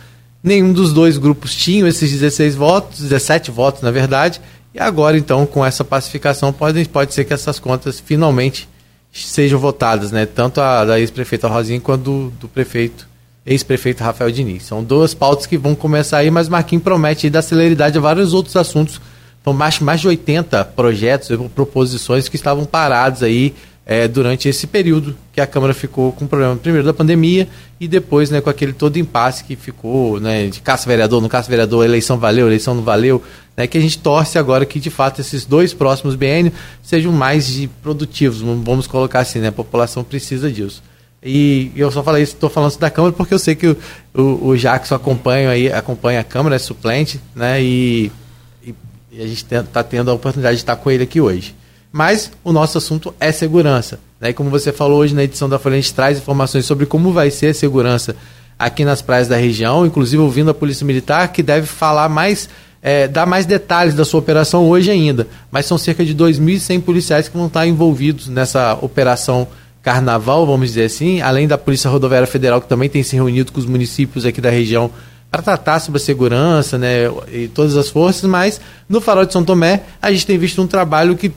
[0.42, 4.40] Nenhum dos dois grupos tinham esses 16 votos, 17 votos na verdade,
[4.74, 8.68] e agora então com essa pacificação pode, pode ser que essas contas finalmente
[9.12, 10.24] sejam votadas, né?
[10.24, 13.06] Tanto a da ex-prefeita Rosinha quanto do, do prefeito,
[13.44, 14.64] ex-prefeito Rafael Diniz.
[14.64, 18.56] São duas pautas que vão começar aí, mas Marquinhos promete dar celeridade a vários outros
[18.56, 19.00] assuntos.
[19.46, 23.54] São mais, mais de 80 projetos, proposições que estavam parados aí
[23.86, 27.46] é, durante esse período que a Câmara ficou com problema primeiro da pandemia
[27.78, 32.18] e depois né, com aquele todo impasse que ficou né, de caça-vereador, no caça-vereador, eleição
[32.18, 33.22] valeu, eleição não valeu,
[33.56, 36.52] né, que a gente torce agora que de fato esses dois próximos BN
[36.82, 40.82] sejam mais de produtivos, vamos colocar assim, né, a população precisa disso.
[41.22, 43.76] E eu só falei isso, estou falando isso da Câmara porque eu sei que o,
[44.12, 48.10] o, o Jackson acompanha, aí, acompanha a Câmara, é suplente, né, e,
[49.16, 51.54] e, a gente está tendo a oportunidade de estar com ele aqui hoje.
[51.90, 53.98] Mas o nosso assunto é segurança.
[54.20, 54.30] Né?
[54.30, 57.12] E como você falou hoje na edição da Folha, a gente traz informações sobre como
[57.12, 58.14] vai ser a segurança
[58.58, 62.48] aqui nas praias da região, inclusive ouvindo a Polícia Militar, que deve falar mais,
[62.82, 65.26] é, dar mais detalhes da sua operação hoje ainda.
[65.50, 69.48] Mas são cerca de 2.100 policiais que vão estar envolvidos nessa operação
[69.82, 73.60] carnaval, vamos dizer assim, além da Polícia Rodoviária Federal, que também tem se reunido com
[73.60, 74.90] os municípios aqui da região
[75.30, 79.44] para tratar sobre a segurança né, e todas as forças, mas no Farol de São
[79.44, 81.32] Tomé a gente tem visto um trabalho que,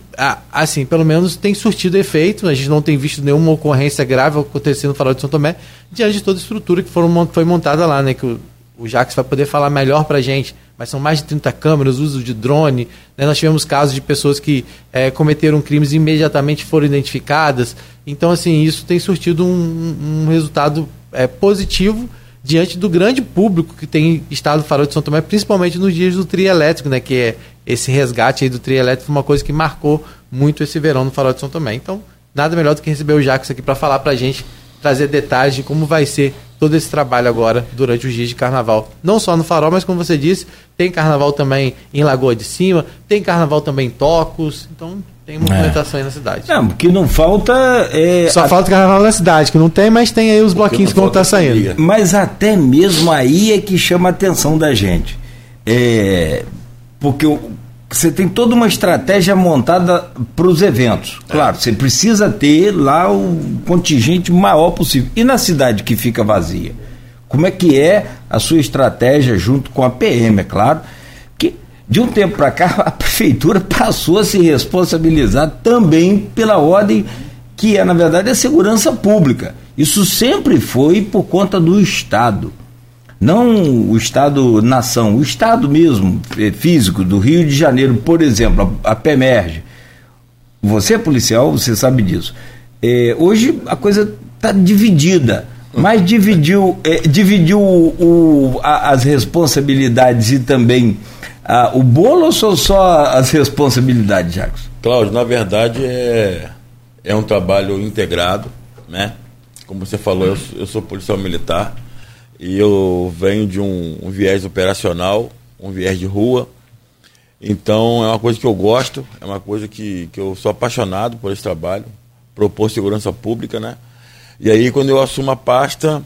[0.52, 4.90] assim, pelo menos tem surtido efeito, a gente não tem visto nenhuma ocorrência grave acontecendo
[4.90, 5.56] no Farol de São Tomé,
[5.92, 8.40] diante de toda a estrutura que foram, foi montada lá, né, que o,
[8.78, 11.98] o Jacques vai poder falar melhor para a gente, mas são mais de 30 câmeras,
[11.98, 12.88] uso de drone,
[13.18, 14.64] né, nós tivemos casos de pessoas que
[14.94, 17.76] é, cometeram crimes e imediatamente foram identificadas,
[18.06, 22.10] então, assim, isso tem surtido um, um resultado é, positivo,
[22.44, 26.26] diante do grande público que tem estado Farol de São Tomé, principalmente nos dias do
[26.26, 29.54] trio elétrico, né, que é esse resgate aí do trio elétrico foi uma coisa que
[29.54, 31.74] marcou muito esse verão no Farol de São Tomé.
[31.74, 32.02] Então,
[32.34, 34.46] nada melhor do que receber o Jacques aqui para falar para a gente,
[34.82, 38.92] trazer detalhes de como vai ser todo esse trabalho agora durante os dias de carnaval.
[39.02, 40.46] Não só no Farol, mas como você disse,
[40.76, 44.68] tem carnaval também em Lagoa de Cima, tem carnaval também em Tocos.
[44.76, 46.02] Então, tem movimentação é.
[46.02, 46.50] aí na cidade.
[46.50, 47.54] Não, o que não falta
[47.94, 48.28] é.
[48.30, 48.48] Só a...
[48.48, 51.22] falta carnaval na cidade, que não tem, mas tem aí os bloquinhos que vão estar
[51.22, 51.76] tá saindo.
[51.80, 55.18] Mas até mesmo aí é que chama a atenção da gente.
[55.66, 56.44] É,
[57.00, 57.26] porque
[57.90, 61.20] você tem toda uma estratégia montada para os eventos.
[61.28, 61.32] É.
[61.32, 65.10] Claro, você precisa ter lá o contingente maior possível.
[65.16, 66.74] E na cidade que fica vazia?
[67.28, 70.82] Como é que é a sua estratégia junto com a PM, é claro?
[71.90, 77.06] De um tempo para cá, a prefeitura passou a se responsabilizar também pela ordem
[77.58, 79.56] que é, na verdade, a segurança pública.
[79.78, 82.54] Isso sempre foi por conta do Estado.
[83.20, 88.94] Não o Estado-nação, o Estado mesmo, é, físico, do Rio de Janeiro, por exemplo, a,
[88.94, 88.98] a.
[90.62, 92.34] Você é policial, você sabe disso.
[92.82, 97.88] É, hoje a coisa está dividida, mas dividiu, é, dividiu o,
[98.56, 100.98] o, a, as responsabilidades e também
[101.44, 104.70] ah, o bolo ou são só as responsabilidades, Jacques?
[104.82, 106.50] Cláudio, na verdade é,
[107.04, 108.50] é um trabalho integrado,
[108.88, 109.14] né?
[109.68, 111.76] Como você falou, eu, eu sou policial militar
[112.40, 116.48] e eu venho de um, um viés operacional, um viés de rua.
[117.42, 121.18] Então é uma coisa que eu gosto, é uma coisa que, que eu sou apaixonado
[121.18, 121.86] por esse trabalho,
[122.34, 123.78] propor segurança pública, né?
[124.40, 126.04] E aí quando eu assumo a pasta,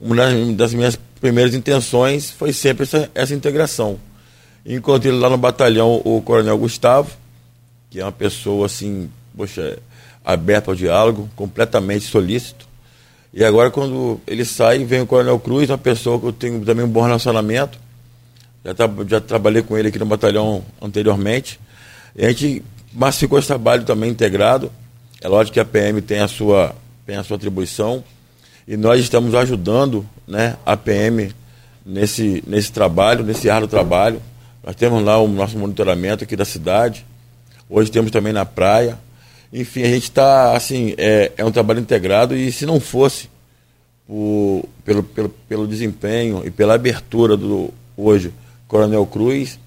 [0.00, 3.98] uma das, das minhas primeiras intenções foi sempre essa, essa integração
[4.64, 7.10] Encontrei lá no batalhão o Coronel Gustavo,
[7.90, 9.78] que é uma pessoa assim, poxa,
[10.24, 12.66] aberta ao diálogo, completamente solícito.
[13.34, 16.84] E agora quando ele sai, vem o Coronel Cruz, uma pessoa que eu tenho também
[16.84, 17.78] um bom relacionamento.
[18.64, 21.58] Já, tra já trabalhei com ele aqui no batalhão anteriormente.
[22.14, 22.62] E a gente
[22.92, 24.70] massificou esse trabalho também integrado.
[25.20, 26.74] É lógico que a PM tem a sua,
[27.06, 28.04] tem a sua atribuição.
[28.68, 31.32] E nós estamos ajudando né, a PM
[31.84, 34.22] nesse, nesse trabalho, nesse árduo trabalho.
[34.62, 37.04] Nós temos lá o nosso monitoramento aqui da cidade.
[37.68, 38.98] Hoje temos também na praia.
[39.52, 43.28] Enfim, a gente está, assim, é, é um trabalho integrado e se não fosse
[44.06, 48.32] por, pelo, pelo, pelo desempenho e pela abertura do hoje
[48.66, 49.58] Coronel Cruz,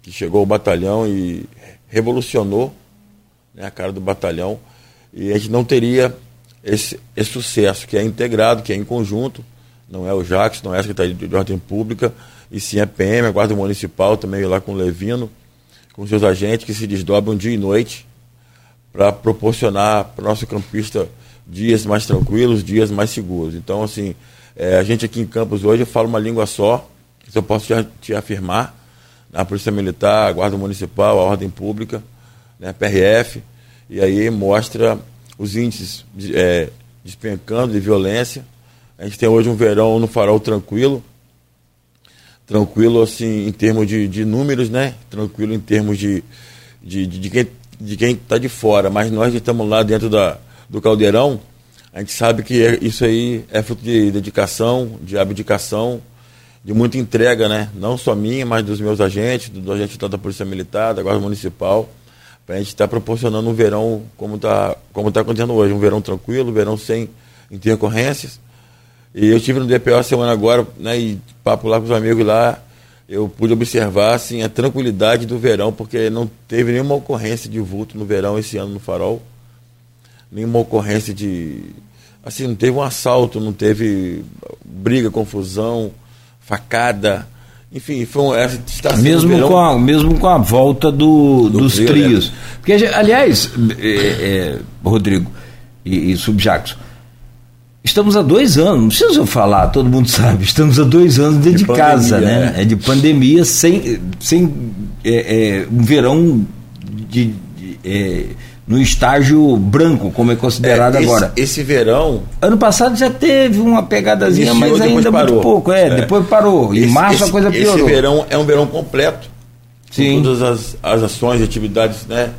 [0.00, 1.44] que chegou ao batalhão e
[1.88, 2.72] revolucionou
[3.54, 4.58] né, a cara do batalhão,
[5.12, 6.16] e a gente não teria
[6.64, 9.44] esse, esse sucesso, que é integrado, que é em conjunto,
[9.88, 12.12] não é o Jacques, não é a Secretaria de Ordem Pública,
[12.50, 15.30] e sim a PM, a Guarda Municipal, também lá com o Levino,
[15.92, 18.06] com seus agentes que se desdobram dia e noite
[18.96, 21.06] para proporcionar para o nosso campista
[21.46, 23.54] dias mais tranquilos, dias mais seguros.
[23.54, 24.14] Então, assim,
[24.56, 26.88] é, a gente aqui em Campos hoje fala uma língua só,
[27.28, 28.74] isso eu posso te, te afirmar,
[29.34, 32.02] a Polícia Militar, a Guarda Municipal, a Ordem Pública,
[32.58, 33.42] né, PRF,
[33.90, 34.98] e aí mostra
[35.36, 36.70] os índices é,
[37.04, 38.46] despencando de violência.
[38.98, 41.04] A gente tem hoje um verão no farol tranquilo,
[42.46, 44.94] tranquilo assim em termos de, de números, né?
[45.10, 46.24] Tranquilo em termos de,
[46.82, 47.46] de, de, de quem
[47.80, 51.40] de quem está de fora, mas nós que estamos lá dentro da, do caldeirão,
[51.92, 56.00] a gente sabe que é, isso aí é fruto de dedicação, de abdicação,
[56.64, 57.70] de muita entrega, né?
[57.74, 61.88] Não só minha, mas dos meus agentes, do agente da Polícia Militar, da Guarda Municipal,
[62.44, 65.78] para a gente estar tá proporcionando um verão como está como tá acontecendo hoje, um
[65.78, 67.08] verão tranquilo, um verão sem
[67.50, 68.40] intercorrências.
[69.14, 72.26] E eu tive no DPO a semana agora, né, e papo lá com os amigos
[72.26, 72.58] lá,
[73.08, 77.96] eu pude observar assim, a tranquilidade do verão, porque não teve nenhuma ocorrência de vulto
[77.96, 79.22] no verão esse ano no Farol.
[80.30, 81.60] Nenhuma ocorrência de.
[82.24, 84.24] Assim, não teve um assalto, não teve
[84.64, 85.92] briga, confusão,
[86.40, 87.28] facada.
[87.72, 88.58] Enfim, foi um, essa
[88.96, 92.30] mesmo com a Mesmo com a volta do, do dos trio, trios.
[92.30, 92.36] Né?
[92.56, 95.30] Porque, aliás, é, é, Rodrigo
[95.84, 96.76] e, e Subjacos,
[97.86, 101.60] Estamos há dois anos, não preciso falar, todo mundo sabe, estamos há dois anos dentro
[101.60, 102.54] de, de casa, né?
[102.56, 102.62] É.
[102.62, 102.64] é.
[102.64, 104.52] de pandemia, sem, sem
[105.04, 106.44] é, é, um verão
[107.08, 108.24] de, de é,
[108.66, 111.32] no estágio branco, como é considerado é, esse, agora.
[111.36, 112.22] Esse verão.
[112.42, 115.34] Ano passado já teve uma pegadazinha, mas ainda parou.
[115.34, 115.70] muito pouco.
[115.70, 116.74] É, depois parou.
[116.74, 117.76] Em esse, março esse, a coisa piorou.
[117.76, 119.30] Esse verão é um verão completo.
[119.92, 120.16] Sim.
[120.16, 122.30] Com todas as, as ações e atividades né,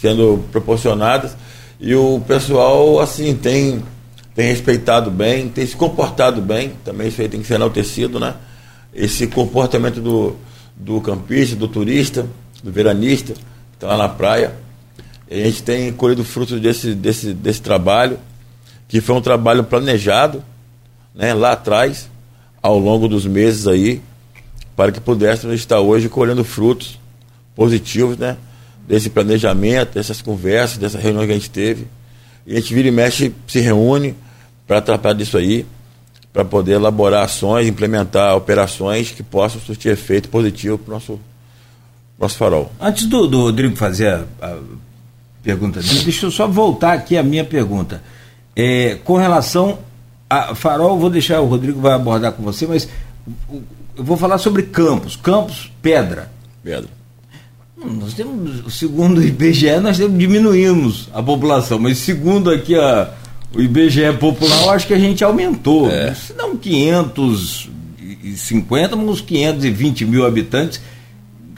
[0.00, 1.36] sendo proporcionadas.
[1.80, 3.82] E o pessoal, assim, tem
[4.34, 8.34] tem respeitado bem, tem se comportado bem, também isso aí tem que ser enaltecido, né?
[8.94, 10.36] Esse comportamento do,
[10.74, 12.26] do campista, do turista,
[12.62, 13.40] do veranista, que
[13.74, 14.54] está lá na praia.
[15.30, 18.18] A gente tem colhido frutos desse, desse, desse trabalho,
[18.88, 20.42] que foi um trabalho planejado,
[21.14, 22.08] né, lá atrás,
[22.62, 24.00] ao longo dos meses aí,
[24.76, 26.98] para que pudéssemos estar hoje colhendo frutos
[27.54, 28.36] positivos, né?
[28.86, 31.86] Desse planejamento, dessas conversas, dessa reunião que a gente teve.
[32.46, 34.14] E a gente vira e mexe, se reúne
[34.66, 35.66] para tratar disso aí,
[36.32, 41.20] para poder elaborar ações, implementar operações que possam surtir efeito positivo para o nosso,
[42.18, 42.72] nosso farol.
[42.80, 44.58] Antes do, do Rodrigo fazer a, a
[45.42, 48.02] pergunta dele, deixa eu só voltar aqui a minha pergunta.
[48.56, 49.78] É, com relação
[50.28, 52.88] a farol, vou deixar o Rodrigo vai abordar com você, mas
[53.96, 55.16] eu vou falar sobre campos.
[55.16, 56.30] Campos, pedra.
[56.64, 56.88] Pedra.
[57.84, 63.12] Nós temos, segundo o IBGE, nós temos, diminuímos a população, mas segundo aqui a,
[63.54, 65.90] o IBGE popular, eu acho que a gente aumentou.
[65.90, 66.14] É.
[66.14, 70.80] Se não 550, mas uns 520 mil habitantes,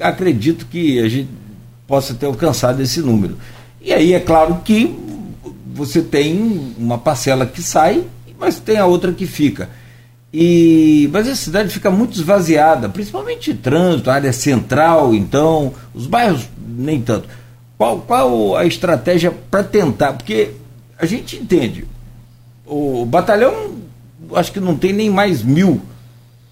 [0.01, 1.29] acredito que a gente
[1.87, 3.37] possa ter alcançado esse número.
[3.81, 4.97] E aí é claro que
[5.75, 8.05] você tem uma parcela que sai,
[8.39, 9.69] mas tem a outra que fica.
[10.37, 17.01] E, mas a cidade fica muito esvaziada, principalmente trânsito, área central, então, os bairros nem
[17.01, 17.29] tanto.
[17.79, 20.15] Qual, qual a estratégia para tentar?
[20.15, 20.51] Porque
[20.99, 21.87] a gente entende,
[22.67, 23.77] o batalhão
[24.35, 25.81] acho que não tem nem mais mil.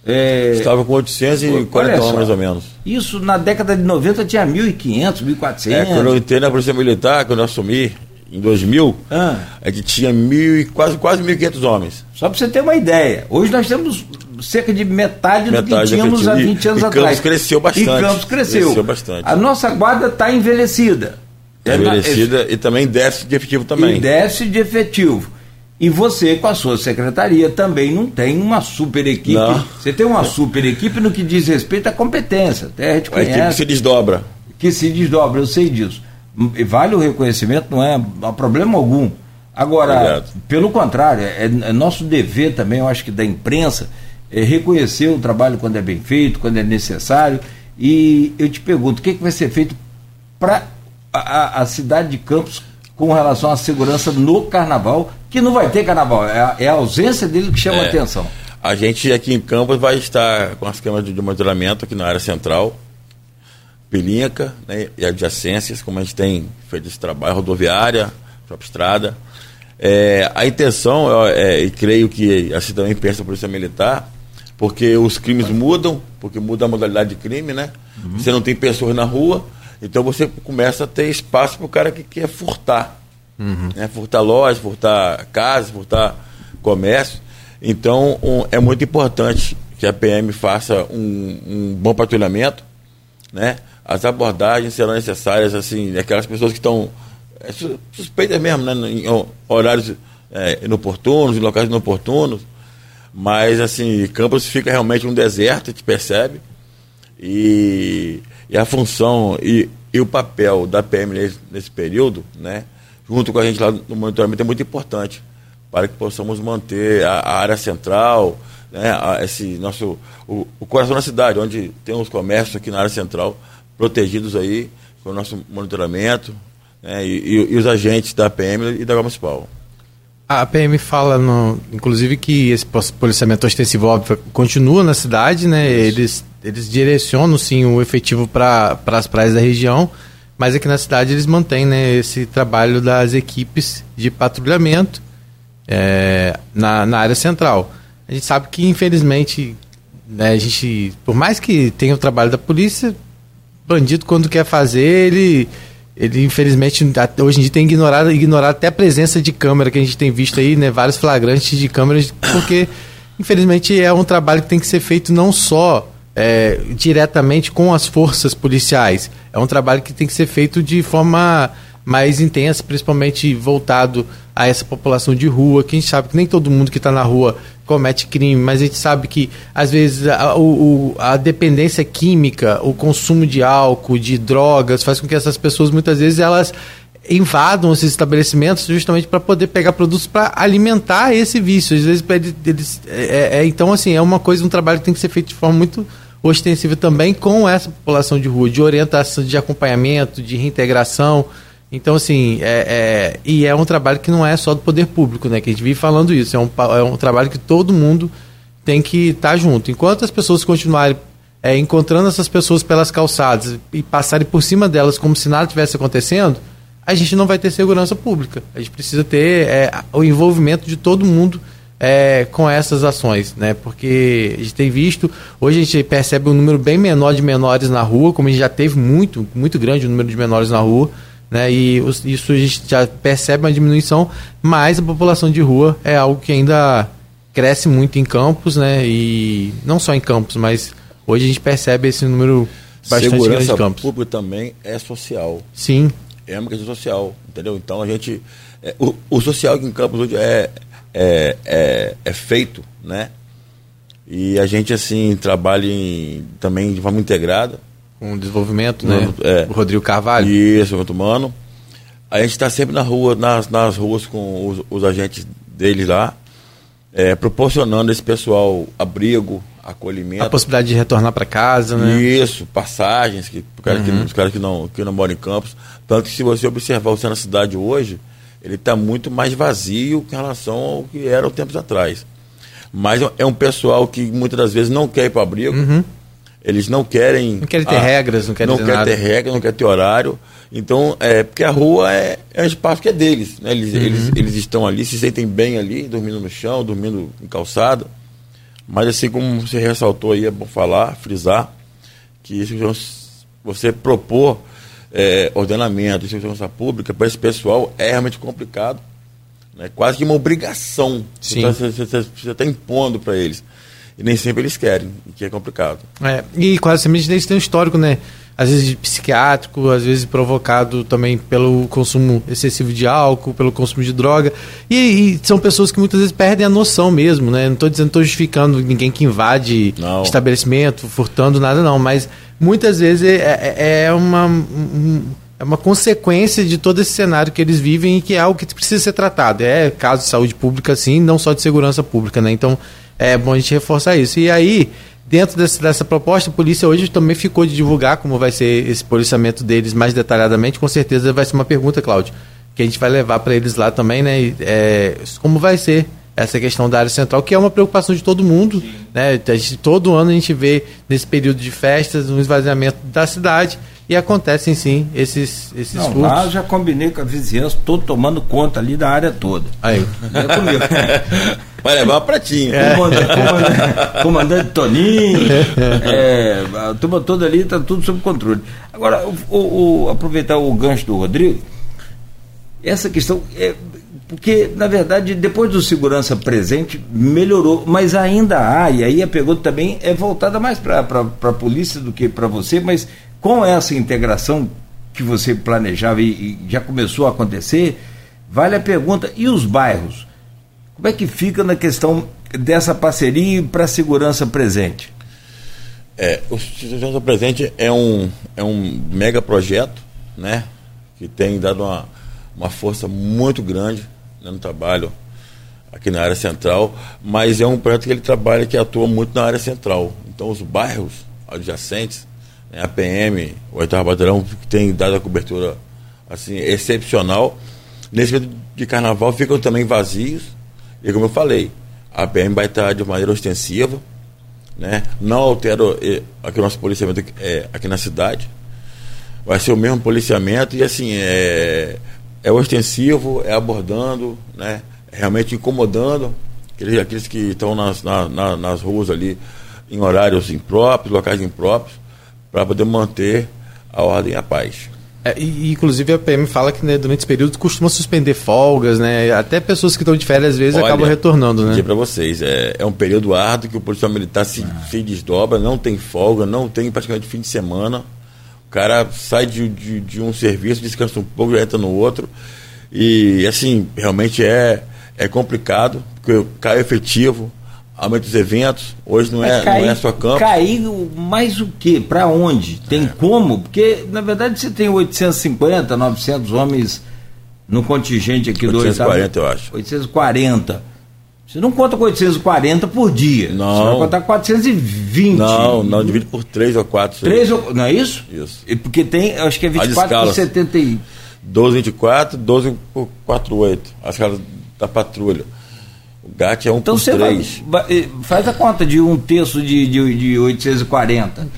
[0.07, 2.65] É, Estava com 840 homens mais ou menos.
[2.87, 5.73] Isso na década de 90 tinha 1.500, 1.400.
[5.73, 7.93] É, quando eu entrei na Polícia Militar, quando eu assumi,
[8.33, 9.37] em 2000, ah.
[9.61, 12.05] é que tinha mil, quase, quase 1.500 homens.
[12.15, 13.27] Só para você ter uma ideia.
[13.29, 14.07] Hoje nós temos
[14.41, 16.97] cerca de metade, metade do que tínhamos há 20 anos e, atrás.
[16.97, 17.85] E Campos cresceu bastante.
[17.85, 18.65] E Campos cresceu.
[18.65, 19.23] cresceu bastante.
[19.27, 21.19] A nossa guarda está envelhecida.
[21.62, 23.99] É envelhecida é, e também déficit de efetivo também.
[23.99, 25.31] E déficit de efetivo.
[25.79, 29.35] E você, com a sua secretaria, também não tem uma super equipe.
[29.35, 29.62] Não.
[29.79, 32.69] Você tem uma super equipe no que diz respeito à competência.
[32.69, 33.31] Até a gente conhece.
[33.31, 34.25] A equipe que se desdobra.
[34.59, 36.01] Que se desdobra, eu sei disso
[36.35, 39.11] vale o reconhecimento, não é, há problema algum.
[39.55, 40.33] Agora, Obrigado.
[40.49, 43.89] pelo contrário, é, é, nosso dever também, eu acho que da imprensa,
[44.31, 47.39] é reconhecer o trabalho quando é bem feito, quando é necessário.
[47.79, 49.77] E eu te pergunto, o que, é que vai ser feito
[50.39, 50.62] para
[51.12, 52.62] a, a, cidade de Campos
[52.97, 56.73] com relação à segurança no carnaval, que não vai ter carnaval, é a, é a
[56.73, 58.27] ausência dele que chama é, a atenção.
[58.62, 62.21] A gente aqui em Campos vai estar com as câmeras de monitoramento aqui na área
[62.21, 62.75] central,
[63.93, 68.11] Pelinca né, e adjacências, como a gente tem feito esse trabalho, rodoviária,
[68.49, 69.17] própria estrada.
[69.79, 74.11] É, a intenção, é, e creio que assim também pensa a Polícia Militar,
[74.57, 77.71] porque os crimes mudam, porque muda a modalidade de crime, né?
[78.03, 78.19] Uhum.
[78.19, 79.45] Você não tem pessoas na rua,
[79.83, 82.99] então você começa a ter espaço para o cara que quer furtar.
[83.39, 83.69] Uhum.
[83.77, 83.89] Né?
[83.89, 86.17] Furtar loja, furtar casa, furtar
[86.63, 87.21] comércio.
[87.61, 92.65] Então um, é muito importante que a PM faça um, um bom patrulhamento,
[93.31, 93.59] né?
[93.85, 96.91] As abordagens serão necessárias, assim, aquelas pessoas que estão
[97.41, 97.51] é,
[97.93, 99.05] suspeitas mesmo, né, em
[99.49, 99.93] horários
[100.31, 102.43] é, inoportunos, em locais inoportunos,
[103.12, 106.41] mas, assim, Campos fica realmente um deserto, a gente percebe,
[107.19, 112.65] e, e a função e, e, o papel da PM nesse, nesse, período, né,
[113.09, 115.23] junto com a gente lá no monitoramento, é muito importante
[115.71, 118.39] para que possamos manter a, a área central,
[118.73, 122.79] né, a, esse nosso, o, o coração da cidade, onde tem os comércios aqui na
[122.79, 123.37] área central,
[123.83, 124.71] protegidos aí
[125.03, 126.33] com o nosso monitoramento
[126.81, 129.49] né, e, e, os agentes da PM e da Municipal.
[130.29, 132.65] A PM fala, no, inclusive, que esse
[133.01, 135.69] policiamento ostensivo óbvio, continua na cidade, né?
[135.69, 139.91] Eles, eles direcionam sim o efetivo para as praias da região,
[140.39, 145.03] mas aqui na cidade eles mantêm né, esse trabalho das equipes de patrulhamento
[145.67, 147.75] é, na, na área central.
[148.07, 149.57] A gente sabe que, infelizmente,
[150.09, 152.95] né, a gente, por mais que tenha o trabalho da polícia,
[153.66, 155.49] bandido quando quer fazer, ele,
[155.97, 156.85] ele infelizmente
[157.21, 160.11] hoje em dia tem ignorado, ignorado até a presença de câmera que a gente tem
[160.11, 162.69] visto aí, né, vários flagrantes de câmeras, porque
[163.19, 167.87] infelizmente é um trabalho que tem que ser feito não só é, diretamente com as
[167.87, 171.50] forças policiais, é um trabalho que tem que ser feito de forma
[171.85, 176.27] mais intensa, principalmente voltado a essa população de rua, que a gente sabe que nem
[176.27, 177.37] todo mundo que está na rua
[177.67, 182.73] comete crime, mas a gente sabe que às vezes a, o, a dependência química, o
[182.73, 186.53] consumo de álcool, de drogas, faz com que essas pessoas muitas vezes elas
[187.09, 191.77] invadam esses estabelecimentos justamente para poder pegar produtos para alimentar esse vício.
[191.77, 192.05] Às vezes
[192.47, 195.09] eles, é, é, é, então assim é uma coisa, um trabalho que tem que ser
[195.09, 195.87] feito de forma muito
[196.23, 201.25] ostensiva também com essa população de rua, de orientação, de acompanhamento, de reintegração.
[201.73, 205.26] Então, assim, é, é, e é um trabalho que não é só do poder público,
[205.31, 205.41] né?
[205.41, 206.37] Que a gente vive falando isso.
[206.37, 208.11] É um, é um trabalho que todo mundo
[208.62, 209.71] tem que estar tá junto.
[209.71, 210.99] Enquanto as pessoas continuarem
[211.43, 215.75] é, encontrando essas pessoas pelas calçadas e passarem por cima delas como se nada tivesse
[215.75, 216.37] acontecendo,
[216.87, 218.43] a gente não vai ter segurança pública.
[218.55, 221.41] A gente precisa ter é, o envolvimento de todo mundo
[221.81, 223.55] é, com essas ações, né?
[223.55, 225.11] Porque a gente tem visto,
[225.41, 228.41] hoje a gente percebe um número bem menor de menores na rua, como a gente
[228.41, 230.91] já teve muito, muito grande o número de menores na rua
[231.33, 231.51] né?
[231.51, 234.11] E os, isso a gente já percebe uma diminuição,
[234.43, 236.87] mas a população de rua é algo que ainda
[237.33, 238.87] cresce muito em campos, né?
[238.87, 240.75] E não só em campos, mas
[241.07, 242.47] hoje a gente percebe esse número
[242.83, 243.83] bastante Segurança grande de campos.
[243.83, 245.41] pública também é social.
[245.55, 245.91] Sim.
[246.27, 247.57] É uma questão social, entendeu?
[247.57, 248.21] Então a gente.
[248.62, 250.51] É, o, o, social aqui em Campos hoje é,
[250.93, 253.09] é, é, é, feito, né?
[254.07, 257.59] E a gente, assim, trabalha em, também de forma integrada
[258.03, 259.15] com desenvolvimento, né?
[259.23, 259.47] É.
[259.49, 260.27] O Rodrigo Carvalho.
[260.27, 261.33] Isso, muito mano.
[262.11, 266.13] A gente está sempre na rua, nas, nas ruas com os, os agentes deles lá,
[266.93, 270.25] é, proporcionando esse pessoal abrigo, acolhimento.
[270.25, 272.03] A possibilidade de retornar para casa, né?
[272.03, 273.85] Isso, passagens, que, cara uhum.
[273.85, 275.57] que, os caras que não, que não moram em campos.
[275.87, 278.01] Tanto que se você observar o centro da cidade hoje,
[278.43, 282.05] ele está muito mais vazio em relação ao que era tempos atrás.
[282.73, 285.57] Mas é um pessoal que muitas das vezes não quer ir para o abrigo.
[285.57, 285.85] Uhum
[286.44, 287.37] eles não querem.
[287.37, 290.18] Não querem ter ah, regras, não querem não quer ter regras, não quer ter horário.
[290.50, 293.38] Então, é porque a rua é, é um espaço que é deles.
[293.40, 293.52] Né?
[293.52, 293.81] Eles, uhum.
[293.81, 297.87] eles, eles estão ali, se sentem bem ali, dormindo no chão, dormindo em calçada.
[298.66, 301.55] Mas assim como você ressaltou aí, é bom falar, frisar,
[302.22, 302.55] que isso
[303.44, 304.40] você propor
[304.92, 308.81] é, ordenamento, segurança pública para esse pessoal é realmente complicado.
[309.57, 309.70] Né?
[309.74, 311.05] Quase que uma obrigação.
[311.20, 311.42] Sim.
[311.42, 313.42] Você está tá impondo para eles.
[314.03, 315.79] E nem sempre eles querem, o que é complicado.
[316.03, 317.99] É, e quase sempre eles têm um histórico, né?
[318.37, 323.93] Às vezes psiquiátrico, às vezes provocado também pelo consumo excessivo de álcool, pelo consumo de
[323.93, 324.33] droga.
[324.69, 327.47] E, e são pessoas que muitas vezes perdem a noção mesmo, né?
[327.47, 330.03] Não estou dizendo, estou justificando ninguém que invade não.
[330.03, 331.79] estabelecimento, furtando nada, não.
[331.79, 332.09] Mas
[332.41, 334.27] muitas vezes é, é, é uma.
[334.27, 335.03] Um,
[335.38, 338.47] é uma consequência de todo esse cenário que eles vivem e que é algo que
[338.55, 339.43] precisa ser tratado.
[339.43, 342.31] É caso de saúde pública, sim, não só de segurança pública, né?
[342.31, 342.57] Então,
[343.03, 344.21] é bom a gente reforçar isso.
[344.21, 344.71] E aí,
[345.07, 348.85] dentro desse, dessa proposta, a polícia hoje também ficou de divulgar como vai ser esse
[348.85, 350.59] policiamento deles mais detalhadamente.
[350.59, 352.15] Com certeza vai ser uma pergunta, Cláudio,
[352.55, 354.35] que a gente vai levar para eles lá também, né?
[354.41, 355.87] É, como vai ser
[356.17, 358.62] essa questão da área central, que é uma preocupação de todo mundo.
[358.93, 359.21] Né?
[359.27, 363.59] A gente, todo ano a gente vê, nesse período de festas, um esvaziamento da cidade
[363.88, 366.03] e acontecem sim esses, esses Não, furtos.
[366.03, 369.45] Lá já combinei com a vizinhança, estou tomando conta ali da área toda.
[369.61, 369.85] Aí.
[370.14, 370.61] É comigo.
[371.62, 372.55] Vai levar uma pratinha.
[372.57, 372.75] É.
[372.75, 375.21] Comandante, comandante, comandante Toninho,
[375.85, 378.40] é, a turma toda ali está tudo sob controle.
[378.73, 381.40] Agora, o, o, aproveitar o gancho do Rodrigo,
[382.64, 383.55] essa questão é,
[384.09, 389.40] porque, na verdade, depois do segurança presente, melhorou, mas ainda há, e aí a pergunta
[389.40, 392.87] também é voltada mais para a polícia do que para você, mas
[393.23, 394.51] com essa integração
[394.93, 397.81] que você planejava e, e, já começou a acontecer,
[398.29, 400.07] vale a pergunta: e os bairros?
[400.75, 402.09] Como é que fica na questão
[402.39, 404.93] dessa parceria para a segurança presente?
[405.97, 409.81] É, o Segurança Presente é um, é um mega projeto,
[410.17, 410.45] né?
[410.99, 411.87] Que tem dado uma,
[412.37, 413.83] uma força muito grande
[414.21, 414.91] né, no trabalho
[415.71, 419.25] aqui na área central, mas é um projeto que ele trabalha que atua muito na
[419.25, 419.93] área central.
[420.09, 422.07] Então os bairros adjacentes,
[422.53, 425.57] a PM, o Oitavo Batalhão, que tem dado a cobertura
[426.09, 427.38] assim, excepcional.
[427.91, 430.23] Nesse período de carnaval ficam também vazios.
[430.83, 431.51] E como eu falei,
[431.93, 433.79] a PM vai estar de maneira ostensiva,
[434.59, 434.83] né?
[435.01, 435.62] não altera
[436.23, 438.29] aqui o nosso policiamento é, aqui na cidade,
[439.25, 441.77] vai ser o mesmo policiamento e assim, é,
[442.23, 444.62] é ostensivo, é abordando, né?
[444.91, 446.15] É realmente incomodando
[446.55, 449.17] aqueles, aqueles que estão nas, na, na, nas ruas ali
[449.71, 451.79] em horários impróprios, locais impróprios,
[452.33, 453.29] para poder manter
[453.71, 454.71] a ordem e a paz.
[455.05, 459.11] É, e, inclusive a PM fala que né, durante esse período costuma suspender folgas, né?
[459.12, 461.61] Até pessoas que estão de férias às vezes Olha, acabam retornando, né?
[461.61, 464.66] para vocês, é, é um período árduo que o policial militar se, ah.
[464.71, 467.79] se desdobra, não tem folga, não tem praticamente fim de semana.
[468.47, 472.09] O cara sai de, de, de um serviço, descansa um pouco, entra no outro.
[472.71, 474.62] E assim, realmente é,
[474.97, 477.33] é complicado, porque cai efetivo,
[477.83, 478.77] aumenta os eventos.
[478.87, 480.21] Hoje não é, cair, não é só campo.
[480.21, 481.83] Caiu mais o quê?
[481.87, 482.61] Para onde?
[482.68, 482.87] Tem é.
[482.87, 483.40] como?
[483.40, 486.81] Porque, na verdade, você tem 850, 900 homens
[487.49, 489.55] no contingente aqui 840, do 840, eu acho.
[489.57, 490.73] 840.
[491.27, 493.31] Você não conta com 840 por dia.
[493.31, 493.57] Não.
[493.57, 495.18] Você vai contar 420.
[495.18, 497.01] Não, não, divide por 3 ou 4.
[497.01, 498.05] 3 ou, não é isso?
[498.12, 498.45] Isso.
[498.47, 500.79] E porque tem, acho que é 24 por 70 e...
[501.25, 503.75] 12, 24, 12 por 48.
[503.83, 504.21] As caras
[504.59, 505.25] da patrulha.
[506.03, 507.43] O GAT é um então por três.
[507.47, 511.29] Vai, faz a conta de um terço de, de, de 840.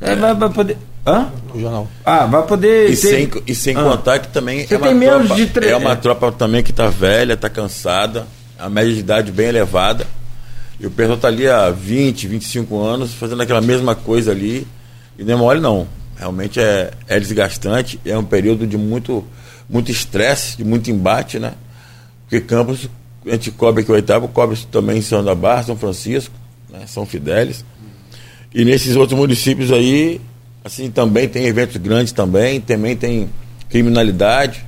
[0.00, 0.14] É.
[0.14, 0.78] Vai, vai poder.
[1.04, 1.30] Hã?
[1.52, 1.88] O jornal.
[2.04, 2.90] Ah, vai poder.
[2.90, 2.96] E ter...
[2.96, 3.82] sem, e sem ah.
[3.82, 5.68] contar que também Você é uma, tropa, de tre...
[5.68, 8.26] é uma tropa também que está velha, está cansada,
[8.58, 10.06] a média de idade bem elevada.
[10.78, 14.66] E o pessoal está ali há 20, 25 anos fazendo aquela mesma coisa ali.
[15.18, 15.88] E não é mole, não.
[16.16, 19.24] Realmente é, é desgastante, é um período de muito
[19.68, 21.54] muito estresse, de muito embate, né?
[22.22, 22.88] Porque Campos
[23.26, 26.34] a gente cobre aqui o oitavo, cobre também em São da Barra, São Francisco,
[26.70, 27.64] né, São Fidélis.
[28.54, 30.20] E nesses outros municípios aí,
[30.64, 33.28] assim, também tem eventos grandes também, também tem
[33.68, 34.64] criminalidade.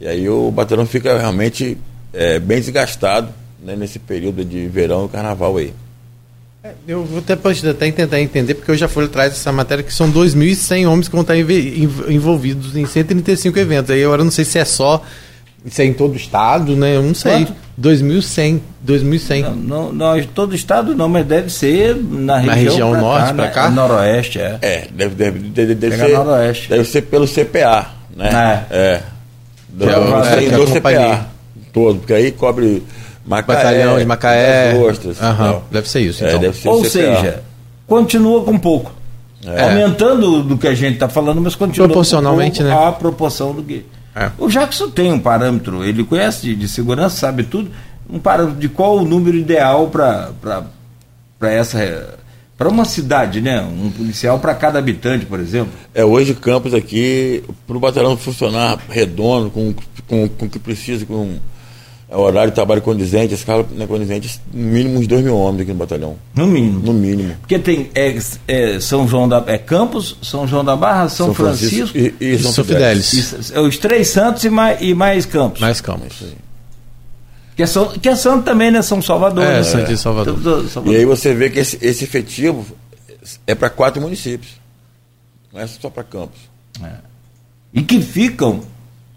[0.00, 1.76] E aí o batalhão fica realmente
[2.12, 3.28] é, bem desgastado
[3.62, 5.74] né, nesse período de verão e carnaval aí.
[6.62, 9.92] É, eu vou até, até tentar entender, porque eu já fui atrás dessa matéria, que
[9.92, 13.90] são 2.100 homens que vão estar envolvidos em 135 eventos.
[13.90, 15.02] Aí agora não sei se é só
[15.64, 16.96] isso é em todo o estado, né?
[16.96, 17.44] Eu não sei.
[17.44, 17.54] Quanto?
[17.76, 18.62] 2100.
[18.82, 19.42] 2100.
[19.42, 23.00] Não, não, não, todo o estado não, mas deve ser na região, na região pra
[23.00, 23.48] norte, para né?
[23.48, 23.70] cá?
[23.70, 24.58] Noroeste, é.
[24.62, 26.12] É, deve, deve, deve, deve ser.
[26.12, 26.68] Noroeste.
[26.68, 28.66] Deve ser pelo CPA, né?
[28.70, 28.76] É.
[28.76, 29.02] é.
[29.68, 31.26] Do, é, é, do CPA.
[31.72, 32.82] Todo, porque aí cobre
[33.24, 34.74] Macaé, Batalhão de Macaé.
[34.74, 36.24] Ostras, Aham, deve ser isso.
[36.24, 36.40] É, então.
[36.40, 37.42] deve ser Ou seja,
[37.86, 38.92] continua com pouco.
[39.46, 39.62] É.
[39.62, 42.88] Aumentando do que a gente está falando, mas continua proporcionalmente, com pouco né?
[42.88, 43.86] a proporção do que.
[44.14, 44.30] É.
[44.38, 47.70] O Jackson tem um parâmetro, ele conhece de, de, segurança, sabe tudo,
[48.08, 50.32] um parâmetro de qual o número ideal para
[51.42, 52.18] essa
[52.60, 53.62] para uma cidade, né?
[53.62, 55.72] Um policial para cada habitante, por exemplo.
[55.94, 59.74] É, hoje Campos aqui, para o batalhão funcionar redondo, com,
[60.06, 61.38] com, com o que precisa, com
[62.10, 65.70] é horário de trabalho condizente, escala né, condizente, no mínimo uns 2 mil homens aqui
[65.70, 66.16] no batalhão.
[66.34, 66.80] No mínimo.
[66.80, 67.36] No mínimo.
[67.40, 68.18] Porque tem é,
[68.48, 72.34] é São João da é Campos, São João da Barra, São, São Francisco, Francisco, e,
[72.34, 73.10] e São, São Fidélis.
[73.10, 73.52] Fidélis.
[73.56, 75.60] os três santos e mais, e mais Campos.
[75.60, 76.24] Mais Campos.
[77.54, 78.82] Que é, São, que é santo também, né?
[78.82, 79.44] São Salvador.
[79.44, 79.62] É, né?
[79.62, 80.34] Santo Salvador.
[80.68, 80.92] Salvador.
[80.92, 82.66] E aí você vê que esse, esse efetivo
[83.46, 84.54] é para quatro municípios.
[85.52, 86.40] Não é só para Campos.
[86.82, 86.90] É.
[87.72, 88.62] E que ficam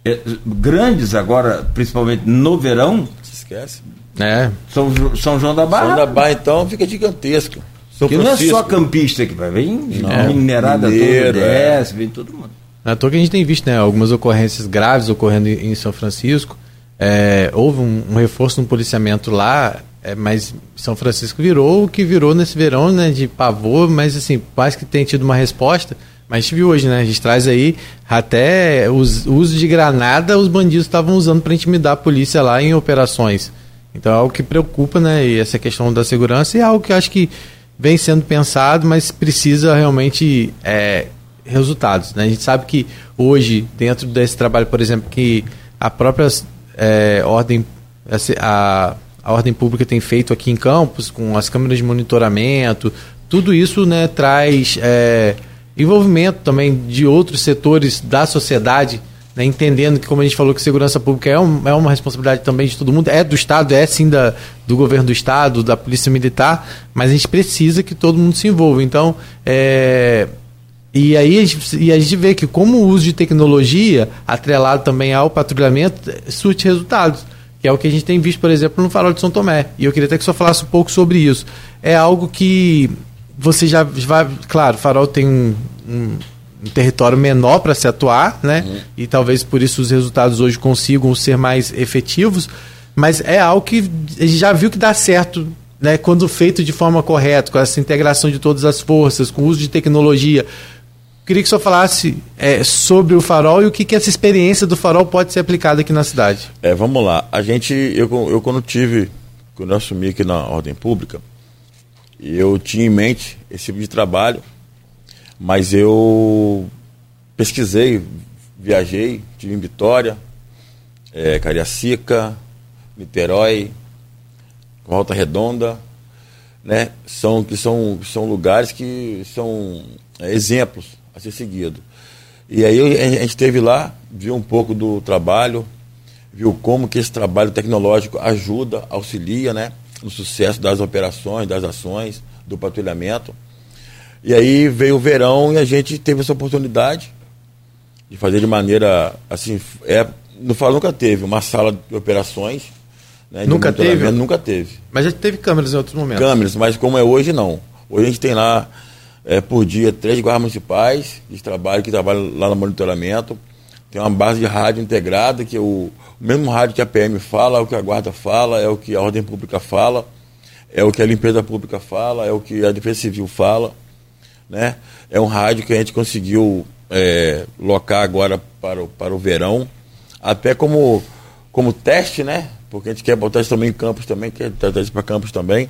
[0.05, 3.07] é, grandes agora, principalmente no verão.
[3.21, 3.81] Se esquece.
[4.19, 4.51] É.
[4.69, 5.87] São, São João da Barra.
[5.87, 7.59] São da Barra, então, fica gigantesco.
[7.97, 8.51] São que Francisco.
[8.51, 11.77] não é só campista que vai, vem não, minerada Mineiro, toda, é.
[11.77, 12.49] desce, vem todo mundo.
[12.83, 16.57] Na toa que a gente tem visto né, algumas ocorrências graves ocorrendo em São Francisco.
[16.99, 22.03] É, houve um, um, reforço no policiamento lá, é, mas São Francisco virou o que
[22.03, 25.95] virou nesse verão né, de pavor, mas assim, quase que tem tido uma resposta.
[26.33, 26.99] Mas a gente viu hoje, né?
[26.99, 27.75] A gente traz aí
[28.09, 32.73] até o uso de granada os bandidos estavam usando para intimidar a polícia lá em
[32.73, 33.51] operações.
[33.93, 35.27] Então é algo que preocupa, né?
[35.27, 37.29] E essa questão da segurança é algo que acho que
[37.77, 41.05] vem sendo pensado, mas precisa realmente é,
[41.45, 42.15] resultados.
[42.15, 42.23] Né?
[42.23, 45.45] A gente sabe que hoje, dentro desse trabalho, por exemplo, que
[45.79, 46.27] a própria
[46.75, 47.63] é, ordem,
[48.39, 52.91] a, a ordem pública tem feito aqui em Campos, com as câmeras de monitoramento,
[53.29, 54.79] tudo isso né, traz.
[54.81, 55.35] É,
[55.77, 59.01] envolvimento também de outros setores da sociedade,
[59.35, 62.41] né, entendendo que, como a gente falou, que segurança pública é, um, é uma responsabilidade
[62.41, 64.33] também de todo mundo, é do Estado, é sim da,
[64.67, 68.47] do governo do Estado, da Polícia Militar, mas a gente precisa que todo mundo se
[68.47, 68.83] envolva.
[68.83, 70.27] Então, é,
[70.93, 74.83] e aí a gente, e a gente vê que como o uso de tecnologia, atrelado
[74.83, 77.25] também ao patrulhamento, surte resultados.
[77.59, 79.67] Que é o que a gente tem visto, por exemplo, no Farol de São Tomé.
[79.79, 81.45] E eu queria até que você falasse um pouco sobre isso.
[81.81, 82.91] É algo que
[83.43, 84.25] você já vai.
[84.47, 85.53] Claro, Farol tem um,
[85.87, 86.17] um,
[86.65, 88.63] um território menor para se atuar, né?
[88.65, 88.79] Uhum.
[88.97, 92.47] E talvez por isso os resultados hoje consigam ser mais efetivos.
[92.95, 93.79] Mas é algo que
[94.17, 95.45] a gente já viu que dá certo
[95.81, 99.45] né, quando feito de forma correta, com essa integração de todas as forças, com o
[99.47, 100.45] uso de tecnologia.
[101.25, 104.65] Queria que o senhor falasse é, sobre o farol e o que, que essa experiência
[104.65, 106.49] do farol pode ser aplicada aqui na cidade.
[106.61, 107.25] É, vamos lá.
[107.29, 109.09] A gente, eu, eu quando tive,
[109.55, 111.19] quando eu assumi aqui na ordem pública,
[112.19, 114.41] eu tinha em mente esse tipo de trabalho,
[115.39, 116.69] mas eu
[117.35, 118.01] pesquisei,
[118.57, 120.17] viajei, tive em Vitória,
[121.11, 122.35] é, Cariacica,
[122.97, 123.71] Niterói,
[124.85, 125.79] Volta Redonda,
[126.63, 126.89] né?
[127.05, 129.83] São, que são, são lugares que são
[130.19, 131.81] é, exemplos a ser seguido.
[132.49, 135.65] E aí a gente esteve lá, viu um pouco do trabalho,
[136.31, 139.71] viu como que esse trabalho tecnológico ajuda, auxilia, né?
[140.03, 143.33] No sucesso das operações, das ações, do patrulhamento.
[144.23, 147.13] E aí veio o verão e a gente teve essa oportunidade
[148.09, 150.05] de fazer de maneira assim, é,
[150.39, 152.63] no Fala nunca teve uma sala de operações.
[153.31, 154.11] Né, de nunca teve?
[154.11, 154.77] Nunca teve.
[154.91, 156.23] Mas já teve câmeras em outros momentos.
[156.23, 157.59] Câmeras, mas como é hoje, não.
[157.89, 158.69] Hoje a gente tem lá
[159.25, 163.37] é, por dia três guardas municipais de trabalho que trabalham lá no monitoramento.
[163.93, 167.59] Tem uma base de rádio integrada, que o, o mesmo rádio que a PM fala,
[167.59, 170.07] é o que a guarda fala, é o que a ordem pública fala,
[170.73, 173.71] é o que a limpeza pública fala, é o que a defesa civil fala.
[174.49, 174.77] Né?
[175.11, 179.69] É um rádio que a gente conseguiu é, locar agora para o, para o verão,
[180.19, 181.03] até como,
[181.51, 182.49] como teste, né?
[182.71, 185.31] Porque a gente quer botar isso também em campos também, quer trazer isso para campos
[185.31, 185.69] também.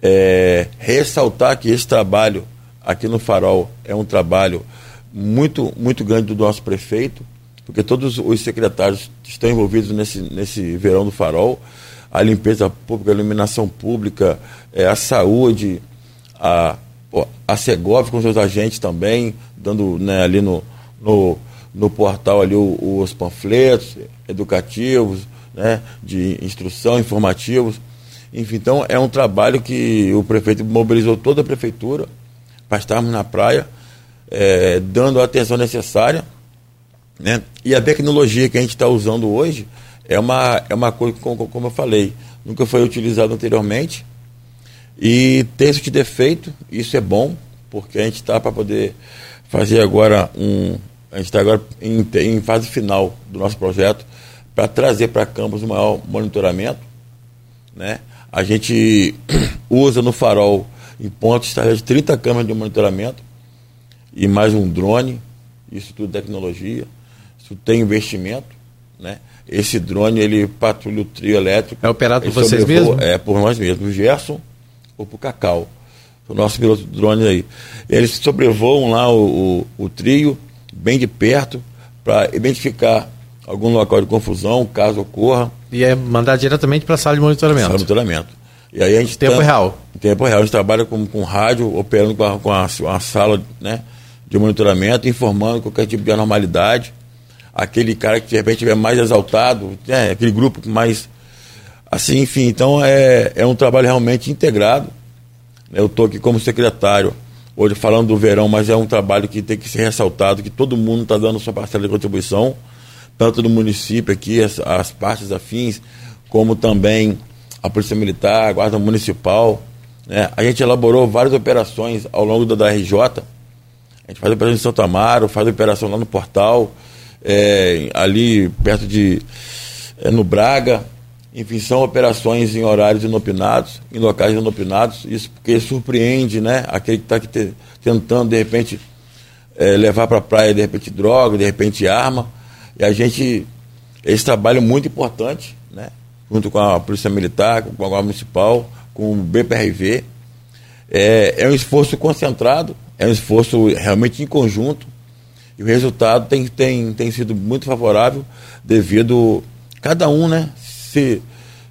[0.00, 2.48] É, ressaltar que esse trabalho
[2.80, 4.64] aqui no Farol é um trabalho
[5.12, 7.22] muito, muito grande do nosso prefeito,
[7.64, 11.60] porque todos os secretários estão envolvidos nesse, nesse verão do Farol.
[12.10, 14.38] A limpeza pública, a iluminação pública,
[14.72, 15.80] é, a saúde,
[16.38, 16.76] a,
[17.46, 20.62] a Segov com seus agentes também, dando né, ali no,
[21.00, 21.38] no,
[21.74, 23.96] no portal ali o, os panfletos
[24.28, 27.80] educativos, né, de instrução, informativos.
[28.32, 32.06] Enfim, então é um trabalho que o prefeito mobilizou toda a prefeitura
[32.68, 33.66] para estarmos na praia,
[34.30, 36.24] é, dando a atenção necessária.
[37.18, 37.42] Né?
[37.64, 39.66] E a tecnologia que a gente está usando hoje
[40.08, 42.12] é uma, é uma coisa, como, como eu falei,
[42.44, 44.04] nunca foi utilizada anteriormente.
[44.98, 47.36] E tem esse defeito, isso é bom,
[47.70, 48.94] porque a gente está para poder
[49.48, 50.76] fazer agora um.
[51.10, 54.04] A gente está agora em, em fase final do nosso projeto
[54.54, 56.80] para trazer para Campos um maior monitoramento.
[57.74, 58.00] Né?
[58.30, 59.14] A gente
[59.68, 60.66] usa no farol
[60.98, 63.22] em pontos está de 30 câmeras de monitoramento
[64.14, 65.20] e mais um drone,
[65.70, 66.86] isso tudo tecnologia,
[67.42, 68.46] isso tem investimento,
[68.98, 69.18] né?
[69.48, 71.84] Esse drone ele patrulha o trio elétrico.
[71.84, 72.98] É operado por vocês mesmos?
[73.00, 74.40] É, por nós mesmos, o Gerson
[74.96, 75.68] ou por Cacau.
[76.28, 77.44] O nosso piloto de drone aí.
[77.88, 80.38] Eles sobrevoam lá o, o, o trio,
[80.72, 81.62] bem de perto,
[82.04, 83.10] para identificar
[83.46, 85.50] algum local de confusão, caso ocorra.
[85.70, 87.66] E é mandar diretamente para a sala de monitoramento?
[87.66, 88.28] Sala de monitoramento.
[88.72, 89.78] E aí a gente tempo tá, real.
[89.94, 90.38] Em tempo real.
[90.38, 93.82] A gente trabalha com, com rádio, operando com, a, com a, uma sala né,
[94.26, 96.94] de monitoramento, informando qualquer tipo de anormalidade.
[97.54, 101.08] Aquele cara que de repente estiver mais exaltado, né, aquele grupo mais.
[101.90, 104.88] Assim, enfim, então é, é um trabalho realmente integrado.
[105.72, 107.14] Eu estou aqui como secretário,
[107.56, 110.76] hoje falando do verão, mas é um trabalho que tem que ser ressaltado, que todo
[110.76, 112.54] mundo está dando sua parcela de contribuição,
[113.18, 115.80] tanto no município aqui, as, as partes afins,
[116.28, 117.18] como também
[117.62, 119.62] a Polícia Militar, a Guarda Municipal.
[120.06, 120.30] Né?
[120.36, 122.98] A gente elaborou várias operações ao longo da, da RJ.
[123.00, 123.12] A
[124.08, 126.72] gente faz operação em Santo Amaro, faz operação lá no Portal,
[127.24, 129.22] é, ali perto de.
[129.98, 130.84] É, no Braga.
[131.34, 135.06] Enfim, são operações em horários inopinados, em locais inopinados.
[135.08, 136.62] Isso porque surpreende né?
[136.68, 138.78] aquele que está te, tentando, de repente,
[139.56, 142.28] é, levar para a praia, de repente, droga, de repente, arma.
[142.78, 143.46] E a gente.
[144.04, 145.88] Esse trabalho é muito importante, né?
[146.30, 150.04] junto com a Polícia Militar, com a Guarda Municipal, com o BPRV.
[150.90, 154.86] É, é um esforço concentrado, é um esforço realmente em conjunto,
[155.58, 158.24] e o resultado tem, tem, tem sido muito favorável
[158.64, 159.42] devido
[159.80, 161.20] cada um né, se,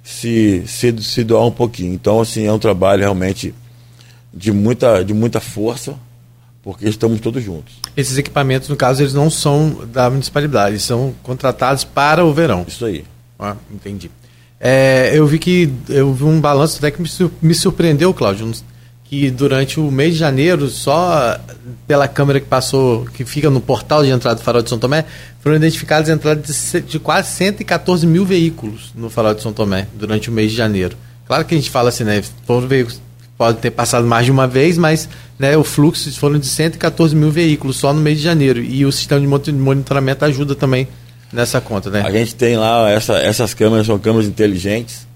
[0.02, 1.92] se, se, se doar um pouquinho.
[1.92, 3.54] Então, assim, é um trabalho realmente
[4.32, 5.94] de muita, de muita força,
[6.62, 7.74] porque estamos todos juntos.
[7.96, 12.64] Esses equipamentos, no caso, eles não são da municipalidade, são contratados para o verão.
[12.66, 13.04] Isso aí.
[13.38, 14.10] Ah, entendi.
[14.60, 17.02] É, eu vi que eu vi um balanço até que
[17.42, 18.52] me, surpreendeu, Cláudio,
[19.12, 21.38] que durante o mês de janeiro, só
[21.86, 25.04] pela câmera que passou, que fica no portal de entrada do Farol de São Tomé,
[25.42, 30.30] foram identificadas entradas de, de quase 114 mil veículos no Farol de São Tomé durante
[30.30, 30.96] o mês de janeiro.
[31.26, 32.22] Claro que a gente fala assim, né?
[32.66, 33.02] Veículos
[33.36, 35.06] podem ter passado mais de uma vez, mas
[35.38, 38.62] né, o fluxo foram de 114 mil veículos só no mês de janeiro.
[38.62, 40.88] E o sistema de monitoramento ajuda também
[41.30, 42.00] nessa conta, né?
[42.00, 45.06] A gente tem lá, essa, essas câmeras são câmeras inteligentes,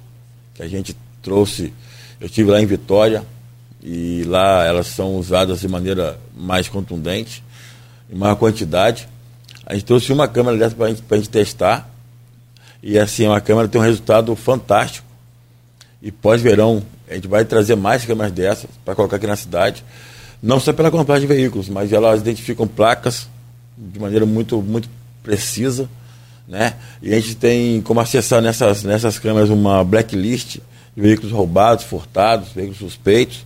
[0.54, 1.72] que a gente trouxe,
[2.20, 3.24] eu estive lá em Vitória,
[3.82, 7.42] e lá elas são usadas de maneira mais contundente.
[8.10, 9.08] em maior quantidade.
[9.64, 11.90] A gente trouxe uma câmera dessa para a gente testar.
[12.82, 15.06] E assim, uma câmera tem um resultado fantástico.
[16.00, 19.84] E pós-verão, a gente vai trazer mais câmeras dessas para colocar aqui na cidade.
[20.42, 23.28] Não só pela compragem de veículos, mas elas identificam placas
[23.76, 24.88] de maneira muito, muito
[25.22, 25.88] precisa.
[26.46, 26.74] Né?
[27.02, 30.58] E a gente tem como acessar nessas, nessas câmeras uma blacklist
[30.94, 33.44] de veículos roubados, furtados, veículos suspeitos,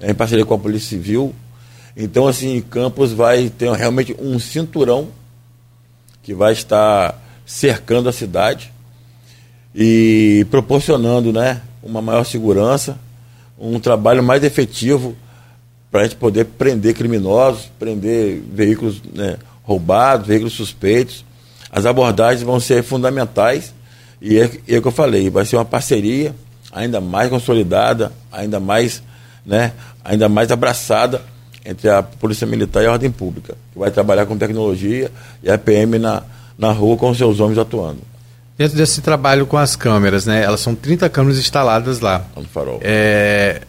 [0.00, 1.34] em parceria com a Polícia Civil.
[1.96, 5.08] Então, assim, Campos vai ter realmente um cinturão
[6.22, 8.72] que vai estar cercando a cidade
[9.74, 12.98] e proporcionando né, uma maior segurança,
[13.58, 15.16] um trabalho mais efetivo
[15.90, 21.24] para a gente poder prender criminosos, prender veículos né, roubados, veículos suspeitos.
[21.70, 23.74] As abordagens vão ser fundamentais
[24.20, 26.34] e é, é o que eu falei, vai ser uma parceria
[26.72, 29.02] ainda mais consolidada, ainda mais,
[29.44, 29.72] né,
[30.04, 31.22] ainda mais abraçada
[31.64, 35.10] entre a Polícia Militar e a Ordem Pública, que vai trabalhar com tecnologia
[35.42, 36.22] e a PM na,
[36.58, 37.98] na rua com seus homens atuando.
[38.56, 40.42] Dentro desse trabalho com as câmeras, né?
[40.42, 42.24] Elas são 30 câmeras instaladas lá.
[42.36, 42.78] No farol.
[42.82, 43.62] É,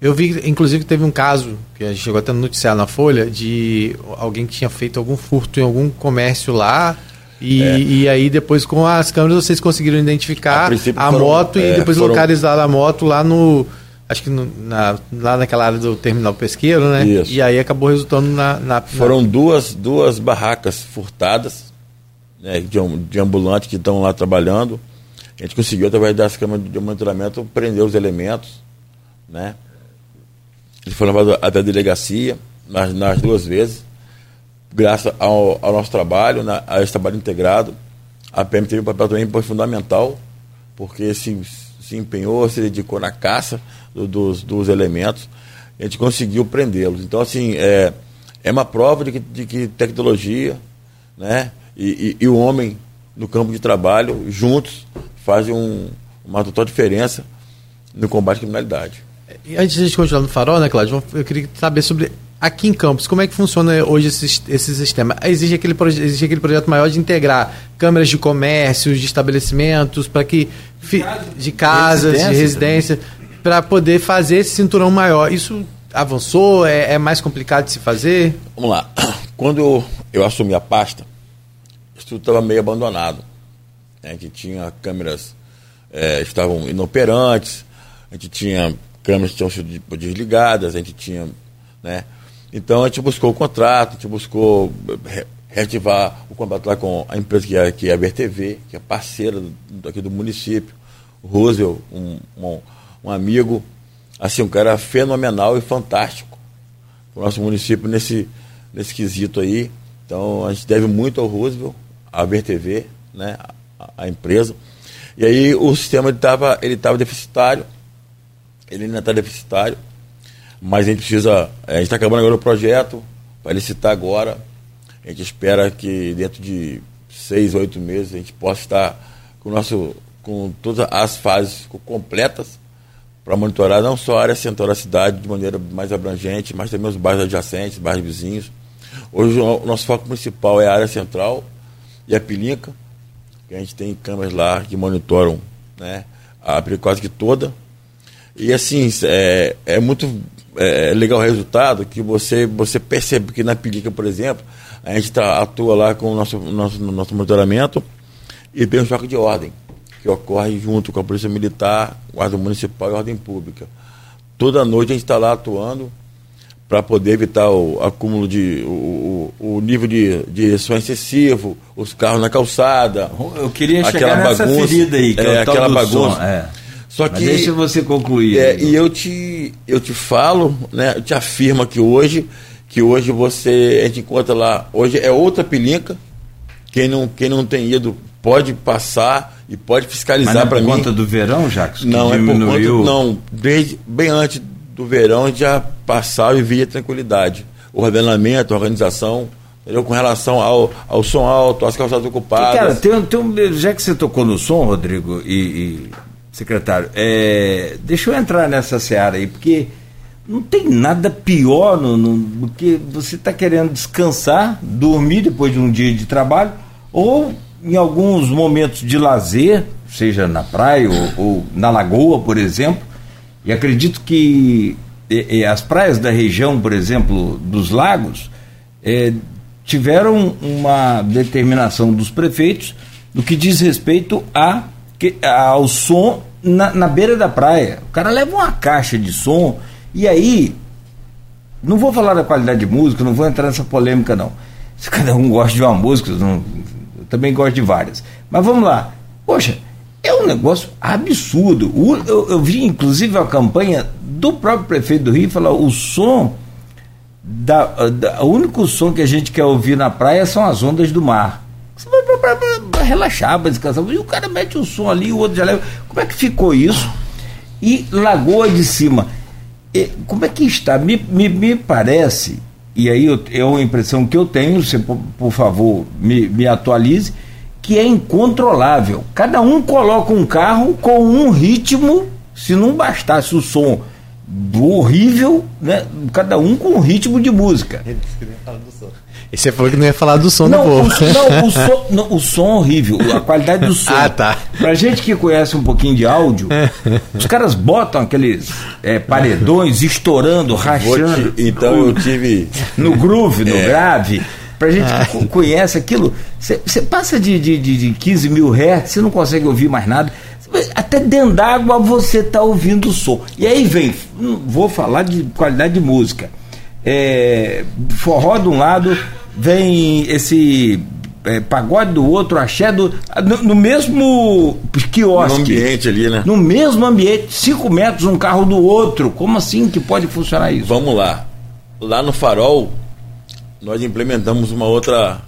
[0.00, 2.86] eu vi, inclusive, que teve um caso, que a gente chegou até no noticiário na
[2.86, 6.94] Folha, de alguém que tinha feito algum furto em algum comércio lá.
[7.40, 7.78] E, é.
[7.78, 11.76] e aí, depois, com as câmeras, vocês conseguiram identificar a, a foram, moto é, e
[11.78, 12.10] depois foram...
[12.10, 13.66] localizar a moto lá no
[14.08, 17.06] acho que na, lá naquela área do terminal pesqueiro, né?
[17.06, 17.32] Isso.
[17.32, 18.58] E aí acabou resultando na.
[18.60, 19.28] na Foram na...
[19.28, 21.72] duas, duas barracas furtadas
[22.40, 24.78] né, de, de ambulantes que estão lá trabalhando.
[25.38, 28.62] A gente conseguiu, através das câmeras de monitoramento, prender os elementos.
[29.28, 29.54] Né?
[30.84, 32.38] Eles foram levados até a delegacia,
[32.68, 33.84] nas, nas duas vezes.
[34.72, 37.74] Graças ao, ao nosso trabalho, na, a esse trabalho integrado,
[38.32, 40.18] a PM teve um papel também fundamental,
[40.76, 41.40] porque se,
[41.86, 43.60] se empenhou, se dedicou na caça
[43.94, 45.28] do, dos, dos elementos,
[45.78, 47.02] a gente conseguiu prendê-los.
[47.02, 47.92] Então, assim, é,
[48.42, 50.56] é uma prova de que, de que tecnologia
[51.16, 52.76] né, e, e, e, o homem
[53.16, 54.86] no campo de trabalho, juntos,
[55.24, 55.88] fazem um,
[56.24, 57.24] uma total diferença
[57.94, 59.04] no combate à criminalidade.
[59.44, 62.10] E antes de a gente continuar no farol, né, Cláudio, eu queria saber sobre
[62.46, 65.16] aqui em Campos, como é que funciona hoje esse, esse sistema?
[65.24, 70.48] Existe aquele, existe aquele projeto maior de integrar câmeras de comércio, de estabelecimentos, para que.
[71.36, 73.00] de casas, residência de residência
[73.42, 75.32] para poder fazer esse cinturão maior.
[75.32, 76.66] Isso avançou?
[76.66, 78.38] É, é, mais complicado de se fazer?
[78.54, 78.90] Vamos lá.
[79.36, 81.06] Quando eu, eu assumi a pasta,
[81.96, 83.24] isso tudo estava meio abandonado.
[84.02, 85.34] A gente tinha câmeras
[85.92, 87.64] é, estavam inoperantes,
[88.10, 91.28] a gente tinha câmeras que tinham sido desligadas, a gente tinha.
[91.82, 92.04] Né?
[92.54, 94.72] Então a gente buscou o contrato, a gente buscou
[95.48, 98.78] reativar o contrato lá com a empresa que é, que é a BRTV, que é
[98.78, 100.74] parceira do, aqui do município,
[101.22, 102.60] o Roosevelt, um, um
[103.04, 103.62] um amigo,
[104.18, 106.38] assim, um cara fenomenal e fantástico
[107.12, 108.26] para o nosso município nesse,
[108.72, 109.70] nesse quesito aí.
[110.06, 111.74] Então a gente deve muito ao Roosevelt,
[112.10, 113.36] à BRTV, né,
[113.78, 114.56] a, a empresa.
[115.18, 117.64] E aí o sistema estava ele tava deficitário,
[118.70, 119.76] ele ainda está deficitário,
[120.66, 121.50] mas a gente precisa.
[121.66, 123.04] A gente está acabando agora o projeto,
[123.44, 124.38] vai licitar agora.
[125.04, 129.94] A gente espera que dentro de seis, oito meses a gente possa estar com, nosso,
[130.22, 132.58] com todas as fases completas
[133.22, 136.88] para monitorar não só a área central da cidade de maneira mais abrangente, mas também
[136.88, 138.50] os bairros adjacentes, bairros vizinhos.
[139.12, 141.44] Hoje o nosso foco principal é a área central
[142.08, 142.72] e a Pilinca,
[143.48, 145.38] que a gente tem câmeras lá que monitoram
[145.78, 146.06] né,
[146.40, 147.52] a quase que toda.
[148.34, 150.06] E assim, é, é muito
[150.56, 154.44] é, legal o resultado que você, você percebe que na Pilinca, por exemplo,
[154.82, 157.82] a gente tá, atua lá com o nosso, nosso, nosso monitoramento
[158.54, 159.52] e tem um choque de ordem
[160.02, 163.66] que ocorre junto com a Polícia Militar, Guarda Municipal e Ordem Pública.
[164.36, 165.90] Toda noite a gente está lá atuando
[166.68, 168.62] para poder evitar o acúmulo de.
[168.66, 173.10] o, o, nível de, de som excessivo, os carros na calçada.
[173.36, 176.16] Eu queria chegar aquela nessa bagunça, ferida aí, que é, é aquela bagunça.
[176.16, 176.48] Som, é.
[176.94, 178.38] Só que, Mas deixa você concluir.
[178.38, 182.28] É, e eu te, eu te falo, né, eu te afirmo que hoje,
[182.68, 185.96] que hoje você, a gente encontra lá, hoje é outra pilinca,
[186.70, 190.66] quem não, quem não tem ido pode passar e pode fiscalizar para mim.
[190.66, 191.82] Por conta do verão, Jacques?
[191.82, 192.52] Não, diminuiu...
[192.52, 194.40] é por conta, não, desde bem antes
[194.76, 197.44] do verão já passava e via tranquilidade.
[197.72, 199.28] O ordenamento, a organização,
[199.62, 199.82] entendeu?
[199.82, 202.54] com relação ao, ao som alto, às calçadas ocupadas.
[202.54, 205.90] Cara, tem, tem um, já que você tocou no som, Rodrigo e, e
[206.34, 209.68] secretário, é, deixa eu entrar nessa seara aí, porque
[210.26, 215.60] não tem nada pior no, no, do que você está querendo descansar, dormir depois de
[215.60, 216.50] um dia de trabalho,
[216.92, 217.32] ou
[217.62, 222.82] em alguns momentos de lazer, seja na praia ou, ou na lagoa, por exemplo,
[223.44, 224.76] e acredito que
[225.08, 228.28] e, e as praias da região, por exemplo, dos lagos,
[228.82, 229.12] é,
[229.64, 232.74] tiveram uma determinação dos prefeitos
[233.14, 234.64] no que diz respeito a,
[234.98, 237.80] que, ao som na, na beira da praia.
[237.88, 239.58] O cara leva uma caixa de som
[239.94, 240.54] e aí.
[241.62, 244.32] Não vou falar da qualidade de música, não vou entrar nessa polêmica, não.
[244.76, 246.42] Se cada um gosta de uma música, não,
[246.98, 248.04] eu também gosto de várias.
[248.30, 248.92] Mas vamos lá.
[249.24, 249.56] Poxa,
[250.02, 251.72] é um negócio absurdo.
[251.74, 256.36] O, eu, eu, vi, inclusive, a campanha do próprio prefeito do Rio falar: o som.
[257.26, 260.92] Da, da, o único som que a gente quer ouvir na praia são as ondas
[260.92, 261.42] do mar.
[261.74, 262.36] Você vai pra,
[262.84, 263.84] relaxar, pra descansar.
[263.88, 265.62] E o cara mete o som ali, o outro já leva.
[265.88, 266.88] Como é que ficou isso?
[267.60, 269.08] E Lagoa de Cima.
[269.72, 270.78] E, como é que está?
[270.78, 272.38] Me, me, me parece,
[272.76, 276.46] e aí eu, é uma impressão que eu tenho, você, por, por favor, me, me
[276.46, 277.12] atualize
[277.64, 279.02] que é incontrolável.
[279.14, 283.80] Cada um coloca um carro com um ritmo, se não bastasse o som
[284.54, 285.86] horrível, né?
[286.12, 287.82] Cada um com um ritmo de música.
[289.34, 291.04] E você falou que não ia falar do som não, do povo.
[291.04, 293.92] O, não, o som, não, o som horrível, a qualidade do som.
[293.92, 294.38] Ah, tá.
[294.58, 296.48] Pra gente que conhece um pouquinho de áudio,
[297.12, 298.48] os caras botam aqueles
[298.82, 301.32] é, paredões estourando, rachando.
[301.32, 302.48] Te, então eu tive.
[302.78, 303.62] No groove, no é.
[303.62, 304.22] grave.
[304.56, 305.26] Pra gente que ah.
[305.28, 309.86] conhece aquilo, você passa de, de, de 15 mil hertz, você não consegue ouvir mais
[309.86, 310.12] nada.
[310.74, 313.20] Até dentro d'água você está ouvindo o som.
[313.36, 313.92] E aí vem,
[314.46, 316.30] vou falar de qualidade de música.
[316.86, 317.64] É,
[317.96, 318.96] forró de um lado,
[319.36, 320.80] vem esse
[321.24, 322.92] é, pagode do outro, axé do.
[323.24, 324.58] No, no, mesmo
[324.92, 325.38] quiosque.
[325.38, 326.22] No ambiente ali, né?
[326.26, 329.10] No mesmo ambiente, cinco metros um carro do outro.
[329.10, 330.66] Como assim que pode funcionar isso?
[330.66, 331.26] Vamos lá.
[331.80, 332.72] Lá no farol,
[333.60, 335.20] nós implementamos uma outra,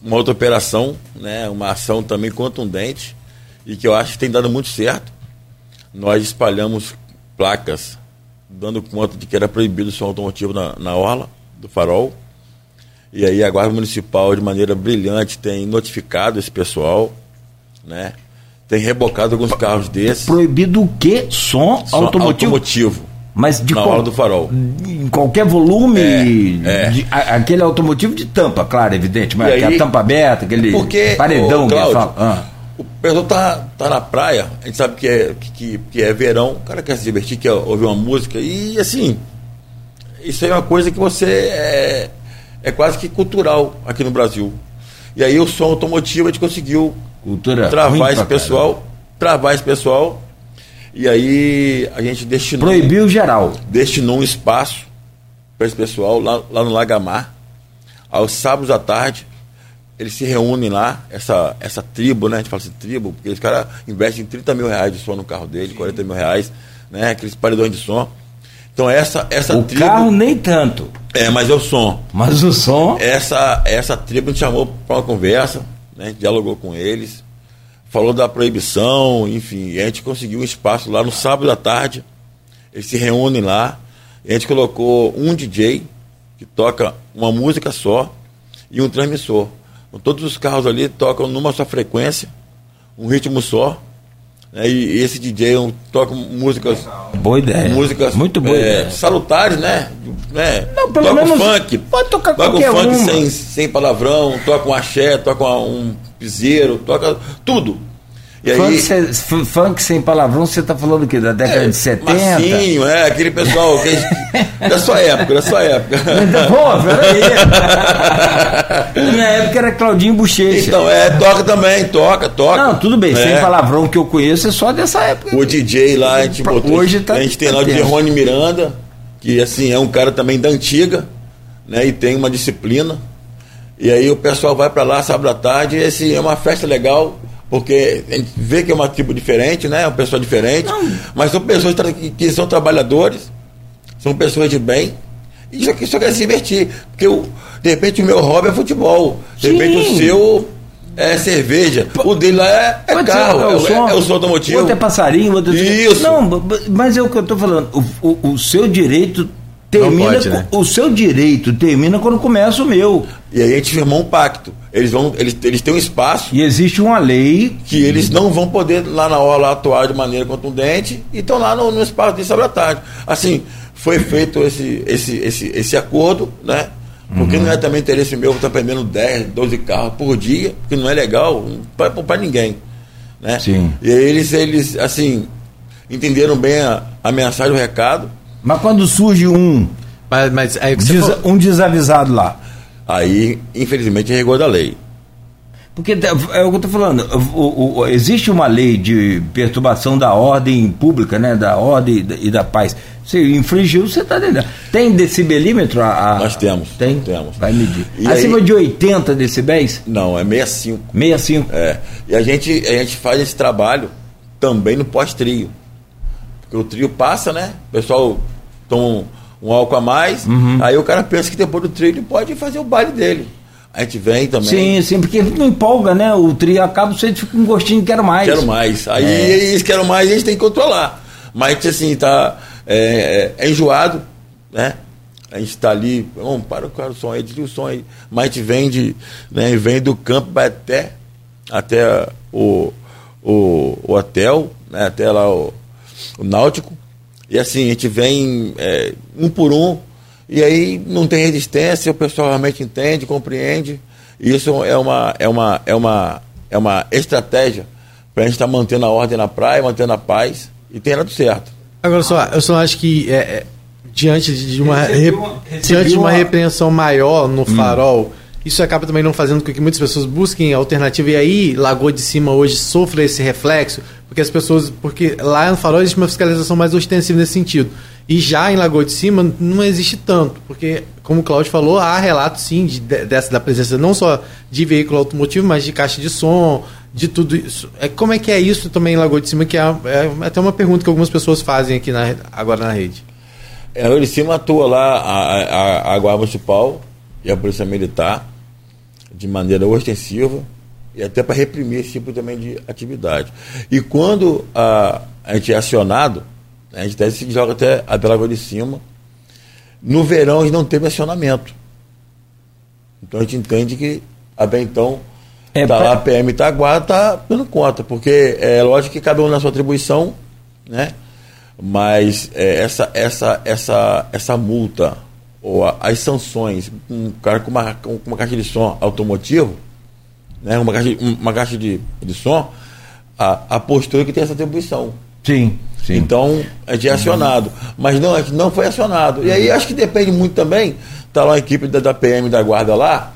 [0.00, 3.16] uma outra operação, né, uma ação também contundente
[3.66, 5.12] e que eu acho que tem dado muito certo.
[5.92, 6.94] Nós espalhamos
[7.36, 7.98] placas
[8.48, 11.28] dando conta de que era proibido o som automotivo na, na orla
[11.58, 12.14] do farol.
[13.16, 17.10] E aí a Guarda Municipal, de maneira brilhante, tem notificado esse pessoal,
[17.82, 18.12] né?
[18.68, 20.26] Tem rebocado alguns carros desses.
[20.26, 21.26] Proibido o quê?
[21.30, 22.56] Som, som automotivo?
[22.56, 23.02] automotivo.
[23.34, 24.50] Mas de na qual, hora do farol.
[24.86, 26.90] Em qualquer volume, é, é.
[26.90, 31.14] De, a, aquele automotivo de tampa, claro, evidente, mas aí, a tampa aberta, aquele porque,
[31.16, 32.14] paredão ô, Cláudio, que fala.
[32.18, 32.44] Ah.
[32.76, 36.52] O pessoal tá, tá na praia, a gente sabe que é, que, que é verão,
[36.52, 39.16] o cara quer se divertir, quer ouvir uma música, e assim,
[40.22, 42.10] isso aí é uma coisa que você é,
[42.66, 44.52] é quase que cultural aqui no Brasil.
[45.14, 46.92] E aí o som automotivo a gente conseguiu
[47.22, 48.90] Cultura travar esse pessoal, caramba.
[49.20, 50.20] travar esse pessoal
[50.92, 52.66] e aí a gente destinou.
[52.66, 53.52] Proibiu geral.
[53.68, 54.84] Destinou um espaço
[55.56, 57.32] para esse pessoal lá, lá no Lagamar.
[58.10, 59.26] Aos sábados à tarde,
[59.96, 62.36] eles se reúnem lá, essa, essa tribo, né?
[62.36, 65.24] A gente fala assim, tribo, porque os caras investem 30 mil reais de som no
[65.24, 65.76] carro dele, Sim.
[65.76, 66.50] 40 mil reais,
[66.90, 67.10] né?
[67.10, 68.08] Aqueles paredões de som.
[68.76, 69.86] Então essa, essa o tribo.
[69.86, 70.90] Carro nem tanto.
[71.14, 72.02] É, mas é o som.
[72.12, 72.98] Mas o som.
[73.00, 75.60] Essa, essa tribo gente chamou para uma conversa,
[75.96, 76.04] né?
[76.04, 77.24] A gente dialogou com eles
[77.96, 82.04] falou da proibição, enfim, a gente conseguiu um espaço lá no sábado à tarde.
[82.70, 83.80] Eles se reúnem lá.
[84.28, 85.82] a gente colocou um DJ
[86.36, 88.14] que toca uma música só
[88.70, 89.48] e um transmissor.
[89.88, 92.28] Então, todos os carros ali tocam numa só frequência,
[92.98, 93.80] um ritmo só.
[94.56, 94.68] Né?
[94.70, 96.88] E esse DJ toca músicas.
[97.16, 97.68] Boa ideia.
[97.68, 98.90] Músicas muito boa é, ideia.
[98.90, 99.92] salutares, né?
[100.32, 100.66] né?
[100.74, 101.78] Não, pelo toca menos funk.
[101.78, 103.12] Pode tocar toca qualquer um funk uma.
[103.12, 107.78] sem, sem palavrão, toca um axé, toca um piseiro, toca tudo.
[108.46, 109.12] E funk, aí, cê,
[109.44, 111.18] funk sem palavrão, você está falando o quê?
[111.18, 112.14] Da década é, de 70?
[112.14, 113.90] Massinho, é, aquele pessoal que,
[114.68, 115.98] da sua época, da sua época.
[116.46, 117.20] Pô, peraí.
[119.04, 120.68] Na minha época era Claudinho Bochecha.
[120.68, 122.64] Então, é, toca também, toca, toca.
[122.64, 123.16] Não, tudo bem, é.
[123.16, 125.36] sem palavrão que eu conheço é só dessa época.
[125.36, 126.76] O DJ lá, a gente botou.
[126.76, 128.76] Hoje tá, a gente tem tá lá o Rony Miranda,
[129.20, 131.04] que assim, é um cara também da antiga,
[131.66, 131.84] né?
[131.84, 132.96] E tem uma disciplina.
[133.76, 136.64] E aí o pessoal vai para lá sábado à tarde, e esse é uma festa
[136.64, 137.18] legal
[137.48, 139.82] porque a gente vê que é uma tribo diferente, né?
[139.82, 140.92] É uma pessoa diferente, Não.
[141.14, 141.74] mas são pessoas
[142.16, 143.30] que são trabalhadores,
[143.98, 144.94] são pessoas de bem,
[145.52, 146.68] e só, que só quer se divertir.
[146.90, 147.24] Porque o,
[147.62, 149.56] de repente o meu hobby é futebol, de Sim.
[149.56, 150.48] repente o seu
[150.96, 154.14] é cerveja, o dele lá é, é carro, é, o som, é, é o som
[154.14, 154.58] automotivo.
[154.58, 155.60] Outro é passarinho, outro é...
[155.60, 156.02] Isso.
[156.02, 157.68] Não, mas é o que eu estou falando,
[158.00, 159.28] o, o, o seu direito
[159.70, 160.46] termina pode, né?
[160.50, 163.06] o seu direito termina quando começa o meu.
[163.32, 164.52] E aí a gente firmou um pacto.
[164.72, 166.34] Eles vão, eles, eles têm um espaço.
[166.34, 170.24] E existe uma lei que eles não vão poder lá na hora atuar de maneira
[170.24, 172.80] contundente e estão lá no, no espaço de sábado à tarde.
[173.06, 173.42] Assim,
[173.74, 176.68] foi feito esse, esse, esse, esse acordo, né?
[177.14, 177.44] Porque uhum.
[177.44, 180.94] não é também interesse meu estar prendendo 10, 12 carros por dia, porque não é
[180.94, 181.44] legal
[181.76, 182.56] para ninguém.
[183.20, 183.38] Né?
[183.38, 183.72] Sim.
[183.80, 185.26] E eles, eles, assim,
[185.88, 188.10] entenderam bem a, a mensagem, o recado
[188.46, 189.66] mas quando surge um.
[190.08, 192.38] Mas, mas Des, um desavisado lá.
[192.86, 194.76] Aí, infelizmente, é rigor da lei.
[195.74, 200.14] Porque é o que eu estou falando, o, o, existe uma lei de perturbação da
[200.14, 201.34] ordem pública, né?
[201.34, 202.76] Da ordem e da paz.
[203.04, 204.44] Se infringiu, você está dentro.
[204.70, 205.82] Tem decibelímetro?
[205.82, 206.68] A, a, Nós temos.
[206.78, 207.00] Tem?
[207.00, 207.36] Temos.
[207.36, 207.84] Vai medir.
[207.98, 209.82] E Acima aí, de 80 decibéis?
[209.84, 210.80] Não, é 65.
[210.92, 211.50] 65.
[211.52, 211.80] É.
[212.08, 213.90] E a gente, a gente faz esse trabalho
[214.38, 215.50] também no pós-trio.
[216.42, 217.52] Porque o trio passa, né?
[217.68, 218.20] O pessoal
[218.68, 219.04] toma um,
[219.42, 220.58] um álcool a mais, uhum.
[220.60, 223.28] aí o cara pensa que depois do trio ele pode fazer o baile dele.
[223.72, 224.48] A gente vem também.
[224.48, 226.14] Sim, sim, porque não empolga, né?
[226.14, 228.26] O trio acaba, você fica com um gostinho de quero mais.
[228.26, 228.88] Quero mais.
[228.88, 229.48] Aí é.
[229.50, 231.04] eles querem mais, a gente tem que controlar.
[231.34, 234.00] Mas assim, tá é, é, é enjoado,
[234.50, 234.74] né?
[235.30, 237.84] A gente está ali, vamos, para o cara o som aí, desliga o som aí.
[238.10, 238.96] Mas a gente vem, de,
[239.30, 240.92] né, vem do campo vai até,
[241.50, 242.72] até o,
[243.22, 245.52] o, o hotel, né, até lá o,
[246.16, 246.72] o Náutico.
[247.28, 249.78] E assim, a gente vem é, um por um,
[250.28, 253.80] e aí não tem resistência, o pessoal realmente entende, compreende.
[254.18, 257.66] Isso é uma, é uma, é uma, é uma estratégia
[258.14, 260.96] para a gente estar tá mantendo a ordem na praia, mantendo a paz e tem
[260.96, 261.52] dado certo.
[261.82, 263.46] Agora só, eu só acho que é, é,
[263.92, 267.56] diante de uma, uma diante de uma repreensão maior no hum.
[268.46, 272.00] Isso acaba também não fazendo com que muitas pessoas busquem alternativa e aí Lagoa de
[272.00, 276.54] Cima hoje sofra esse reflexo, porque as pessoas, porque lá no farol existe uma fiscalização
[276.54, 277.68] mais ostensiva nesse sentido.
[278.08, 281.98] E já em Lagoa de Cima não existe tanto, porque, como o Claudio falou, há
[281.98, 286.08] relatos sim de, dessa, da presença não só de veículo automotivo, mas de caixa de
[286.08, 287.68] som, de tudo isso.
[287.80, 290.40] É, como é que é isso também em Lagoa de Cima, que é, é até
[290.40, 293.02] uma pergunta que algumas pessoas fazem aqui na, agora na rede.
[293.74, 296.80] É, Lagoa de Cima atua lá a, a, a Guarda Municipal
[297.24, 298.35] e a Polícia Militar
[299.16, 300.42] de maneira ostensiva
[300.94, 303.32] e até para reprimir esse tipo também de atividade.
[303.70, 306.22] E quando a, a gente é acionado,
[306.72, 308.80] a gente até se joga até a Lagoa de Cima.
[309.82, 311.54] No verão a gente não teve acionamento.
[313.02, 314.02] Então a gente entende que
[314.36, 315.00] até então
[315.54, 319.28] é, tá lá a PM Itaguá tá dando conta, porque é lógico que cada um
[319.28, 320.14] na sua atribuição,
[320.68, 320.92] né?
[321.60, 324.98] Mas é, essa, essa, essa, essa multa
[325.42, 329.56] ou as sanções, um cara com uma, com uma caixa de som automotivo,
[330.42, 330.58] né?
[330.58, 332.52] uma caixa, uma caixa de, de som,
[333.18, 334.92] a, a postura que tem essa atribuição.
[335.22, 335.58] Sim.
[335.84, 335.98] Sim.
[335.98, 337.52] Então, a gente é acionado.
[337.78, 339.24] Mas não, a gente não foi acionado.
[339.24, 340.74] E aí acho que depende muito também,
[341.12, 343.12] tá lá a equipe da, da PM da guarda lá,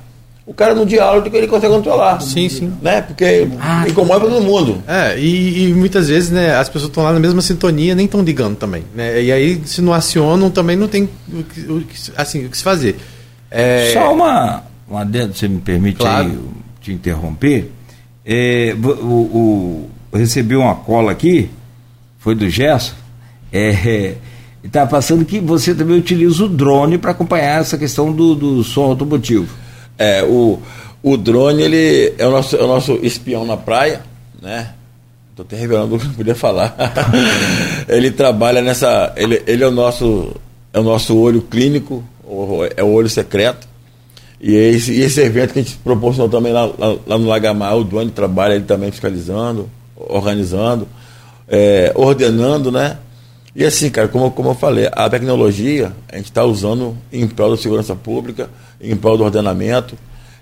[0.50, 2.20] o cara no diálogo que ele consegue controlar.
[2.20, 2.72] Sim, sim.
[2.82, 3.02] Né?
[3.02, 4.82] Porque ah, incomoda todo mundo.
[4.84, 8.20] É, e, e, muitas vezes, né, as pessoas estão lá na mesma sintonia, nem estão
[8.20, 8.82] ligando também.
[8.92, 9.22] Né?
[9.22, 12.56] E aí, se não acionam, também não tem o que, o que assim, o que
[12.56, 12.96] se fazer.
[13.48, 13.92] É...
[13.92, 16.26] Só uma, uma dentro, você me permite claro.
[16.26, 16.38] aí,
[16.80, 17.70] te interromper.
[18.26, 21.48] É, o, o, recebi uma cola aqui
[22.18, 22.94] foi do Gerson,
[23.52, 24.16] é,
[24.64, 28.82] está passando que você também utiliza o drone para acompanhar essa questão do, do som
[28.82, 29.69] automotivo.
[30.00, 30.58] É, o,
[31.02, 34.00] o drone ele é o, nosso, é o nosso espião na praia,
[34.40, 34.72] né?
[35.30, 36.74] Estou até revelando o que eu podia falar.
[37.86, 39.12] ele trabalha nessa.
[39.16, 40.34] Ele, ele é o nosso
[40.72, 42.02] é o nosso olho clínico,
[42.76, 43.68] é o olho secreto.
[44.40, 47.76] E esse, e esse evento que a gente proporcionou também lá, lá, lá no Lagamar,
[47.76, 50.88] o drone trabalha ele também fiscalizando, organizando
[51.50, 52.96] é, ordenando, né?
[53.54, 57.50] E assim, cara, como, como eu falei, a tecnologia a gente está usando em prol
[57.50, 58.48] da segurança pública,
[58.80, 59.96] em prol do ordenamento,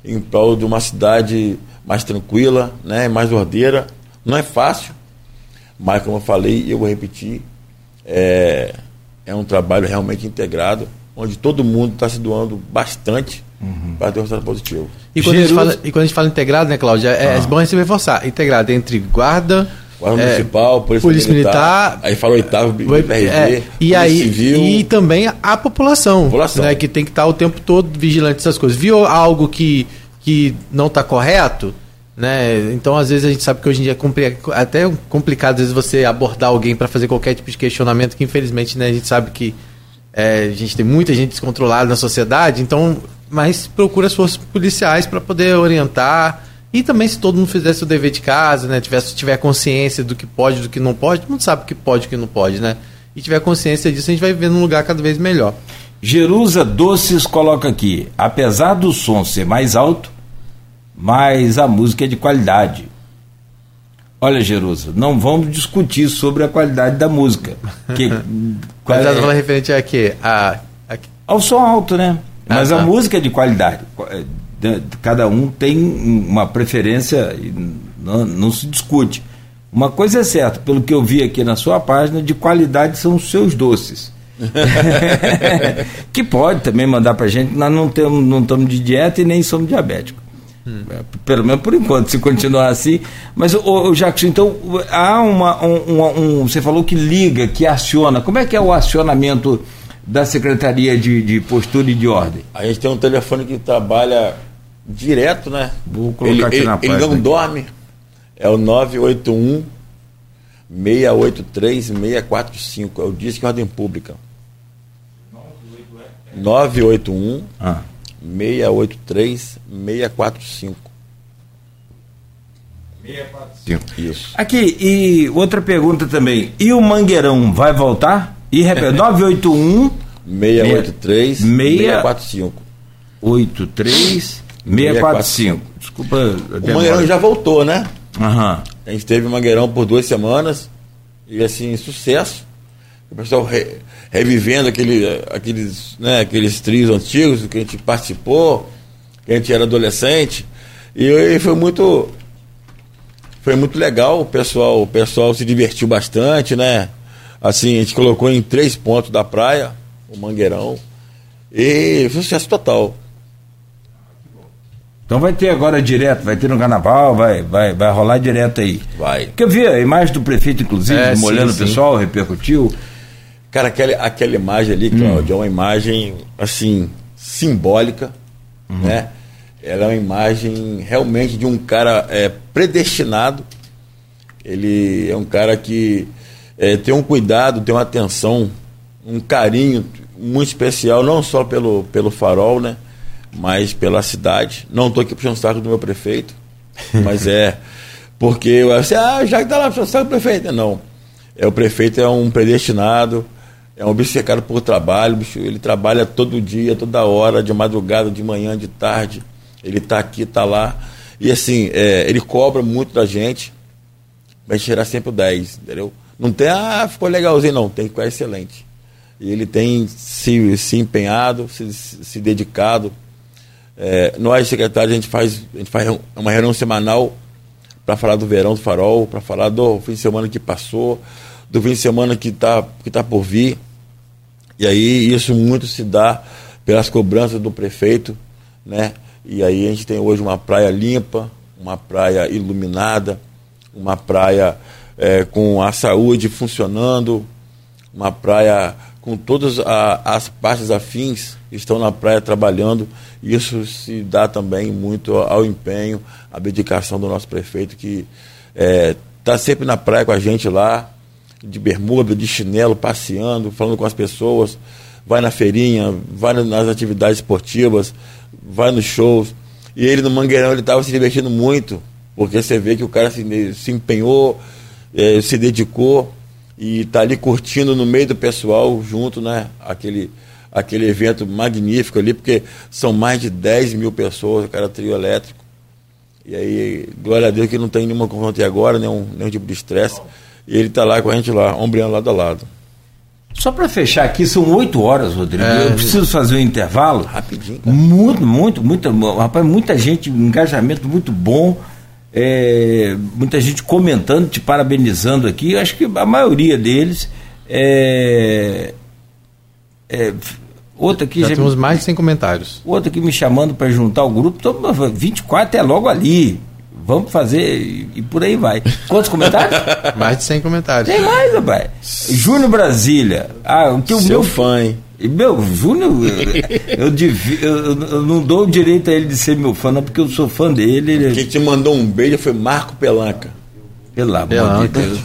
[0.04, 3.86] em prol de uma cidade mais tranquila, né, mais ordeira.
[4.24, 4.94] Não é fácil,
[5.78, 7.40] mas como eu falei, eu vou repetir,
[8.04, 8.74] é,
[9.24, 10.86] é um trabalho realmente integrado,
[11.16, 13.96] onde todo mundo está se doando bastante uhum.
[13.98, 14.88] para ter um resultado positivo.
[15.14, 17.38] E quando, a gente fala, e quando a gente fala integrado, né, Cláudia, é, ah.
[17.38, 19.68] é bom a gente reforçar, integrado entre guarda
[20.00, 24.64] Guarda é, Municipal, Polícia, Polícia Militar, militar, aí fala oitavo, BRG, é, e aí Civil.
[24.64, 26.64] E também a população, população.
[26.64, 28.78] Né, que tem que estar o tempo todo vigilante dessas coisas.
[28.78, 29.86] Viu algo que,
[30.20, 31.74] que não está correto,
[32.16, 32.72] né?
[32.72, 35.72] Então, às vezes, a gente sabe que hoje em dia é até complicado, às vezes,
[35.72, 39.32] você abordar alguém para fazer qualquer tipo de questionamento, que infelizmente né, a gente sabe
[39.32, 39.52] que
[40.12, 45.06] é, a gente tem muita gente descontrolada na sociedade, então, mas procura as forças policiais
[45.06, 48.80] para poder orientar e também se todo mundo fizesse o dever de casa, né?
[48.80, 51.74] Tivesse, tiver consciência do que pode, do que não pode, todo mundo sabe o que
[51.74, 52.76] pode e o que não pode, né?
[53.16, 55.54] E tiver consciência disso, a gente vai viver num lugar cada vez melhor.
[56.00, 60.10] Jerusa Doces coloca aqui, apesar do som ser mais alto,
[60.94, 62.86] mas a música é de qualidade.
[64.20, 67.56] Olha, Jerusa, não vamos discutir sobre a qualidade da música.
[67.96, 68.10] Que,
[68.84, 70.14] qualidade é, referente a quê?
[70.22, 70.58] A,
[70.88, 70.98] a...
[71.26, 72.18] Ao som alto, né?
[72.46, 72.82] Mas ah, tá.
[72.82, 73.80] a música é de qualidade
[75.00, 77.52] cada um tem uma preferência e
[77.98, 79.22] não, não, se discute.
[79.72, 83.16] Uma coisa é certa, pelo que eu vi aqui na sua página, de qualidade são
[83.16, 84.12] os seus doces.
[86.12, 89.42] que pode também mandar para gente, nós não temos, não estamos de dieta e nem
[89.42, 90.28] somos diabéticos.
[90.68, 90.82] Hum.
[91.24, 93.00] Pelo menos por enquanto, se continuar assim.
[93.34, 94.54] Mas, o, o Jacques, então,
[94.90, 95.64] há uma.
[95.64, 98.20] Um, um, um, você falou que liga, que aciona.
[98.20, 99.62] Como é que é o acionamento
[100.06, 102.42] da Secretaria de, de Postura e de Ordem?
[102.52, 104.34] A gente tem um telefone que trabalha
[104.88, 105.70] direto, né?
[105.86, 107.20] Vou colocar ele, aqui ele, na Ele não aqui.
[107.20, 107.66] dorme.
[108.36, 109.64] É o 981
[110.70, 113.02] 683 645.
[113.02, 114.14] É o Disque Ordem Pública.
[116.36, 117.82] 981 Ah.
[118.22, 120.76] 683 645.
[123.96, 124.30] Isso.
[124.34, 126.52] Aqui, e outra pergunta também.
[126.58, 128.36] E o Mangueirão vai voltar?
[128.52, 129.90] E repete, 981
[130.26, 132.62] 683 Meia- 645.
[133.22, 135.60] 83 645.
[135.78, 136.16] Desculpa.
[136.16, 136.74] O.
[136.74, 137.86] Mangueirão já voltou, né?
[138.20, 138.62] Aham.
[138.86, 140.68] A gente teve o Mangueirão por duas semanas
[141.26, 142.46] e assim, sucesso.
[143.10, 143.76] O pessoal re-
[144.10, 148.68] revivendo aquele, aqueles, né, aqueles trios antigos que a gente participou,
[149.24, 150.44] que a gente era adolescente.
[150.94, 152.08] E, e foi muito.
[153.42, 156.90] Foi muito legal, o pessoal, o pessoal se divertiu bastante, né?
[157.40, 159.70] Assim, a gente colocou em três pontos da praia,
[160.08, 160.78] o Mangueirão.
[161.50, 162.94] E foi sucesso total.
[165.08, 168.78] Então vai ter agora direto, vai ter no carnaval, vai, vai, vai rolar direto aí.
[168.98, 169.24] Vai.
[169.24, 171.64] Porque eu vi a imagem do prefeito, inclusive, É, molhando sim, o sim.
[171.64, 172.70] pessoal, repercutiu.
[173.50, 178.12] Cara, aquela, aquela imagem ali, Cláudio, é uma imagem, assim, simbólica,
[178.68, 179.08] né?
[179.62, 183.42] Ela é uma imagem realmente de um cara é, predestinado.
[184.44, 186.06] Ele é um cara que
[186.58, 188.50] é, tem um cuidado, tem uma atenção,
[189.06, 189.86] um carinho
[190.18, 192.76] muito especial, não só pelo, pelo farol, né?
[193.36, 194.66] Mas pela cidade.
[194.70, 196.34] Não estou aqui puxando o saco do meu prefeito,
[197.04, 197.58] mas é
[198.18, 200.52] porque eu assim, ah, já que está lá puxando o saco do prefeito.
[200.52, 200.80] Não.
[201.36, 203.24] É, o prefeito é um predestinado,
[203.76, 208.22] é um obcecado por trabalho, bicho, ele trabalha todo dia, toda hora, de madrugada, de
[208.24, 209.22] manhã, de tarde.
[209.62, 210.76] Ele está aqui, está lá.
[211.20, 213.52] E assim, é, ele cobra muito da gente,
[214.46, 215.92] vai tirar sempre o 10, entendeu?
[216.18, 218.66] Não tem, ah, ficou legalzinho, não, tem que ficar excelente.
[219.20, 222.92] E ele tem se, se empenhado, se, se dedicado.
[223.80, 227.14] É, nós, secretários, a gente faz, a gente faz uma reunião semanal
[227.86, 231.00] para falar do verão do farol, para falar do fim de semana que passou,
[231.48, 233.56] do fim de semana que está que tá por vir.
[234.58, 236.22] E aí isso muito se dá
[236.64, 238.18] pelas cobranças do prefeito,
[238.66, 238.94] né?
[239.24, 243.20] E aí a gente tem hoje uma praia limpa, uma praia iluminada,
[243.72, 244.56] uma praia
[244.96, 247.24] é, com a saúde funcionando,
[247.94, 248.74] uma praia
[249.08, 252.86] com todas a- as partes afins estão na praia trabalhando.
[253.22, 255.98] Isso se dá também muito ao empenho,
[256.30, 258.04] à dedicação do nosso prefeito, que
[259.18, 260.90] está sempre na praia com a gente lá,
[261.42, 264.58] de bermuda, de chinelo, passeando, falando com as pessoas,
[265.06, 267.94] vai na feirinha, vai nas atividades esportivas,
[268.42, 269.34] vai nos shows.
[269.74, 271.82] E ele no Mangueirão ele estava se divertindo muito,
[272.14, 274.38] porque você vê que o cara se, se empenhou,
[274.94, 276.12] eh, se dedicou
[276.58, 279.46] e está ali curtindo no meio do pessoal, junto, né?
[279.60, 280.10] Aquele,
[280.50, 285.44] aquele evento magnífico ali, porque são mais de 10 mil pessoas, o cara trio elétrico.
[286.26, 289.52] E aí, glória a Deus que não tem nenhuma confronto agora, nenhum, nenhum tipo de
[289.52, 290.00] estresse.
[290.46, 292.46] E ele está lá com a gente lá, ombreando lado a lado.
[293.34, 295.44] Só para fechar aqui, são oito horas, Rodrigo.
[295.44, 295.66] É.
[295.68, 297.04] eu preciso fazer um intervalo.
[297.04, 297.74] Rapidinho, cara.
[297.74, 301.56] Muito, muito, muita, rapaz, muita gente, um engajamento muito bom.
[302.12, 305.52] É, muita gente comentando, te parabenizando aqui.
[305.52, 307.08] Eu acho que a maioria deles
[307.48, 308.74] é,
[309.88, 310.12] é,
[310.76, 312.62] outra aqui Já já temos me- mais de 100 comentários.
[312.64, 314.38] outra aqui me chamando para juntar o grupo.
[314.38, 316.40] Então, 24 é logo ali.
[316.86, 318.62] Vamos fazer e, e por aí vai.
[318.88, 319.60] Quantos comentários?
[319.98, 320.88] Mais de 100 comentários.
[320.94, 321.68] Tem mais, rapaz.
[322.08, 323.28] Júnior Brasília.
[323.44, 324.78] Ah, o que o Seu meu fã, hein?
[325.00, 325.92] E, Meu, Júnior,
[326.76, 329.82] eu, eu, eu- eu não dou o direito a ele de ser meu fã, não,
[329.82, 330.92] porque eu sou fã dele.
[330.92, 333.28] Ele, Quem te mandou um beijo foi Marco Pelanca.
[333.94, 334.80] pelo amor de Pelanca.
[334.80, 334.98] Deus.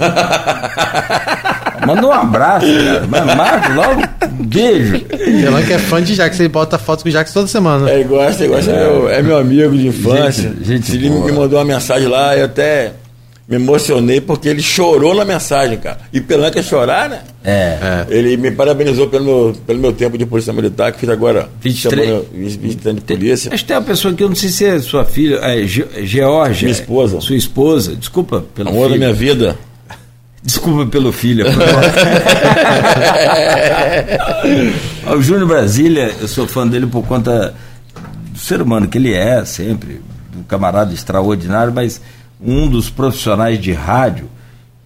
[1.85, 3.05] Manda um abraço, cara.
[3.09, 4.01] Mas Marco, logo,
[4.39, 4.99] um beijo.
[5.01, 7.89] Pelanca é fã de Jax, ele bota foto com o Jax toda semana.
[7.89, 10.53] É, ele gosta, ele gosta, é, meu, é meu amigo de infância.
[10.61, 12.93] Gente- gente ele me mandou uma mensagem lá, eu até
[13.47, 15.99] me emocionei porque ele chorou na mensagem, cara.
[16.13, 17.21] E Pelanca é chorar, né?
[17.43, 18.05] É.
[18.09, 22.07] Ele me parabenizou pelo meu, pelo meu tempo de polícia militar, que fiz agora 23.
[22.07, 23.53] semana- 23 anos de polícia.
[23.53, 25.85] Acho que tem uma pessoa que eu não sei se é sua filha, é Ge-
[26.03, 26.67] Georgia.
[26.69, 27.19] Minha esposa.
[27.19, 27.95] Sua esposa.
[27.97, 28.99] Desculpa pelo Amor da filho.
[28.99, 29.57] minha vida.
[30.41, 31.45] Desculpa pelo filho.
[35.15, 37.53] o Júnior Brasília, eu sou fã dele por conta
[38.31, 40.01] do ser humano que ele é, sempre,
[40.37, 42.01] um camarada extraordinário, mas
[42.43, 44.29] um dos profissionais de rádio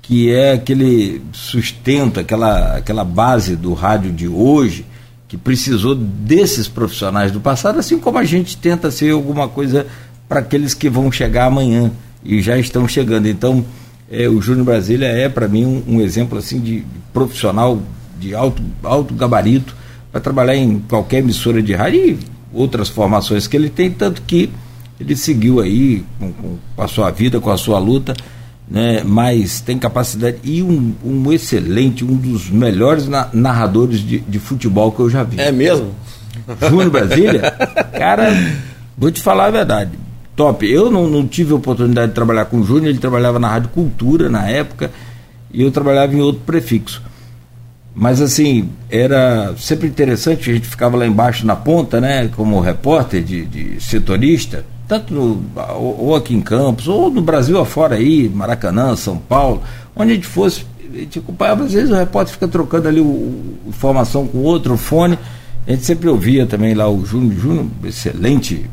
[0.07, 4.85] que é aquele sustento, aquela, aquela base do rádio de hoje,
[5.27, 9.85] que precisou desses profissionais do passado, assim como a gente tenta ser alguma coisa
[10.29, 11.91] para aqueles que vão chegar amanhã
[12.23, 13.27] e já estão chegando.
[13.27, 13.65] Então,
[14.09, 17.81] é, o Júnior Brasília é, para mim, um, um, exemplo assim de profissional
[18.17, 19.75] de alto, alto gabarito
[20.09, 22.19] para trabalhar em qualquer emissora de rádio e
[22.53, 24.49] outras formações que ele tem, tanto que
[24.99, 28.15] ele seguiu aí com, com a sua vida, com a sua luta,
[28.69, 34.39] né, mas tem capacidade e um, um excelente, um dos melhores na, narradores de, de,
[34.39, 35.39] futebol que eu já vi.
[35.39, 35.91] É mesmo?
[36.69, 37.41] Júnior Brasília?
[37.97, 38.29] Cara,
[38.97, 39.91] vou te falar a verdade.
[40.35, 40.69] Top.
[40.69, 43.69] Eu não, não tive a oportunidade de trabalhar com o Júnior, ele trabalhava na Rádio
[43.69, 44.91] Cultura na época,
[45.51, 47.01] e eu trabalhava em outro prefixo.
[47.95, 53.23] Mas assim, era sempre interessante, a gente ficava lá embaixo na ponta, né, como repórter
[53.23, 55.43] de, de setorista, tanto no,
[55.75, 59.61] ou aqui em Campos, ou no Brasil afora aí, Maracanã, São Paulo,
[59.95, 63.05] onde a gente fosse, a gente acompanhava, às vezes o repórter fica trocando ali o,
[63.05, 65.19] o informação com outro fone,
[65.67, 68.69] a gente sempre ouvia também lá o Júnior, Júnior, excelente,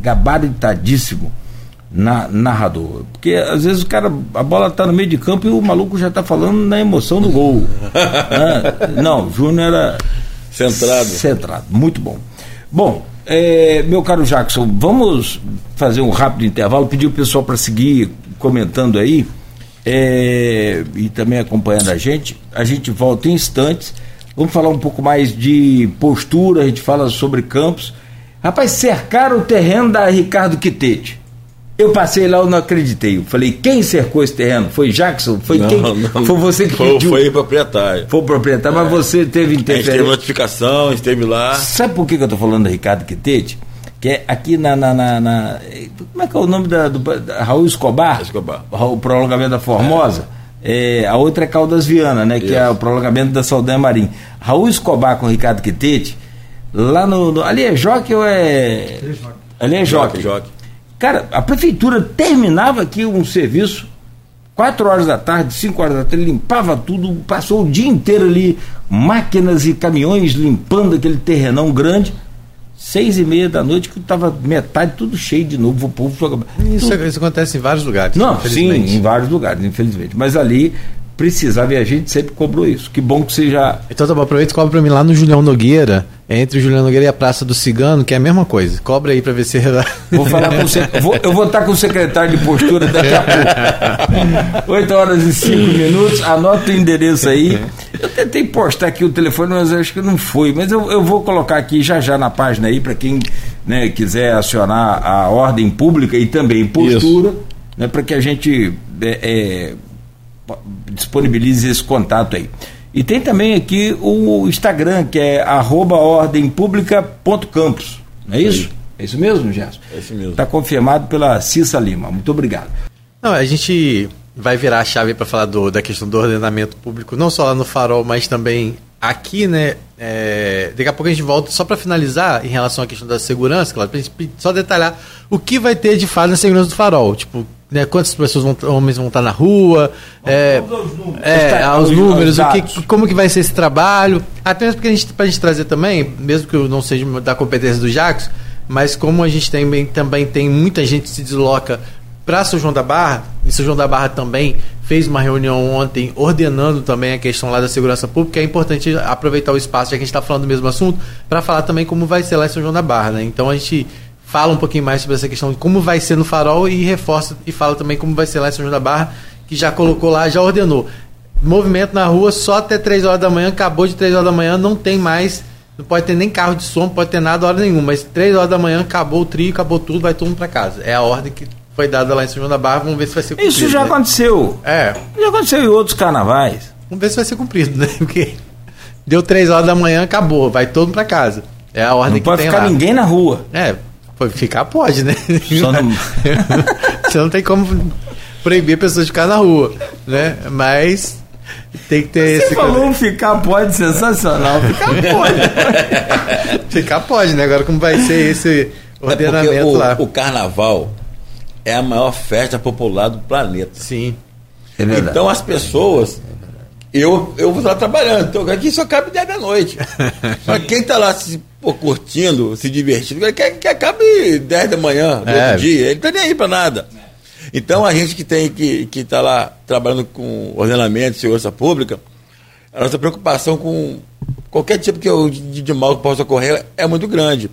[0.00, 1.30] gabaritadíssimo
[1.90, 3.04] na, narrador.
[3.12, 5.98] Porque às vezes o cara, a bola está no meio de campo e o maluco
[5.98, 7.64] já está falando na emoção do gol.
[7.92, 9.02] né?
[9.02, 9.98] Não, Júnior era.
[10.50, 11.04] Centrado.
[11.04, 12.16] Centrado, muito bom.
[12.72, 15.40] Bom, é, meu caro Jackson, vamos
[15.74, 19.26] fazer um rápido intervalo, pedir o pessoal para seguir comentando aí
[19.84, 22.40] é, e também acompanhando a gente.
[22.54, 23.94] A gente volta em instantes.
[24.36, 27.94] Vamos falar um pouco mais de postura, a gente fala sobre campos.
[28.42, 31.20] Rapaz, cercaram o terreno da Ricardo Quitete.
[31.78, 33.18] Eu passei lá, eu não acreditei.
[33.18, 34.70] Eu falei, quem cercou esse terreno?
[34.70, 35.38] Foi Jackson?
[35.40, 35.80] Foi não, quem?
[35.82, 37.10] Não, foi você que foi, pediu?
[37.10, 38.06] Foi o proprietário.
[38.08, 38.82] Foi o proprietário, é.
[38.82, 39.92] mas você teve interferência.
[39.92, 41.54] A gente teve notificação, esteve lá.
[41.56, 43.58] Sabe por que, que eu estou falando da Ricardo Quitete?
[44.00, 45.58] Que é aqui na, na, na, na,
[46.12, 48.22] Como é que é o nome da, do, da Raul Escobar?
[48.22, 48.64] Escobar.
[48.70, 50.28] O prolongamento da Formosa.
[50.62, 51.02] É.
[51.02, 52.40] é a outra é Caldas Viana, né?
[52.40, 54.08] Que é o prolongamento da Saldanha Marim.
[54.40, 56.16] Raul Escobar com Ricardo Quitete,
[56.72, 57.42] lá no, no.
[57.42, 58.98] ali é Joque ou é.
[59.60, 60.22] Ali é Joque.
[60.22, 60.55] Joque.
[60.98, 63.86] Cara, a prefeitura terminava aqui um serviço,
[64.54, 68.58] 4 horas da tarde, 5 horas da tarde, limpava tudo, passou o dia inteiro ali,
[68.88, 72.14] máquinas e caminhões limpando aquele terrenão grande.
[72.78, 76.46] Seis e meia da noite que estava metade tudo cheio de novo, o povo jogava.
[76.58, 78.16] Isso, isso acontece em vários lugares.
[78.16, 80.14] Não, sim, em vários lugares, infelizmente.
[80.14, 80.74] Mas ali
[81.16, 82.90] precisava e a gente sempre cobrou isso.
[82.90, 83.80] Que bom que você já.
[83.90, 86.82] Então tá bom, aproveita e cobra para mim lá no Julião Nogueira, entre o Julião
[86.82, 88.80] Nogueira e a Praça do Cigano, que é a mesma coisa.
[88.82, 89.58] Cobra aí para ver se.
[90.10, 93.22] Vou falar com o vou, Eu vou estar com o secretário de postura daqui a
[93.22, 94.72] pouco.
[94.72, 97.58] 8 horas e 5 minutos, anota o endereço aí.
[97.98, 100.52] Eu tentei postar aqui o telefone, mas acho que não foi.
[100.52, 103.20] Mas eu, eu vou colocar aqui já já na página aí, para quem
[103.66, 107.32] né, quiser acionar a ordem pública e também postura,
[107.76, 108.74] né, para que a gente.
[109.00, 109.74] É, é,
[110.92, 112.48] disponibilize esse contato aí.
[112.94, 118.00] E tem também aqui o Instagram, que é ordempublica.campos.
[118.26, 118.70] Não é isso?
[118.98, 119.80] É isso mesmo, Gerson?
[119.94, 120.30] É isso mesmo.
[120.30, 122.10] Está confirmado pela Cissa Lima.
[122.10, 122.70] Muito obrigado.
[123.20, 127.16] Não, a gente vai virar a chave para falar do, da questão do ordenamento público,
[127.16, 129.76] não só lá no Farol, mas também aqui, né?
[129.98, 133.18] É, daqui a pouco a gente volta só para finalizar em relação à questão da
[133.18, 134.98] segurança, claro, pra gente só detalhar
[135.30, 137.16] o que vai ter de fato na segurança do Farol.
[137.16, 139.90] Tipo, né, quantas pessoas vão, homens vão estar na rua,
[140.24, 140.62] é,
[141.22, 145.06] é, aos números, o que, como que vai ser esse trabalho, apenas porque a gente,
[145.12, 148.30] pra gente trazer também, mesmo que eu não seja da competência do Jacques,
[148.68, 151.80] mas como a gente tem, também tem muita gente que se desloca
[152.24, 156.12] para São João da Barra, e São João da Barra também fez uma reunião ontem
[156.14, 160.02] ordenando também a questão lá da segurança pública, é importante aproveitar o espaço, já que
[160.02, 160.98] a gente está falando do mesmo assunto,
[161.28, 163.22] para falar também como vai ser lá em São João da Barra, né?
[163.24, 163.86] Então a gente
[164.36, 167.34] fala um pouquinho mais sobre essa questão de como vai ser no farol e reforça
[167.46, 169.14] e fala também como vai ser lá em São João da Barra,
[169.48, 170.86] que já colocou lá, já ordenou.
[171.42, 174.58] Movimento na rua só até 3 horas da manhã, acabou de 3 horas da manhã,
[174.58, 175.42] não tem mais,
[175.78, 178.36] não pode ter nem carro de som, não pode ter nada hora nenhuma, mas 3
[178.36, 180.82] horas da manhã acabou o trio, acabou tudo, vai todo mundo para casa.
[180.84, 183.14] É a ordem que foi dada lá em São João da Barra, vamos ver se
[183.14, 183.48] vai ser cumprido.
[183.50, 183.86] Isso já né?
[183.86, 184.60] aconteceu.
[184.64, 184.96] É.
[185.18, 186.74] Já aconteceu em outros carnavais.
[186.90, 187.88] Vamos ver se vai ser cumprido, né?
[187.96, 188.34] Porque
[189.06, 191.42] deu 3 horas da manhã, acabou, vai todo mundo para casa.
[191.72, 192.68] É a ordem não que pode tem ficar lá.
[192.68, 193.46] ninguém na rua.
[193.50, 193.76] É,
[194.30, 195.14] Ficar pode, né?
[195.60, 195.90] Só não...
[197.04, 197.92] Você não tem como
[198.42, 199.74] proibir pessoas de ficar na rua,
[200.06, 200.36] né?
[200.50, 201.18] Mas
[201.88, 202.54] tem que ter Você esse.
[202.54, 204.60] falou um ficar pode, sensacional.
[204.60, 206.60] Ficar pode.
[206.70, 207.44] ficar pode, né?
[207.44, 209.96] Agora como vai ser esse ordenamento é o, lá?
[209.98, 210.90] O carnaval
[211.64, 213.72] é a maior festa popular do planeta.
[213.74, 214.16] Sim.
[214.78, 214.82] É.
[214.82, 216.20] Então as pessoas.
[216.92, 219.76] Eu, eu vou estar trabalhando, então aqui só cabe 10 da noite.
[220.46, 225.20] Mas quem está lá se pô, curtindo, se divertindo, quer que acabe 10 da manhã
[225.22, 225.46] do É.
[225.50, 226.88] outro dia, ele tá nem aí para nada.
[227.52, 231.98] Então a gente que tem que que está lá trabalhando com ordenamento, segurança pública,
[232.72, 233.98] a nossa preocupação com
[234.50, 237.50] qualquer tipo que eu, de, de mal que possa ocorrer é muito grande.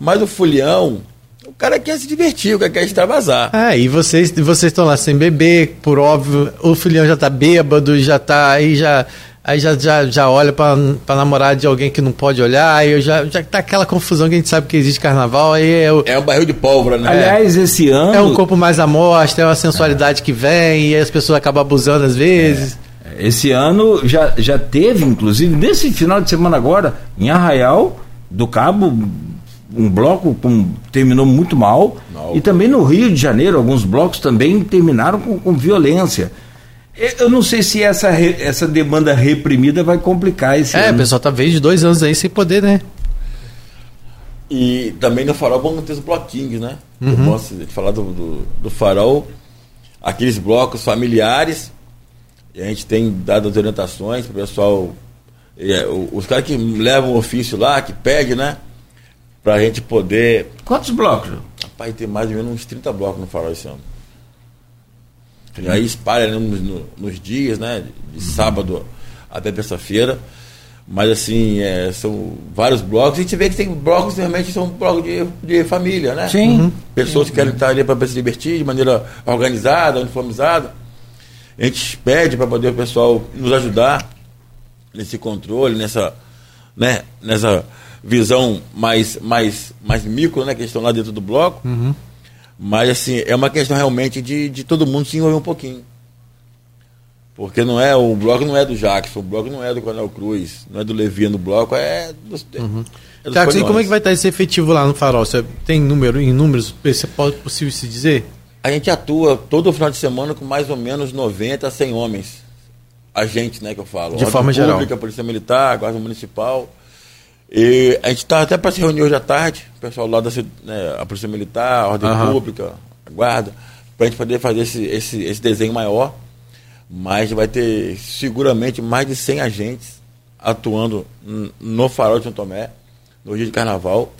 [0.00, 1.00] Mas o fulião,
[1.46, 3.50] o cara quer se divertir, o cara quer extravasar.
[3.52, 7.96] Ah, e vocês vocês estão lá sem beber, por óbvio, o filhão já tá bêbado,
[8.00, 9.06] já tá aí já
[9.44, 10.74] aí já, já, já olha pra,
[11.06, 14.26] pra namorada de alguém que não pode olhar, aí eu já, já tá aquela confusão
[14.28, 16.96] que a gente sabe que existe carnaval, aí é, o- É um barril de pólvora,
[16.98, 17.08] né?
[17.10, 18.14] Aliás, esse ano.
[18.14, 21.36] é um corpo mais à mostra, é uma sensualidade que vem, e aí as pessoas
[21.36, 22.78] acabam abusando às vezes.
[23.18, 28.92] Esse ano já, já teve, inclusive, nesse final de semana agora, em Arraial do Cabo,
[29.76, 31.96] um bloco com- terminou muito mal.
[32.12, 32.32] Mal.
[32.34, 36.32] E também no Rio de Janeiro, alguns blocos também terminaram com, com violência.
[36.96, 40.98] Eu não sei se essa, re- essa demanda reprimida vai complicar esse É, o ano.
[40.98, 42.80] pessoal tá desde dois anos aí sem poder, né?
[44.50, 46.78] E também no farol vamos ter os bloquinhos, né?
[47.00, 47.10] Uhum.
[47.10, 49.26] Eu posso falar do, do, do farol,
[50.00, 51.72] aqueles blocos familiares,
[52.54, 54.94] e a gente tem dado as orientações para o pessoal,
[55.58, 58.58] é, os caras que levam o ofício lá, que pedem, né?
[59.42, 60.52] Para a gente poder.
[60.64, 61.30] Quantos blocos?
[61.62, 63.80] Rapaz, tem mais ou menos uns 30 blocos no farol esse ano.
[65.68, 67.82] Aí espalha né, nos, no- nos dias, né?
[68.14, 68.84] De sábado
[69.30, 70.18] até terça-feira.
[70.86, 73.18] Mas assim, é, são vários blocos.
[73.18, 76.28] A gente vê que tem blocos que realmente são blocos de, de família, né?
[76.28, 76.72] Sim.
[76.94, 80.74] Pessoas que querem estar ali para se divertir de maneira organizada, uniformizada.
[81.58, 84.10] A gente pede para poder o pessoal nos ajudar
[84.92, 86.12] nesse controle, nessa,
[86.76, 87.64] né, nessa
[88.02, 91.66] visão mais, mais, mais micro, né, que estão lá dentro do bloco.
[92.58, 95.84] Mas assim, é uma questão realmente de, de todo mundo se envolver um pouquinho.
[97.34, 100.08] Porque não é, o bloco não é do Jackson, o bloco não é do Coronel
[100.08, 102.60] Cruz, não é do Levi no bloco, é dos, é
[103.24, 105.24] dos Tiago, e como é que vai estar esse efetivo lá no farol?
[105.24, 106.72] Você tem número em números?
[106.84, 108.24] Você pode possível se dizer?
[108.62, 112.44] A gente atua todo final de semana com mais ou menos 90 a 100 homens.
[113.12, 114.10] A gente, né, que eu falo.
[114.10, 114.72] De Ordem forma geral.
[114.72, 116.68] Pública, Polícia Militar, Guarda Municipal.
[117.50, 120.30] E a gente está até para se reunir hoje à tarde, o pessoal lá da
[120.62, 122.32] né, a Polícia Militar, a Ordem Aham.
[122.32, 122.74] Pública,
[123.06, 123.52] a Guarda,
[123.96, 126.14] para a gente poder fazer esse, esse, esse desenho maior.
[126.90, 130.02] Mas vai ter seguramente mais de 100 agentes
[130.38, 131.06] atuando
[131.58, 132.70] no Farol de São Tomé,
[133.24, 134.12] no dia de carnaval.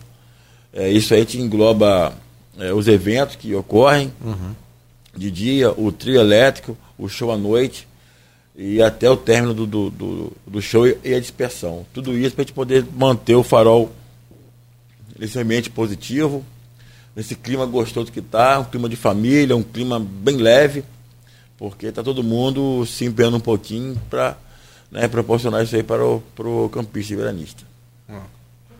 [0.73, 2.15] É, isso aí te engloba
[2.59, 4.13] é, os eventos que ocorrem
[5.15, 7.87] de dia, o trio elétrico, o show à noite
[8.57, 11.85] e até o término do, do, do, do show e e a dispersão.
[11.93, 13.93] Tudo isso para a gente poder manter o farol
[15.19, 16.45] nesse ambiente positivo,
[17.15, 20.85] nesse clima gostoso que está, um clima de família, um clima bem leve,
[21.57, 24.37] porque está todo mundo se empenhando um pouquinho para
[24.91, 27.75] né, proporcionar isso aí para o pro campista e veranista.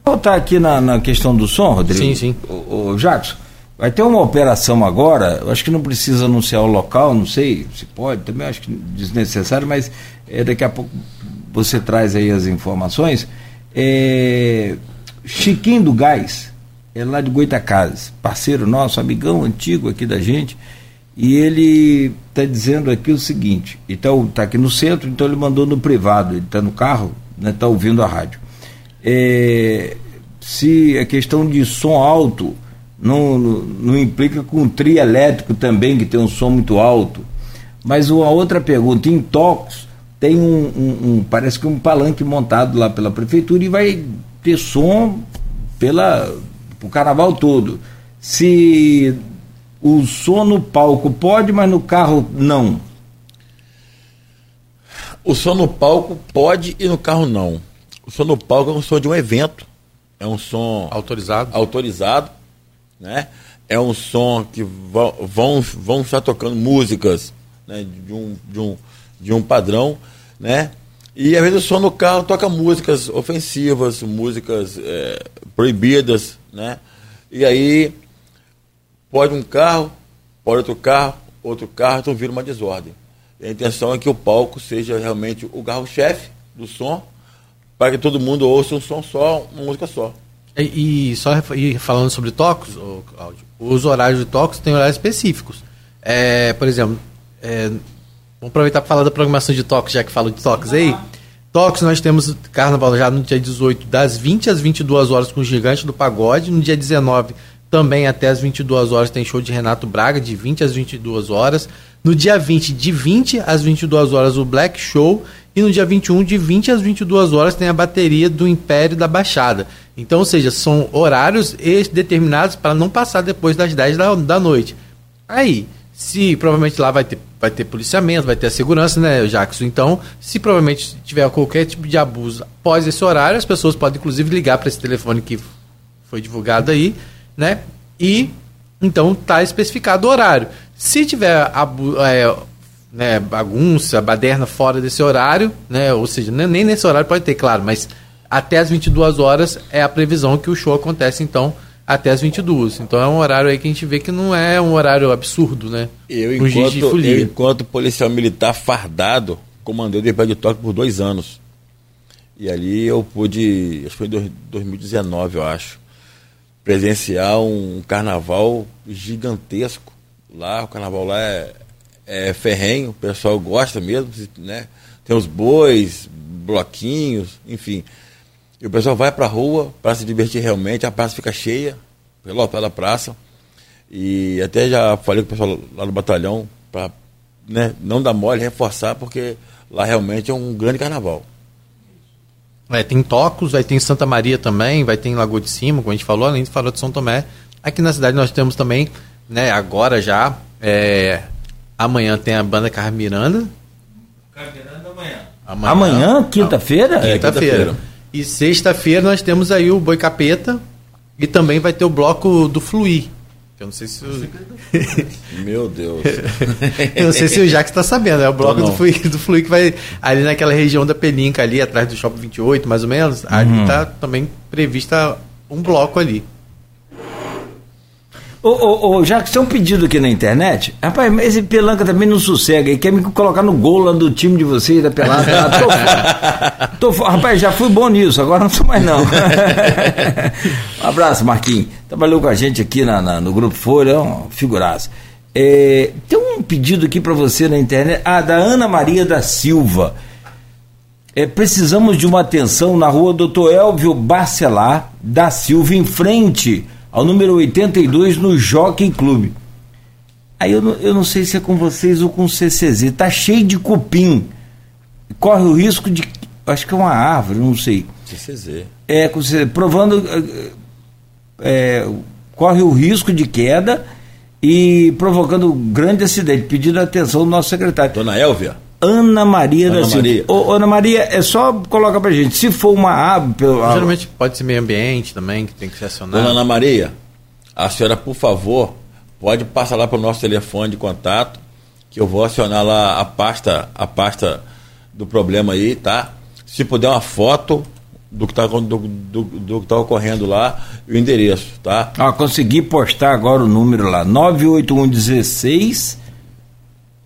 [0.05, 1.99] Voltar aqui na, na questão do som, Rodrigo.
[1.99, 2.37] Sim, sim.
[2.47, 3.37] O, o Jackson,
[3.77, 7.67] vai ter uma operação agora, eu acho que não precisa anunciar o local, não sei
[7.75, 9.91] se pode, também acho que desnecessário, mas
[10.29, 10.91] é, daqui a pouco
[11.53, 13.27] você traz aí as informações.
[13.75, 14.77] É,
[15.25, 16.53] Chiquinho do Gás,
[16.95, 20.57] é lá de Goitacazes, parceiro nosso, amigão antigo aqui da gente,
[21.17, 25.79] e ele está dizendo aqui o seguinte, está aqui no centro, então ele mandou no
[25.79, 28.41] privado, ele está no carro, está né, tá ouvindo a rádio.
[29.03, 29.97] É,
[30.41, 32.55] se a questão de som alto
[32.99, 37.25] não, não, não implica com um trio elétrico também, que tem um som muito alto.
[37.85, 39.87] Mas uma outra pergunta, em Tocos
[40.19, 44.05] tem um, um- um- parece que um palanque montado lá pela prefeitura e vai
[44.43, 45.21] ter som
[45.79, 46.35] pela
[46.83, 47.79] o carnaval todo.
[48.21, 49.15] Se
[49.83, 52.81] o som no palco pode, mas no carro não.
[55.23, 57.61] O som no palco pode e no carro não.
[58.07, 59.67] O som no palco é um som de um evento,
[60.21, 61.51] é um som Autorizado?
[61.55, 62.31] autorizado,
[63.05, 63.29] né?
[63.69, 67.35] É um som que vão, vão, estar tocando músicas
[67.67, 67.85] né?
[67.85, 68.77] de, um, de, um,
[69.21, 69.99] de um padrão,
[70.41, 70.71] né?
[71.15, 75.23] E às vezes o som no carro toca músicas ofensivas, músicas eh,
[75.55, 76.81] proibidas, né?
[77.31, 77.95] E aí
[79.11, 79.93] pode um carro,
[80.43, 82.95] pode outro carro, outro carro, então vira uma desordem.
[83.41, 87.07] A intenção é que o palco seja realmente o carro-chefe do som,
[87.79, 90.13] para que todo mundo ouça um som só, uma música só.
[90.57, 95.63] E, e só e falando sobre Cláudio, os horários de tocos têm horários específicos.
[96.01, 96.99] É, por exemplo,
[97.43, 100.95] é, vamos aproveitar para falar da programação de tocos, já que falo de tocos aí.
[101.53, 105.45] Tocos, nós temos carnaval já no dia 18, das 20 às 22 horas com o
[105.45, 106.51] Gigante do Pagode.
[106.51, 107.35] No dia 19,
[107.71, 111.69] também até às 22 horas, tem show de Renato Braga, de 20 às 22 horas.
[112.03, 115.25] No dia 20, de 20 às 22 horas, o Black Show.
[115.55, 119.07] E no dia 21, de 20 às 22 horas, tem a bateria do Império da
[119.07, 119.67] Baixada.
[119.97, 121.55] Então, ou seja, são horários
[121.93, 124.75] determinados para não passar depois das 10 da, da noite.
[125.29, 129.63] Aí, Se provavelmente lá vai ter, vai ter policiamento, vai ter a segurança, né, Jackson?
[129.63, 134.29] Então, se provavelmente tiver qualquer tipo de abuso após esse horário, as pessoas podem inclusive
[134.35, 135.39] ligar para esse telefone que
[136.11, 136.97] foi divulgado aí,
[137.37, 137.61] né?
[137.99, 138.29] E
[138.83, 140.49] então tá especificado o horário.
[140.77, 142.37] Se tiver abu é,
[142.95, 145.93] né, bagunça, baderna fora desse horário, né?
[145.93, 147.89] Ou seja, nem nesse horário pode ter, claro, mas
[148.31, 151.53] até as 22 horas é a previsão que o show acontece, então,
[151.85, 152.79] até as 22.
[152.79, 155.69] Então é um horário aí que a gente vê que não é um horário absurdo,
[155.69, 155.89] né?
[156.09, 161.41] Eu, enquanto, eu, enquanto policial militar fardado, comandei o DP de Toque por dois anos.
[162.39, 165.81] E ali eu pude, acho que foi em 2019, eu acho,
[166.63, 169.93] presenciar um carnaval gigantesco.
[170.33, 171.53] Lá, o carnaval lá é,
[172.07, 174.69] é ferrenho, o pessoal gosta mesmo, né?
[175.05, 177.85] Tem os bois, bloquinhos, enfim.
[178.61, 181.77] E o pessoal vai para a rua para se divertir realmente, a praça fica cheia,
[182.25, 183.17] lotada a praça.
[183.91, 186.91] E até já falei com o pessoal lá no batalhão para
[187.47, 189.37] né, não dar mole, reforçar, porque
[189.71, 191.23] lá realmente é um grande carnaval.
[192.71, 195.83] É, tem Tocos, vai ter em Santa Maria também, vai ter em Lagoa de Cima,
[195.83, 197.25] como a gente falou, além de falar de São Tomé.
[197.63, 198.89] Aqui na cidade nós temos também,
[199.29, 201.23] né, agora já, é,
[201.79, 203.45] amanhã tem a banda Carmen Miranda.
[204.33, 205.19] Carmen Miranda amanhã.
[205.47, 206.97] Amanhã, amanhã quinta-feira?
[207.07, 207.67] É, quinta-feira.
[207.67, 210.61] Quinta e sexta-feira nós temos aí o Boi Capeta
[211.19, 213.07] e também vai ter o bloco do Fluir.
[213.59, 214.29] Eu não sei se o...
[215.43, 216.03] Meu Deus.
[216.95, 219.43] eu não sei se o Jax está sabendo, é o bloco do Fluir, do Fluir
[219.43, 223.25] que vai ali naquela região da Peninca, ali atrás do Shopping 28, mais ou menos.
[223.25, 223.31] Uhum.
[223.31, 225.19] Ali está também prevista
[225.51, 226.23] um bloco ali.
[228.45, 231.83] Ô, ô, ô, já que tem um pedido aqui na internet, rapaz, mas esse Pelanca
[231.83, 234.91] também não sossega e quer me colocar no gol lá do time de vocês, da
[234.91, 235.25] Pelada.
[236.79, 238.99] Tô, tô, rapaz, já fui bom nisso, agora não sou mais não.
[240.85, 241.69] um abraço, Marquinhos.
[241.89, 244.91] Trabalhou com a gente aqui na, na no Grupo Folha, é um figuraço.
[245.35, 249.95] É, tem um pedido aqui para você na internet, ah, da Ana Maria da Silva.
[251.17, 257.05] É, precisamos de uma atenção na rua Doutor Elvio Barcelar da Silva, em frente ao
[257.05, 259.33] número 82 no Jockey Clube.
[260.39, 262.93] Aí eu não, eu não sei se é com vocês ou com o CCZ.
[262.97, 264.29] Tá cheio de cupim.
[265.19, 266.05] Corre o risco de.
[266.47, 267.85] Acho que é uma árvore, não sei.
[268.07, 268.67] CCZ.
[268.87, 270.05] É, com CCZ, provando.
[271.41, 271.85] É,
[272.37, 273.85] corre o risco de queda
[274.41, 276.47] e provocando grande acidente.
[276.47, 277.93] Pedindo a atenção do nosso secretário.
[277.93, 278.57] Dona Elvia?
[278.85, 279.97] Ana Maria Ana da Silva.
[279.97, 280.25] Maria.
[280.29, 283.35] Ô, Ana Maria, é só colocar pra gente, se for uma ave...
[283.39, 286.23] Geralmente pode ser meio ambiente também, que tem que ser acionado.
[286.23, 286.93] Dona Ana Maria,
[287.55, 288.75] a senhora, por favor,
[289.21, 291.41] pode passar lá para o nosso telefone de contato,
[291.91, 294.43] que eu vou acionar lá a pasta, a pasta
[294.93, 296.13] do problema aí, tá?
[296.45, 297.65] Se puder uma foto
[298.11, 301.93] do que está do, do, do que tá ocorrendo lá e o endereço, tá?
[301.99, 305.99] Ah, consegui postar agora o número lá, 98116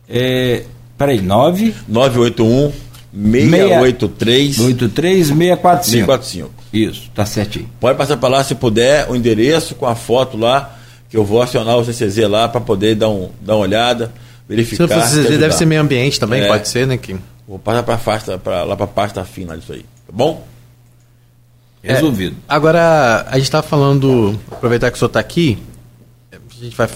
[0.09, 0.65] é,
[0.99, 1.75] Peraí, 9?
[1.87, 2.73] 981
[3.15, 6.51] 683 645.
[6.73, 7.69] Isso, tá certinho.
[7.81, 10.77] Pode passar para lá se puder, o endereço com a foto lá,
[11.09, 14.13] que eu vou acionar o CCZ lá para poder dar, um, dar uma olhada,
[14.49, 14.89] verificar.
[14.89, 17.19] Se o CCZ deve ser meio ambiente também, é, pode ser, né, Kim?
[17.47, 20.47] Vou passar para pasta, pra, lá para a pasta fina disso aí, tá bom?
[21.83, 22.37] É, Resolvido.
[22.37, 25.57] É, agora, a gente está falando, aproveitar que o senhor está aqui,
[26.33, 26.89] a gente vai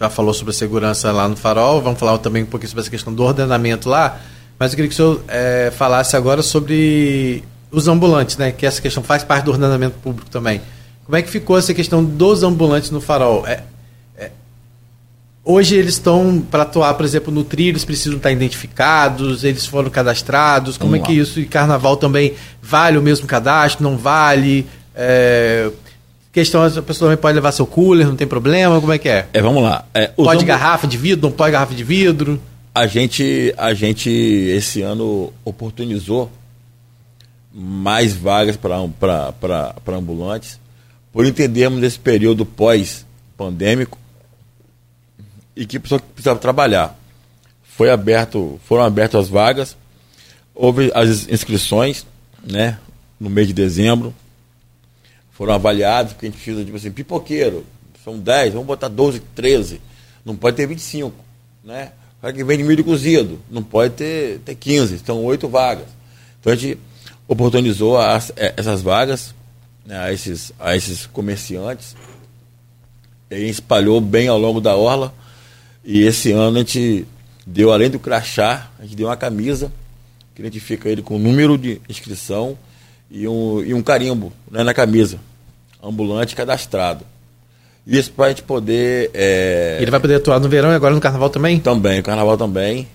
[0.00, 2.90] já falou sobre a segurança lá no farol, vamos falar também um pouquinho sobre essa
[2.90, 4.18] questão do ordenamento lá,
[4.58, 8.50] mas eu queria que o senhor é, falasse agora sobre os ambulantes, né?
[8.50, 10.60] Que essa questão faz parte do ordenamento público também.
[11.04, 13.46] Como é que ficou essa questão dos ambulantes no farol?
[13.46, 13.62] É,
[14.16, 14.30] é,
[15.44, 19.90] hoje eles estão, para atuar, por exemplo, no trilho, eles precisam estar identificados, eles foram
[19.90, 21.22] cadastrados, como Vamos é que lá.
[21.22, 24.66] isso, e carnaval também, vale o mesmo cadastro, não vale?
[24.94, 25.70] É,
[26.32, 29.26] Questão, a pessoa também pode levar seu cooler, não tem problema, como é que é?
[29.32, 29.84] É, vamos lá.
[29.92, 32.40] É, pode garrafa de vidro, não pode garrafa de vidro?
[32.72, 36.30] A gente, a gente esse ano oportunizou
[37.52, 40.60] mais vagas para ambulantes,
[41.12, 43.98] por entendermos esse período pós-pandêmico
[45.56, 46.96] e que a pessoa precisava trabalhar.
[47.64, 49.76] Foi aberto, foram abertas as vagas,
[50.54, 52.06] houve as inscrições
[52.48, 52.78] né,
[53.18, 54.14] no mês de dezembro,
[55.40, 57.64] foram avaliados, porque a gente precisa, tipo assim, pipoqueiro,
[58.04, 59.80] são 10, vamos botar 12, 13,
[60.22, 61.14] não pode ter 25,
[61.64, 61.92] né?
[62.20, 65.86] Cara que vende milho cozido, não pode ter, ter 15, são oito vagas.
[66.38, 66.78] Então a gente
[67.26, 69.34] oportunizou as, é, essas vagas
[69.86, 71.96] né, a, esses, a esses comerciantes,
[73.30, 75.10] e a gente espalhou bem ao longo da orla,
[75.82, 77.06] e esse ano a gente
[77.46, 79.72] deu, além do crachá, a gente deu uma camisa,
[80.34, 82.58] que identifica ele com o número de inscrição
[83.10, 85.18] e um, e um carimbo né, na camisa
[85.82, 87.04] ambulante cadastrado.
[87.86, 89.10] Isso para a gente poder.
[89.14, 89.78] É...
[89.80, 91.58] Ele vai poder atuar no verão e agora no carnaval também?
[91.58, 92.86] Também, o carnaval também.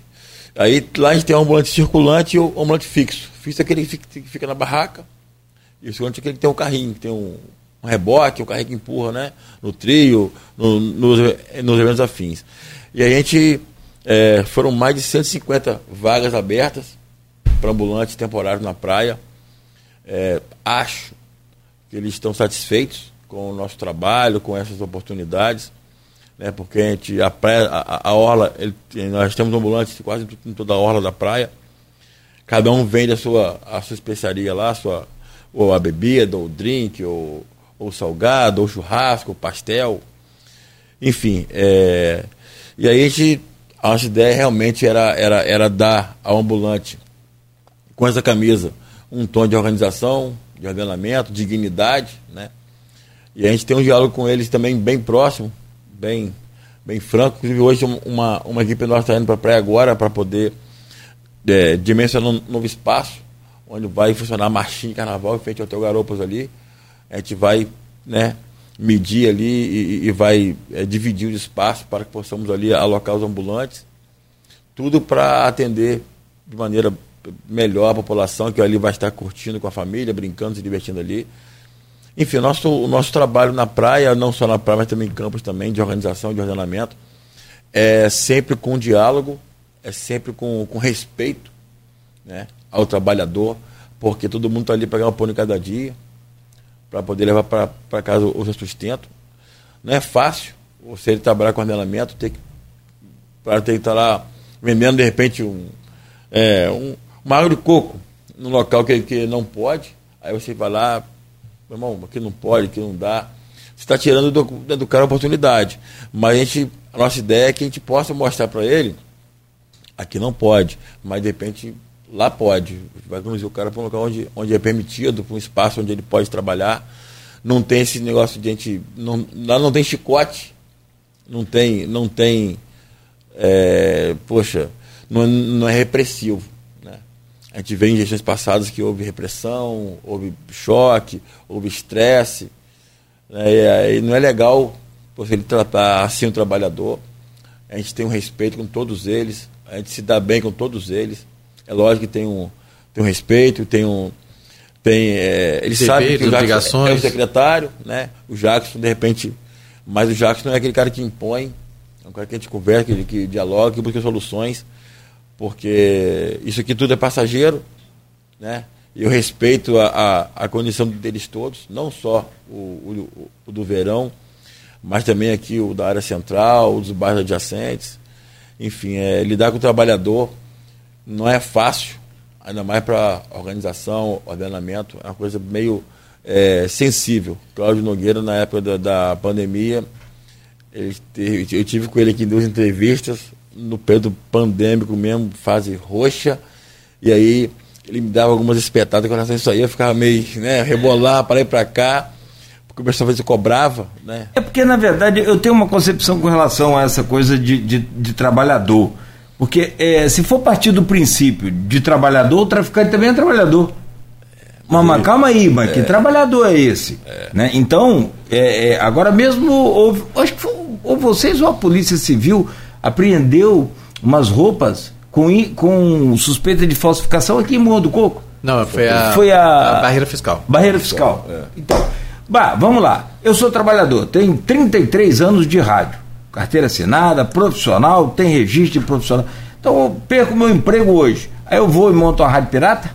[0.55, 3.29] Aí lá a gente tem o ambulante circulante e o ambulante fixo.
[3.41, 5.03] Fixo é aquele que fica na barraca.
[5.81, 7.35] E o circulante é aquele que tem um carrinho, que tem um,
[7.83, 9.33] um reboque, um carrinho que empurra, né?
[9.61, 11.19] No trio, no, nos,
[11.63, 12.45] nos eventos afins.
[12.93, 13.59] E a gente.
[14.07, 16.95] É, foram mais de 150 vagas abertas
[17.59, 19.19] para ambulantes temporários na praia.
[20.05, 21.15] É, acho
[21.95, 25.71] eles estão satisfeitos com o nosso trabalho, com essas oportunidades,
[26.37, 28.75] né, porque a gente, a, praia, a, a orla, ele,
[29.09, 31.49] nós temos ambulantes quase em toda a orla da praia,
[32.45, 35.07] cada um vende a sua, a sua especiaria lá, a sua,
[35.53, 37.45] ou a bebida, ou o drink, ou,
[37.79, 40.01] ou salgado, ou churrasco, ou pastel,
[41.01, 42.25] enfim, é,
[42.77, 43.41] e aí a gente,
[43.81, 46.99] a nossa ideia realmente era, era, era dar ao ambulante,
[47.95, 48.73] com essa camisa,
[49.09, 52.49] um tom de organização, de ordenamento, dignidade, né?
[53.35, 55.51] E a gente tem um diálogo com eles também bem próximo,
[55.99, 56.33] bem,
[56.85, 57.37] bem franco.
[57.37, 60.53] Inclusive hoje uma, uma equipe nossa está indo para a praia agora para poder
[61.45, 63.19] é, dimensionar um novo espaço,
[63.67, 66.49] onde vai funcionar a marchinha de carnaval em frente ao Hotel Garopas ali.
[67.09, 67.67] A gente vai
[68.05, 68.37] né,
[68.79, 73.23] medir ali e, e vai é, dividir o espaço para que possamos ali alocar os
[73.23, 73.85] ambulantes.
[74.73, 76.01] Tudo para atender
[76.47, 76.93] de maneira
[77.47, 81.27] melhor a população que ali vai estar curtindo com a família, brincando, se divertindo ali.
[82.17, 85.41] Enfim, nosso, o nosso trabalho na praia, não só na praia, mas também em campos
[85.41, 86.95] também, de organização, de ordenamento,
[87.73, 89.39] é sempre com diálogo,
[89.83, 91.51] é sempre com, com respeito
[92.25, 93.57] né, ao trabalhador,
[93.99, 95.93] porque todo mundo está ali para ganhar um pão de cada dia,
[96.89, 99.09] para poder levar para casa o seu sustento.
[99.83, 102.39] Não é fácil você trabalhar com ordenamento, ter que,
[103.43, 104.25] para estar tá lá
[104.61, 105.67] vendendo de repente um,
[106.31, 106.95] é, um,
[107.25, 107.99] uma água de coco
[108.37, 111.03] num local que, que não pode, aí você vai lá,
[111.67, 113.29] meu irmão, aqui não pode, aqui não dá.
[113.75, 115.79] Você está tirando do, do cara a oportunidade.
[116.13, 118.95] Mas a, gente, a nossa ideia é que a gente possa mostrar para ele,
[119.97, 121.75] aqui não pode, mas de repente
[122.13, 122.79] lá pode.
[123.07, 125.91] Vai conduzir o cara para um local onde, onde é permitido, para um espaço onde
[125.91, 126.87] ele pode trabalhar.
[127.43, 128.81] Não tem esse negócio de a gente.
[128.95, 130.53] Não, lá não tem chicote,
[131.27, 131.87] não tem.
[131.87, 132.57] Não tem
[133.35, 134.69] é, poxa,
[135.09, 136.54] não, não é repressivo.
[137.55, 142.51] A gente vê em gestões passadas que houve repressão, houve choque, houve estresse.
[143.29, 143.95] Né?
[143.95, 144.75] E, não é legal
[145.15, 146.99] você ele tratar assim o trabalhador.
[147.69, 150.89] A gente tem um respeito com todos eles, a gente se dá bem com todos
[150.89, 151.25] eles.
[151.65, 152.51] É lógico que tem um,
[152.93, 154.11] tem um respeito, tem um.
[154.83, 158.09] Tem, é, ele sabe que o Jackson é o secretário, né?
[158.27, 159.31] O Jackson, de repente.
[159.87, 161.53] Mas o Jackson não é aquele cara que impõe,
[162.03, 164.65] é um cara que a gente conversa, que, que dialoga, que busca soluções
[165.37, 167.63] porque isso aqui tudo é passageiro,
[168.39, 168.65] né?
[168.95, 174.09] Eu respeito a, a, a condição deles todos, não só o, o, o, do verão,
[174.81, 177.99] mas também aqui o da área central, os bairros adjacentes.
[178.57, 180.29] Enfim, é, lidar com o trabalhador
[181.05, 181.97] não é fácil,
[182.39, 185.83] ainda mais para organização, ordenamento, é uma coisa meio
[186.23, 187.37] é, sensível.
[187.53, 189.83] Cláudio Nogueira, na época da, da pandemia,
[190.71, 190.95] ele,
[191.51, 193.19] eu tive com ele aqui em duas entrevistas,
[193.55, 196.39] no período pandêmico mesmo, fase roxa,
[197.01, 197.49] e aí
[197.87, 201.23] ele me dava algumas espetadas com relação a isso aí, eu ficava meio, né, rebolar
[201.23, 202.09] para ir para cá,
[202.67, 204.27] porque o pessoal às vezes cobrava, né?
[204.35, 207.79] É porque, na verdade, eu tenho uma concepção com relação a essa coisa de, de,
[207.79, 208.91] de trabalhador.
[209.37, 213.71] Porque é, se for partir do princípio de trabalhador, o traficante também é trabalhador.
[214.67, 215.73] Mas, mas calma aí, mas é.
[215.73, 216.99] que trabalhador é esse?
[217.05, 217.29] É.
[217.33, 217.51] Né?
[217.53, 220.53] Então, é, é agora mesmo, houve, acho que foi,
[220.83, 222.49] ou vocês ou a Polícia Civil
[222.85, 223.71] apreendeu
[224.03, 228.21] umas roupas com, com suspeita de falsificação aqui em Morro do Coco.
[228.43, 230.45] Não, foi a, foi a, a barreira fiscal.
[230.47, 231.25] Barreira fiscal.
[231.27, 231.41] É.
[231.57, 231.83] Então,
[232.29, 233.07] bah, vamos lá.
[233.23, 235.97] Eu sou trabalhador, tenho 33 anos de rádio,
[236.31, 239.25] carteira assinada, profissional, tem registro de profissional.
[239.59, 241.27] Então eu perco meu emprego hoje.
[241.47, 242.91] Aí eu vou e monto uma rádio pirata?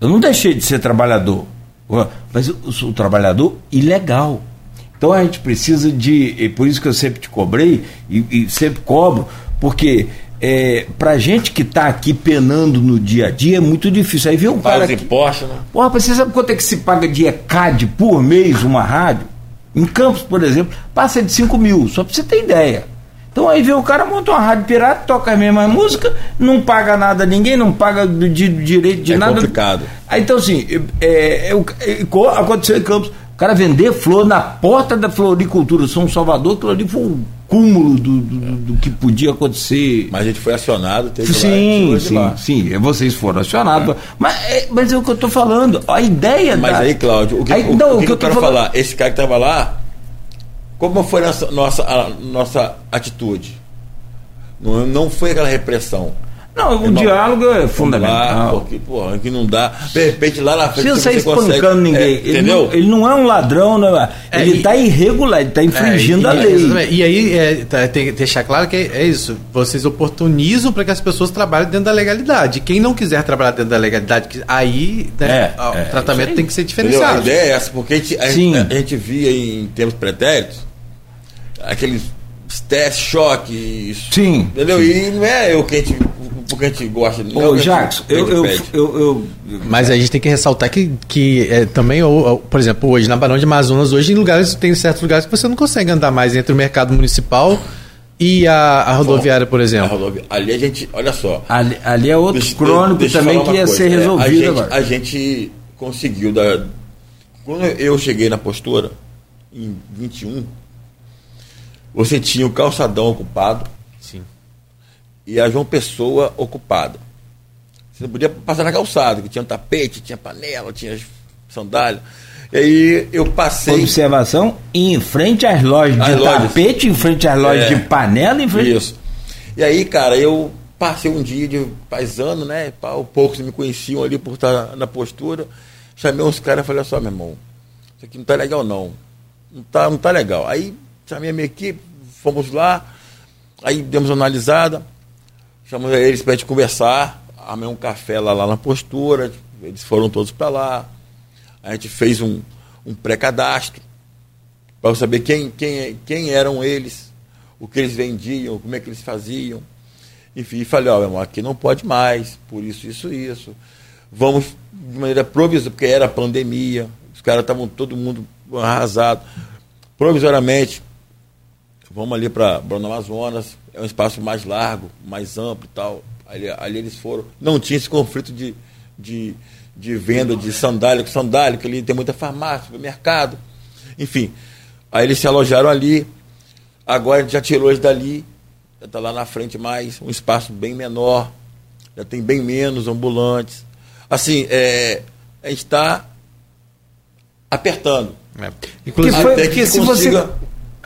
[0.00, 1.44] Eu não deixei de ser trabalhador,
[2.32, 4.40] mas eu sou trabalhador ilegal.
[4.96, 6.34] Então a gente precisa de.
[6.38, 9.28] E por isso que eu sempre te cobrei e, e sempre cobro,
[9.60, 10.08] porque
[10.40, 14.30] é, pra gente que tá aqui penando no dia a dia é muito difícil.
[14.30, 14.86] Aí vem um cara.
[14.86, 15.56] Que, impostos, né?
[15.72, 19.26] Porra, você sabe quanto é que se paga de ECAD por mês uma rádio?
[19.74, 22.84] Em Campos, por exemplo, passa de 5 mil, só pra você ter ideia.
[23.32, 26.96] Então aí vem o cara, monta uma rádio pirata, toca a mesma música, não paga
[26.96, 29.32] nada a ninguém, não paga de, direito de é nada.
[29.32, 29.82] É complicado.
[30.06, 30.64] Aí, então assim,
[31.00, 32.02] é, é, é,
[32.36, 36.86] aconteceu em Campos O cara vender flor na porta da floricultura São Salvador, aquilo ali
[36.86, 40.08] foi um cúmulo do, do, do que podia acontecer.
[40.12, 42.36] Mas a gente foi acionado, teve sim, lá, sim, lá.
[42.36, 43.96] sim, vocês foram acionados.
[43.96, 43.98] É.
[44.18, 45.82] Mas, é, mas é o que eu estou falando.
[45.88, 46.78] A ideia Mas da...
[46.78, 48.54] aí, Cláudio, o que, aí, o, não, o que, que eu, quero falando...
[48.54, 48.70] falar?
[48.72, 49.80] Esse cara que estava lá,
[50.78, 53.60] como foi a nossa, nossa, a nossa atitude?
[54.60, 56.12] Não, não foi aquela repressão.
[56.56, 58.60] Não, o Irmão, diálogo é Lá, fundamental.
[58.60, 59.72] porque, porra, que não dá.
[59.92, 61.00] De repente, lá na frente.
[61.00, 62.00] Sair você consegue- espancando ninguém.
[62.00, 62.64] É, ele, entendeu?
[62.66, 64.08] não, ele não é um ladrão, né?
[64.30, 66.52] É, ele está irregular, ele está infringindo É, a e- lei.
[66.54, 66.94] exatamente.
[66.94, 69.36] E aí é, tá, tem que deixar claro que é, é isso.
[69.52, 72.60] Vocês oportunizam para que as pessoas trabalhem dentro da legalidade.
[72.60, 76.34] Quem não quiser trabalhar dentro da legalidade, que- aí né, É, ó, é, o tratamento
[76.36, 76.84] tem que ser Entendeu?
[76.84, 77.20] A diferenciado.
[77.28, 78.56] ideia é essa, porque a gente, a, Sim.
[78.56, 80.60] a gente via em termos pretéritos
[81.62, 82.02] aqueles
[82.68, 83.52] testes, choque,
[83.90, 84.12] isso.
[84.12, 84.80] Sim, Entendeu?
[84.82, 85.96] E não é o que a gente,
[86.54, 87.22] o que a gente gosta.
[87.22, 89.26] é o Ô, a que a eu, eu, eu, eu-
[89.68, 93.08] Mas a gente tem que ressaltar que, que é, também, ou- ou, por exemplo, hoje
[93.08, 96.10] na Barão de Amazonas, hoje em lugares, tem certos lugares que você não consegue andar
[96.10, 97.58] mais entre o mercado municipal
[98.18, 99.88] e a, a rodoviária, por A exemplo.
[99.88, 101.44] rodovia- Ali a gente, olha só.
[101.48, 103.74] ali, ali é outro Deixa- crônico deixa também que ia coisa.
[103.76, 104.74] ser É, resolvido a gente, agora.
[104.74, 106.66] A gente conseguiu dar.
[107.44, 108.90] Quando eu cheguei na postura,
[109.52, 110.44] em 21,
[111.94, 113.68] você tinha o calçadão ocupado.
[115.26, 116.98] E a João Pessoa ocupada.
[117.92, 120.98] Você não podia passar na calçada, que tinha tapete, tinha panela, tinha
[121.48, 122.02] sandália.
[122.52, 123.74] E aí eu passei.
[123.82, 126.42] Observação, em frente às lojas de lojas.
[126.48, 127.74] tapete, em frente às lojas É.
[127.74, 128.76] de panela, em frente...
[128.76, 128.96] Isso.
[129.56, 132.72] E aí, cara, eu passei um dia de paisano, né?
[133.12, 135.46] Poucos me conheciam ali por estar na postura.
[135.94, 137.36] Chamei uns caras e falei, olha só, meu irmão,
[137.96, 138.92] isso aqui não tá legal não.
[139.52, 140.46] Não tá, não tá legal.
[140.48, 140.74] Aí
[141.06, 141.80] chamei a minha equipe,
[142.20, 142.84] fomos lá,
[143.62, 144.84] aí demos uma analisada,
[145.74, 150.30] chamamos eles pra gente conversar, armei um café lá, lá na postura, eles foram todos
[150.30, 150.88] para lá.
[151.60, 152.42] A gente fez um,
[152.86, 153.82] um pré-cadastro
[154.80, 157.12] para saber quem, quem, quem eram eles,
[157.58, 159.60] o que eles vendiam, como é que eles faziam.
[160.36, 163.56] Enfim, falei, ó, meu irmão, aqui não pode mais, por isso, isso, isso.
[164.12, 169.22] Vamos de maneira provisória, porque era pandemia, os caras estavam todo mundo arrasado.
[169.98, 170.80] Provisoriamente,
[171.90, 176.02] vamos ali para Bruno Amazonas, é um espaço mais largo, mais amplo e tal.
[176.26, 177.24] Ali, ali eles foram.
[177.40, 178.54] Não tinha esse conflito de,
[178.98, 179.34] de,
[179.76, 183.36] de venda de sandália com sandália, que ali tem muita farmácia, supermercado.
[183.98, 184.32] Enfim,
[184.90, 186.06] aí eles se alojaram ali.
[186.86, 188.24] Agora a gente já tirou eles dali,
[188.80, 191.30] já está lá na frente mais, um espaço bem menor,
[191.96, 193.64] já tem bem menos ambulantes.
[194.08, 195.02] Assim, é,
[195.42, 196.04] a gente está
[197.50, 198.14] apertando.
[198.38, 198.50] É.
[198.86, 200.32] Inclusive, foi- Até porque que se consiga- você-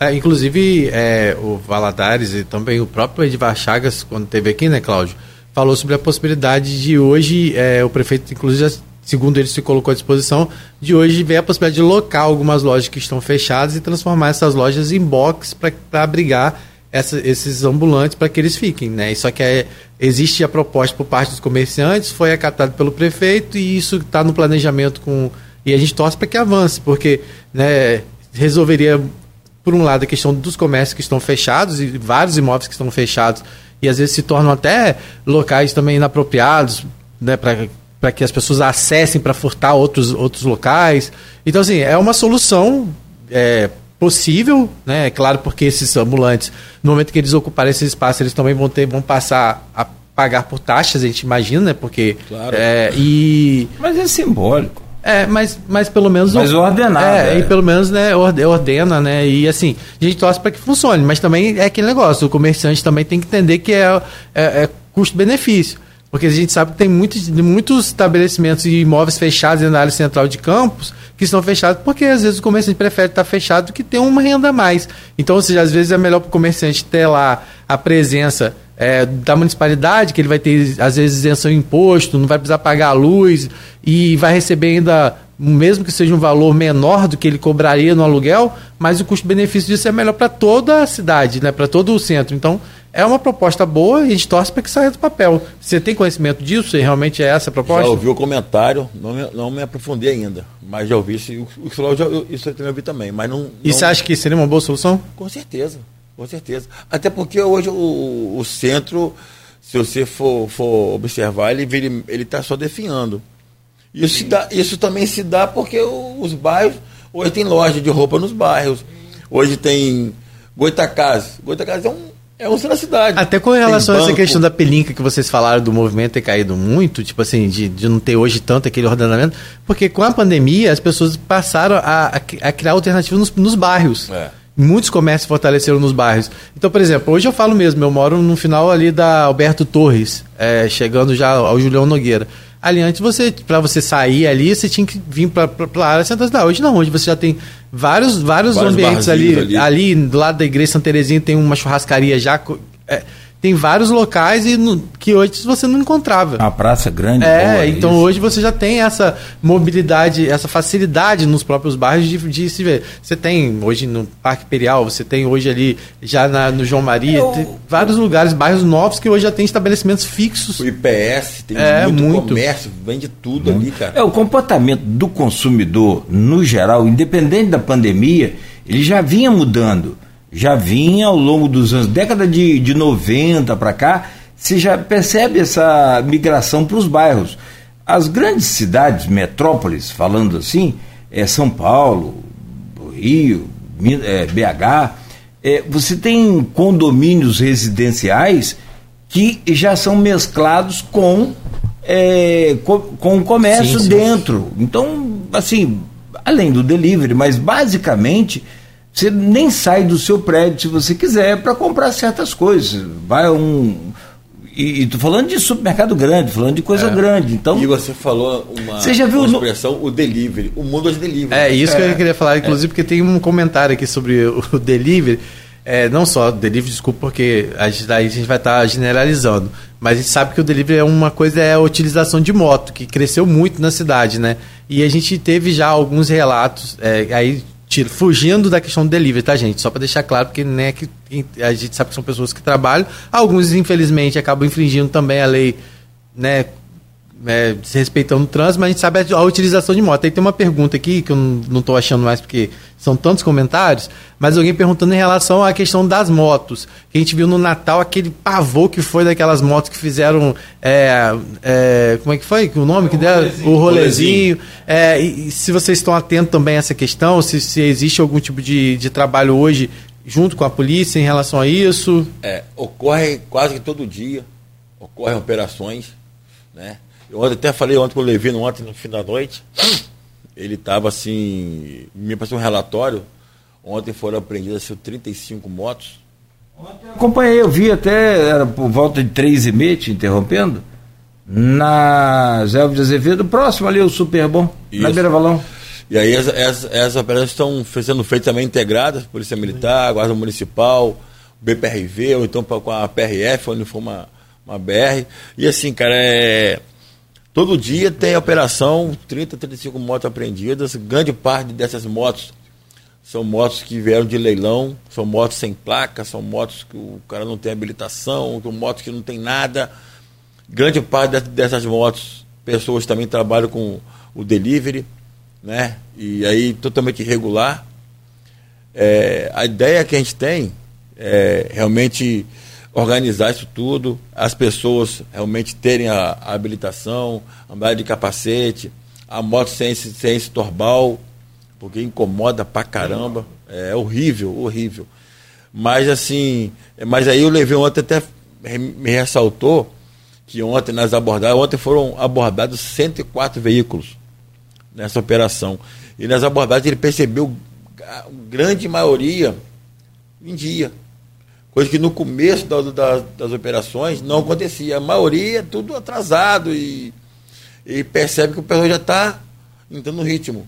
[0.01, 4.81] é, inclusive é, o Valadares e também o próprio Edivar Chagas, quando teve aqui, né,
[4.81, 5.16] Cláudio,
[5.53, 9.91] falou sobre a possibilidade de hoje, é, o prefeito, inclusive, já, segundo ele se colocou
[9.91, 10.49] à disposição,
[10.81, 14.55] de hoje ver a possibilidade de locar algumas lojas que estão fechadas e transformar essas
[14.55, 16.61] lojas em box para abrigar
[16.93, 19.15] essa- esses ambulantes para que eles fiquem, né?
[19.15, 19.66] Só que é,
[20.01, 24.33] existe a proposta por parte dos comerciantes, foi acatado pelo prefeito e isso está no
[24.33, 25.31] planejamento com
[25.66, 27.20] e a gente torce para que avance, porque
[27.53, 28.01] né,
[28.33, 28.99] resolveria
[29.69, 32.90] por um lado a questão dos comércios que estão fechados e vários imóveis que estão
[32.90, 33.45] fechados
[33.82, 34.97] e às vezes se tornam até
[35.27, 36.86] locais também inapropriados,
[37.20, 41.12] né, para que as pessoas acessem para furtar outros, outros locais.
[41.45, 42.89] Então assim, é uma solução
[43.31, 43.69] é,
[43.99, 45.09] possível, né?
[45.09, 46.51] É claro, porque esses ambulantes,
[46.82, 49.85] no momento que eles ocuparem esse espaço, eles também vão ter, vão passar a
[50.16, 51.74] pagar por taxas, a gente imagina, né?
[51.74, 52.57] Porque Claro.
[52.59, 54.88] é, e Mas é simbólico.
[55.09, 56.32] É, mas, mas pelo menos.
[56.35, 57.39] Mas ordenado, É, é.
[57.39, 59.26] e pelo menos, né, orde- ordena, né?
[59.26, 62.82] E assim, a gente torce para que funcione, mas também é aquele negócio, o comerciante
[62.85, 64.01] também tem que entender que é,
[64.35, 65.78] é, é custo-benefício.
[66.10, 70.26] Porque a gente sabe que tem muitos, muitos estabelecimentos e imóveis fechados na área central
[70.26, 73.82] de campos que estão fechados porque às vezes o comerciante prefere estar fechado do que
[73.82, 74.89] ter uma renda a mais.
[75.18, 79.05] Então, ou seja, às vezes é melhor para o comerciante ter lá a presença é,
[79.05, 82.89] da municipalidade, que ele vai ter, às vezes, isenção de imposto, não vai precisar pagar
[82.91, 83.51] a luz
[83.85, 88.05] e vai receber ainda, mesmo que seja um valor menor do que ele cobraria no
[88.05, 91.99] aluguel, mas o custo-benefício disso é melhor para toda a cidade, né, para todo o
[91.99, 92.37] centro.
[92.37, 92.61] Então,
[92.93, 95.43] é uma proposta boa e a gente torce para que saia do papel.
[95.61, 96.71] Você tem conhecimento disso?
[96.71, 97.83] Se realmente é essa a proposta?
[97.85, 101.33] Já ouvi o comentário, não me, não me aprofundei ainda, mas já ouvi isso.
[101.33, 103.51] O, isso eu também ouvi também, mas não.
[103.63, 105.01] E não- você acha que seria uma boa solução?
[105.17, 105.79] Com certeza,
[106.19, 106.66] com certeza.
[106.90, 109.15] Até porque hoje o, o centro,
[109.62, 113.23] se você for, for observar, ele vira- ele está só definhando.
[113.95, 116.74] Isso, se dá, isso também se dá porque os bairros,
[117.12, 118.85] hoje tem loja de roupa nos bairros,
[119.31, 120.12] hoje tem
[120.57, 121.35] Goitacazes.
[121.45, 121.97] Goitacazes é um,
[122.39, 123.19] é um centro da cidade.
[123.19, 126.57] Até com relação a essa questão da pelinca que vocês falaram do movimento ter caído
[126.57, 130.73] muito, tipo assim, de, de não ter hoje tanto aquele ordenamento, porque com a pandemia
[130.73, 134.11] as pessoas passaram a, a, a criar alternativas nos, nos bairros.
[134.11, 134.31] É.
[134.60, 136.28] Muitos comércios fortaleceram nos bairros.
[136.56, 140.24] Então, por exemplo, hoje eu falo mesmo, eu moro no final ali da Alberto Torres,
[140.36, 142.26] é, chegando já ao Julião Nogueira.
[142.60, 146.48] Ali antes, você, para você sair ali, você tinha que vir para a área central
[146.48, 147.39] Hoje não, hoje você já tem
[147.72, 149.56] vários, vários, Vários ambientes ali, ali.
[149.56, 149.94] ali.
[149.94, 152.40] do lado da igreja Santa Terezinha tem uma churrascaria já.
[152.89, 153.02] é,
[153.40, 156.36] tem vários locais e no- que hoje você não encontrava.
[156.39, 157.24] Uma praça grande.
[157.24, 158.01] É, boa, então isso.
[158.01, 162.82] hoje você já tem essa mobilidade, essa facilidade nos próprios bairros de, de se ver.
[163.02, 167.19] Você tem hoje no Parque Imperial, você tem hoje ali já na- no João Maria,
[167.19, 170.59] Eu- tem vários lugares, bairros novos que hoje já tem estabelecimentos fixos.
[170.60, 172.28] O IPS tem É, muito, muito.
[172.28, 173.93] comércio, vende tudo ali, cara.
[173.94, 178.35] É, o comportamento do consumidor, no geral, independente da pandemia,
[178.66, 179.97] ele já vinha mudando.
[180.31, 184.07] Já vinha ao longo dos anos, década de, de 90 para cá,
[184.37, 187.39] você já percebe essa migração para os bairros.
[187.87, 190.75] As grandes cidades, metrópoles, falando assim,
[191.11, 192.23] é São Paulo,
[192.95, 193.49] Rio,
[194.05, 194.93] é, BH,
[195.43, 198.57] é, você tem condomínios residenciais
[199.09, 201.33] que já são mesclados com,
[201.83, 203.89] é, co- com o comércio Sim, sim.
[203.89, 204.49] dentro.
[204.59, 205.81] Então, assim,
[206.23, 208.45] além do delivery, mas basicamente
[208.93, 212.85] você nem sai do seu prédio se você quiser para comprar certas coisas.
[213.06, 213.93] Vai a um.
[214.56, 217.32] E, e tô falando de supermercado grande, falando de coisa grande.
[217.32, 220.52] Então, E você falou uma, Você já viu uma no- expressão, o delivery.
[220.56, 221.40] O mundo é de delivery.
[221.40, 225.20] É isso que eu queria falar, inclusive, porque tem um comentário aqui sobre o, delivery.
[225.65, 229.48] É, não só delivery, desculpa, porque a gente, aí a gente vai estar generalizando.
[229.78, 232.73] Mas a gente sabe que o delivery é uma coisa, é a utilização de moto,
[232.73, 234.39] que cresceu muito na cidade, né?
[234.69, 237.44] E a gente teve já alguns relatos, é, aí
[237.85, 239.61] fugindo da questão do delivery, tá, gente?
[239.61, 240.89] Só para deixar claro, porque né, que,
[241.41, 245.57] a gente sabe que são pessoas que trabalham, alguns, infelizmente, acabam infringindo também a lei,
[246.17, 246.47] né?
[247.27, 250.05] É, desrespeitando o trânsito, mas a gente sabe a, a utilização de moto.
[250.05, 253.90] Aí tem uma pergunta aqui que eu não estou achando mais porque são tantos comentários,
[254.19, 256.69] mas alguém perguntando em relação à questão das motos.
[256.90, 260.35] Que a gente viu no Natal aquele pavor que foi daquelas motos que fizeram.
[260.62, 262.51] é, é, como é que foi?
[262.55, 263.28] O nome que deram?
[263.45, 264.39] O rolezinho.
[264.66, 268.20] É, e, e se vocês estão atentos também a essa questão, se, se existe algum
[268.20, 269.69] tipo de, de trabalho hoje
[270.07, 272.07] junto com a polícia em relação a isso.
[272.23, 274.24] É, ocorre quase que todo dia,
[274.81, 275.93] ocorrem operações,
[276.55, 276.78] né?
[277.10, 279.43] Eu ontem- até falei ontem com o Levino, ontem no fim da noite,
[280.36, 283.02] ele estava assim, me passou um relatório,
[283.64, 285.98] ontem foram apreendidas assim, 35 motos,
[286.94, 290.62] acompanhei, eu vi até, era por volta de três e meia, te interrompendo,
[291.26, 294.90] na Alves de Azevedo, próximo ali, o Super Bom, na.
[294.90, 295.43] Beira Valão.
[295.90, 300.98] E aí as, as, essas operações estão sendo feitas também integradas, Polícia Militar, Guarda Municipal,
[301.40, 304.09] BPRV, ou então com a PRF, onde for uma,
[304.47, 305.06] uma BR.
[305.36, 306.60] E assim, cara, é.
[307.33, 310.75] Todo dia tem operação, 30, 35 motos apreendidas.
[310.75, 312.33] Grande parte dessas motos
[313.05, 317.25] são motos que vieram de leilão, são motos sem placa, são motos que o cara
[317.25, 319.71] não tem habilitação, são motos que não tem nada.
[320.49, 323.79] Grande parte de- dessas motos, pessoas também trabalham com
[324.15, 324.85] o delivery,
[325.43, 325.77] né?
[325.97, 327.65] E aí totalmente irregular.
[328.75, 330.53] É, a ideia que a gente tem
[330.97, 332.27] é realmente
[332.81, 338.71] organizar isso tudo, as pessoas realmente terem a, a habilitação, andar de capacete,
[339.09, 341.01] a moto sem sem esse torbal,
[341.59, 344.87] porque incomoda pra caramba, é horrível, horrível.
[345.53, 346.53] Mas assim,
[346.87, 348.03] mas aí eu levei ontem até
[348.59, 349.75] me ressaltou
[350.27, 353.97] que ontem nas abordagens, ontem foram abordados 104 veículos
[354.75, 355.59] nessa operação.
[355.99, 357.35] E nas abordagens ele percebeu
[357.83, 359.35] a grande maioria
[360.23, 360.71] em dia.
[361.59, 364.76] Coisa que no começo da- da- das operações não acontecia.
[364.76, 366.94] A maioria tudo atrasado e,
[367.66, 369.18] e percebe que o pessoal já está
[369.68, 370.47] entrando no ritmo.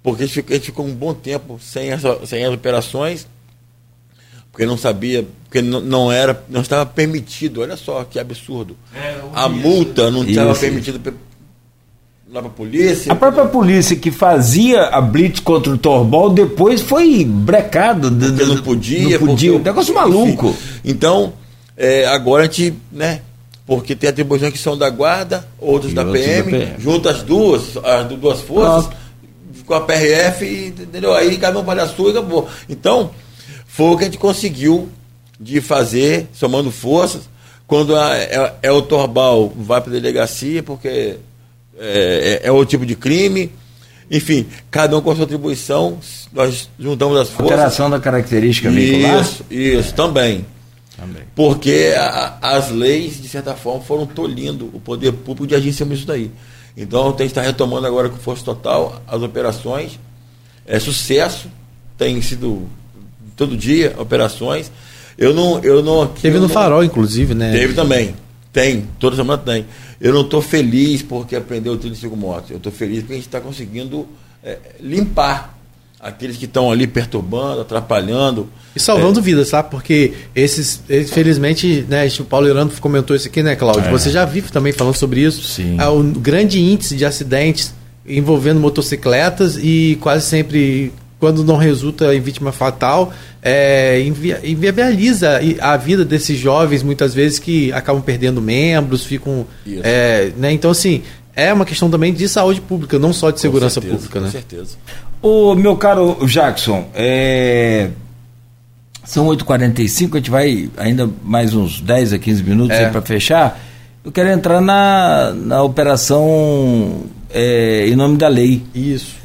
[0.00, 3.26] Porque a gente, ficou, a gente ficou um bom tempo sem, essa, sem as operações,
[4.52, 7.60] porque não sabia, porque não, não era, não estava permitido.
[7.62, 8.76] Olha só que absurdo.
[9.34, 10.60] a multa não estava Isso.
[10.60, 11.14] permitida pe-
[12.32, 13.12] lá para a polícia.
[13.12, 18.10] A própria polícia que fazia a blitz contra o Torbol depois foi brecada.
[18.10, 19.18] não podia.
[19.18, 19.52] Não podia.
[19.54, 20.48] Um negócio maluco.
[20.48, 20.80] Enfim.
[20.84, 21.32] Então,
[21.76, 23.20] é, agora a gente, né?
[23.66, 26.74] Porque tem atribuições que são da guarda, outras da outras da PM, PM.
[26.80, 29.64] junta as duas, as du- duas forças, Pronto.
[29.64, 31.14] com a PRF, e, entendeu?
[31.14, 32.48] Aí cada um faz a sua e acabou.
[32.68, 33.10] Então,
[33.66, 34.88] foi o que a gente conseguiu
[35.38, 37.22] de fazer, somando forças.
[37.66, 41.16] Quando a- é, é o Torbal vai para a delegacia, porque
[41.78, 43.50] é, é, é outro tipo de crime.
[44.10, 45.98] Enfim, cada um com a sua atribuição,
[46.32, 47.52] nós juntamos as forças.
[47.52, 49.20] Alteração da característica veicular.
[49.22, 50.44] Isso, isso, também.
[50.96, 51.22] Também.
[51.34, 55.72] Porque a- as leis, de certa forma, foram tolhindo o poder público de agir em
[55.72, 56.30] cima disso daí.
[56.76, 59.98] Então, tem que estar retomando agora com força total as operações.
[60.66, 61.48] É sucesso,
[61.96, 62.68] tem sido
[63.34, 64.70] todo dia operações.
[65.16, 65.58] Eu não.
[65.64, 67.50] Eu não Teve eu no não- farol, inclusive, né?
[67.52, 68.14] Teve também.
[68.52, 69.64] Tem, toda semana tem.
[70.02, 72.50] Eu não estou feliz porque aprendeu 35 motos.
[72.50, 74.08] Eu estou feliz porque a gente está conseguindo
[74.42, 75.56] é, limpar
[76.00, 78.48] aqueles que estão ali perturbando, atrapalhando.
[78.74, 79.70] E salvando vidas, sabe?
[79.70, 83.84] Porque esses, infelizmente, né, o Paulo Irano comentou isso aqui, né, Cláudio?
[83.84, 83.90] É.
[83.92, 85.42] Você já vive também falando sobre isso.
[85.44, 85.80] Sim.
[85.80, 87.72] É, o grande índice de acidentes
[88.04, 90.92] envolvendo motocicletas e quase sempre,
[91.22, 97.38] quando não resulta em vítima fatal, é, invi- inviabiliza a vida desses jovens, muitas vezes,
[97.38, 99.46] que acabam perdendo membros, ficam.
[99.64, 99.82] Isso.
[99.84, 100.50] é, né?
[100.50, 101.04] Então, assim,
[101.36, 104.32] é uma questão também de saúde pública, não só de segurança certeza, pública, Com né?
[104.32, 104.76] certeza.
[105.22, 107.90] Ô, meu caro Jackson, é...
[109.04, 112.88] são 8h45, a gente vai ainda mais uns 10 a 15 minutos É.
[112.88, 113.60] para fechar.
[114.04, 118.60] Eu quero entrar na, na operação é, em nome da lei.
[118.74, 119.21] Isso.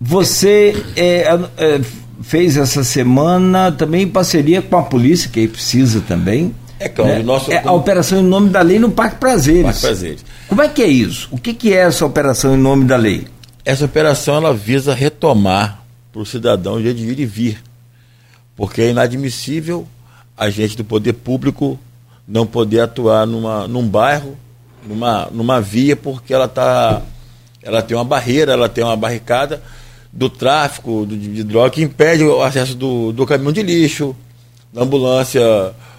[0.00, 1.80] Você é, a- é,
[2.22, 6.54] fez essa semana também em parceria com a polícia, que aí precisa também.
[6.78, 7.22] É, Cláudio, né?
[7.22, 9.62] nosso- É a operação em nome da lei no Parque Prazeres.
[9.62, 10.24] Parque Prazeres.
[10.48, 11.28] Como é que é isso?
[11.30, 13.26] O que, que é essa operação em nome da lei?
[13.64, 17.62] Essa operação ela visa retomar para o cidadão o jeito de ir e vir.
[18.56, 19.86] Porque é inadmissível
[20.36, 21.78] a gente do poder público
[22.26, 24.36] não poder atuar numa, num bairro,
[24.86, 27.00] numa, numa via, porque ela, tá,
[27.62, 29.62] ela tem uma barreira, ela tem uma barricada
[30.14, 34.14] do tráfico do, de droga que impede o acesso do, do caminhão de lixo,
[34.72, 35.42] da ambulância,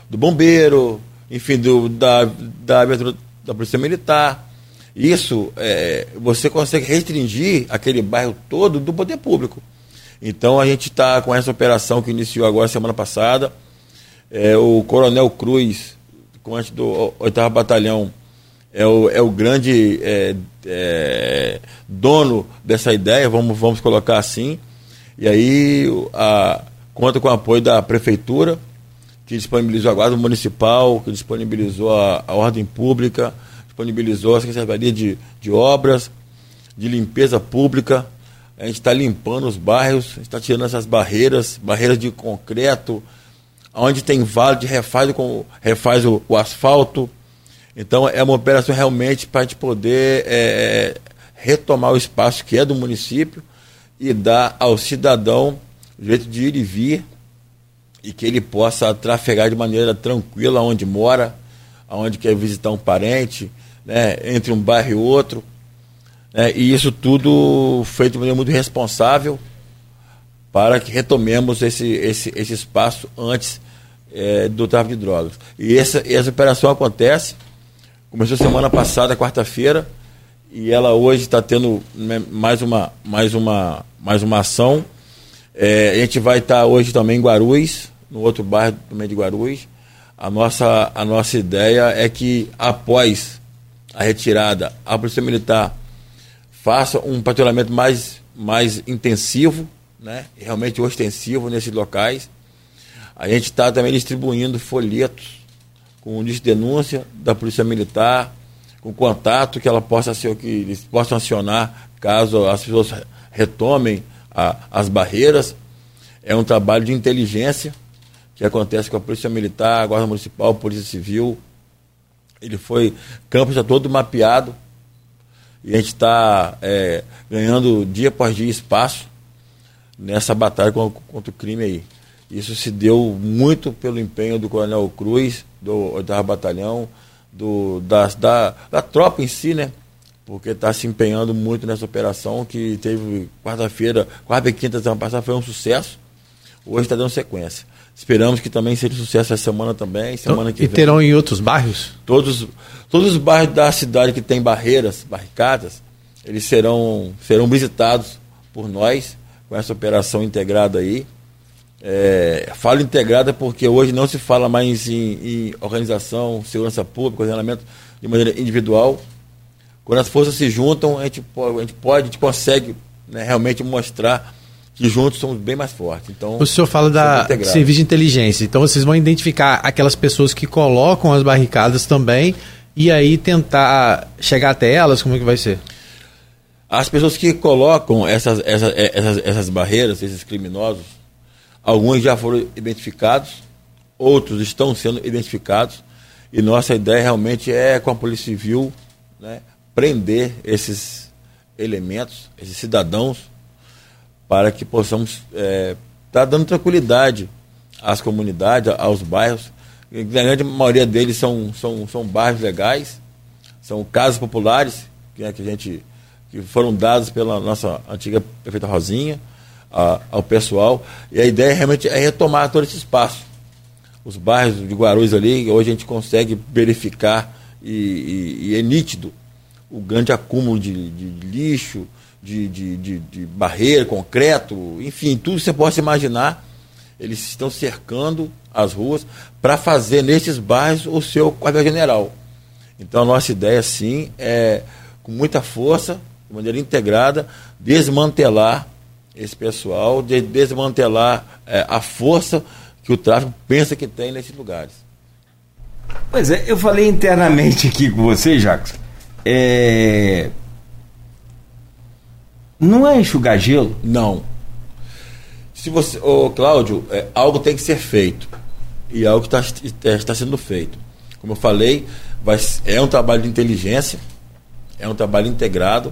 [0.10, 2.24] do bombeiro, enfim, do, da,
[2.64, 3.14] da abertura
[3.44, 4.50] da Polícia Militar.
[4.96, 9.62] Isso, é, você consegue restringir aquele bairro todo do poder público.
[10.22, 13.52] Então a gente está com essa operação que iniciou agora semana passada.
[14.32, 15.98] É, o Coronel Cruz,
[16.42, 18.12] comandante do 8 Batalhão,
[18.76, 20.36] é o, é o grande é,
[20.66, 24.60] é, dono dessa ideia, vamos, vamos colocar assim.
[25.18, 26.62] E aí a,
[26.94, 28.60] conta com o apoio da Prefeitura,
[29.26, 33.34] que disponibilizou a Guarda Municipal, que disponibilizou a, a Ordem Pública,
[33.66, 36.12] disponibilizou a Secretaria de, de Obras,
[36.78, 38.06] de Limpeza Pública.
[38.60, 43.02] A gente está limpando os bairros, a gente está tirando essas barreiras, barreiras de concreto,
[43.74, 45.10] onde tem vale de refaz,
[45.62, 47.10] refaz o, o asfalto.
[47.76, 50.98] Então é uma operação realmente para a gente poder é,
[51.36, 53.44] retomar o espaço que é do município
[54.00, 55.60] e dar ao cidadão
[56.00, 57.06] o jeito de ir e vir
[58.04, 61.36] e que ele possa trafegar de maneira tranquila onde mora,
[61.88, 63.52] aonde quer visitar um parente,
[63.86, 65.44] né, entre um bairro e outro.
[66.34, 69.40] né, e isso tudo feito de maneira muito responsável
[70.52, 73.60] para que retomemos esse, esse, esse espaço antes
[74.14, 75.34] eh, do tráfico de drogas.
[75.60, 77.36] E essa, essa operação acontece,
[78.16, 79.86] começou semana passada, quarta-feira,
[80.50, 84.86] e ela hoje está tendo né, mais, uma, mais, uma, mais uma ação.
[85.54, 89.68] Eh, a gente vai estar hoje também em Guarulhos, no outro bairro também de Guarulhos.
[90.18, 93.42] A nossa, a nossa ideia é que após
[93.94, 95.76] a retirada, a Polícia Militar
[96.50, 99.68] faça um patrulhamento mais, mais intensivo,
[100.00, 100.26] né?
[100.38, 102.30] realmente ostensivo nesses locais.
[103.14, 105.45] A gente está também distribuindo folhetos
[106.06, 108.32] com de denúncia da Polícia Militar,
[108.80, 112.94] com contato que ela possa ser que eles possam acionar caso as pessoas
[113.32, 115.56] retomem a, as barreiras.
[116.22, 117.74] É um trabalho de inteligência
[118.36, 121.38] que acontece com a Polícia Militar, a Guarda Municipal, a Polícia Civil.
[122.40, 122.94] Ele foi,
[123.28, 124.56] campo já todo mapeado,
[125.64, 129.08] e a gente está é, ganhando dia após dia espaço
[129.98, 131.84] nessa batalha con- contra o crime aí.
[132.30, 136.88] Isso se deu muito pelo empenho do Coronel Cruz, do 8 Batalhão,
[137.32, 139.72] do, das- da, da tropa em si, né?
[140.26, 145.22] Porque está se empenhando muito nessa operação que teve quarta-feira, quarta e quinta semana passada
[145.22, 146.00] foi um sucesso.
[146.66, 147.66] Hoje está dando sequência.
[147.96, 151.14] Esperamos que também seja um sucesso essa semana também, semana que e vem terão em
[151.14, 151.92] outros bairros?
[152.06, 152.48] todos,
[152.90, 155.82] todos os bairros da cidade que tem barreiras, barricadas,
[156.26, 158.20] eles serão, serão visitados
[158.52, 159.16] por nós
[159.48, 161.06] com essa operação integrada aí.
[161.82, 164.94] É, falo integrada porque hoje não se fala mais em,
[165.24, 167.64] em organização, segurança pública, coordenamento
[168.02, 169.00] de maneira individual.
[169.84, 172.76] Quando as forças se juntam, a gente pode, a gente, pode, a gente consegue
[173.08, 174.34] né, realmente mostrar
[174.74, 176.10] que juntos somos bem mais fortes.
[176.10, 178.44] Então, O senhor fala da serviço de inteligência.
[178.44, 182.36] Então vocês vão identificar aquelas pessoas que colocam as barricadas também
[182.76, 185.60] e aí tentar chegar até elas, como é que vai ser?
[186.68, 190.84] As pessoas que colocam essas, essas, essas, essas barreiras, esses criminosos,
[191.66, 193.44] alguns já foram identificados,
[193.98, 195.84] outros estão sendo identificados.
[196.32, 198.72] E nossa ideia realmente é, com a Polícia Civil,
[199.20, 199.42] né,
[199.74, 201.12] prender esses
[201.58, 203.30] elementos, esses cidadãos,
[204.28, 205.76] para que possamos estar é,
[206.12, 207.30] tá dando tranquilidade
[207.82, 209.52] às comunidades, aos bairros.
[209.92, 213.00] A grande maioria deles são, são, são bairros legais,
[213.62, 215.84] são casas populares, que, é, que a gente
[216.30, 219.20] que foram dados pela nossa antiga prefeita Rosinha
[219.76, 220.86] a, ao pessoal.
[221.12, 223.26] E a ideia realmente é retomar todo esse espaço.
[224.06, 229.12] Os bairros de Guarulhos ali, hoje a gente consegue verificar e, e, e é nítido
[229.70, 231.86] o grande acúmulo de, de lixo,
[232.24, 236.46] de, de, de, de, barreira, concreto, enfim, tudo que você possa imaginar.
[237.00, 239.06] Eles estão cercando as ruas
[239.42, 242.14] para fazer nesses bairros o seu quartel-general.
[242.80, 244.62] Então a nossa ideia, sim, é,
[245.04, 246.00] com muita força,
[246.30, 247.28] de maneira integrada,
[247.60, 248.68] desmantelar
[249.16, 252.44] esse pessoal, de desmantelar é, a força
[252.84, 254.74] que o tráfico pensa que tem nesses lugares.
[256.12, 258.74] Pois é, eu falei internamente aqui com você, Jacques.
[259.24, 260.30] É...
[262.60, 263.76] Não é enxugar gelo?
[263.84, 264.24] Não.
[265.54, 268.30] Se você, ô, Cláudio, é, algo tem que ser feito.
[268.92, 269.44] E algo está,
[269.96, 270.78] está sendo feito.
[271.20, 271.88] Como eu falei,
[272.24, 274.00] vai, é um trabalho de inteligência,
[274.78, 275.92] é um trabalho integrado,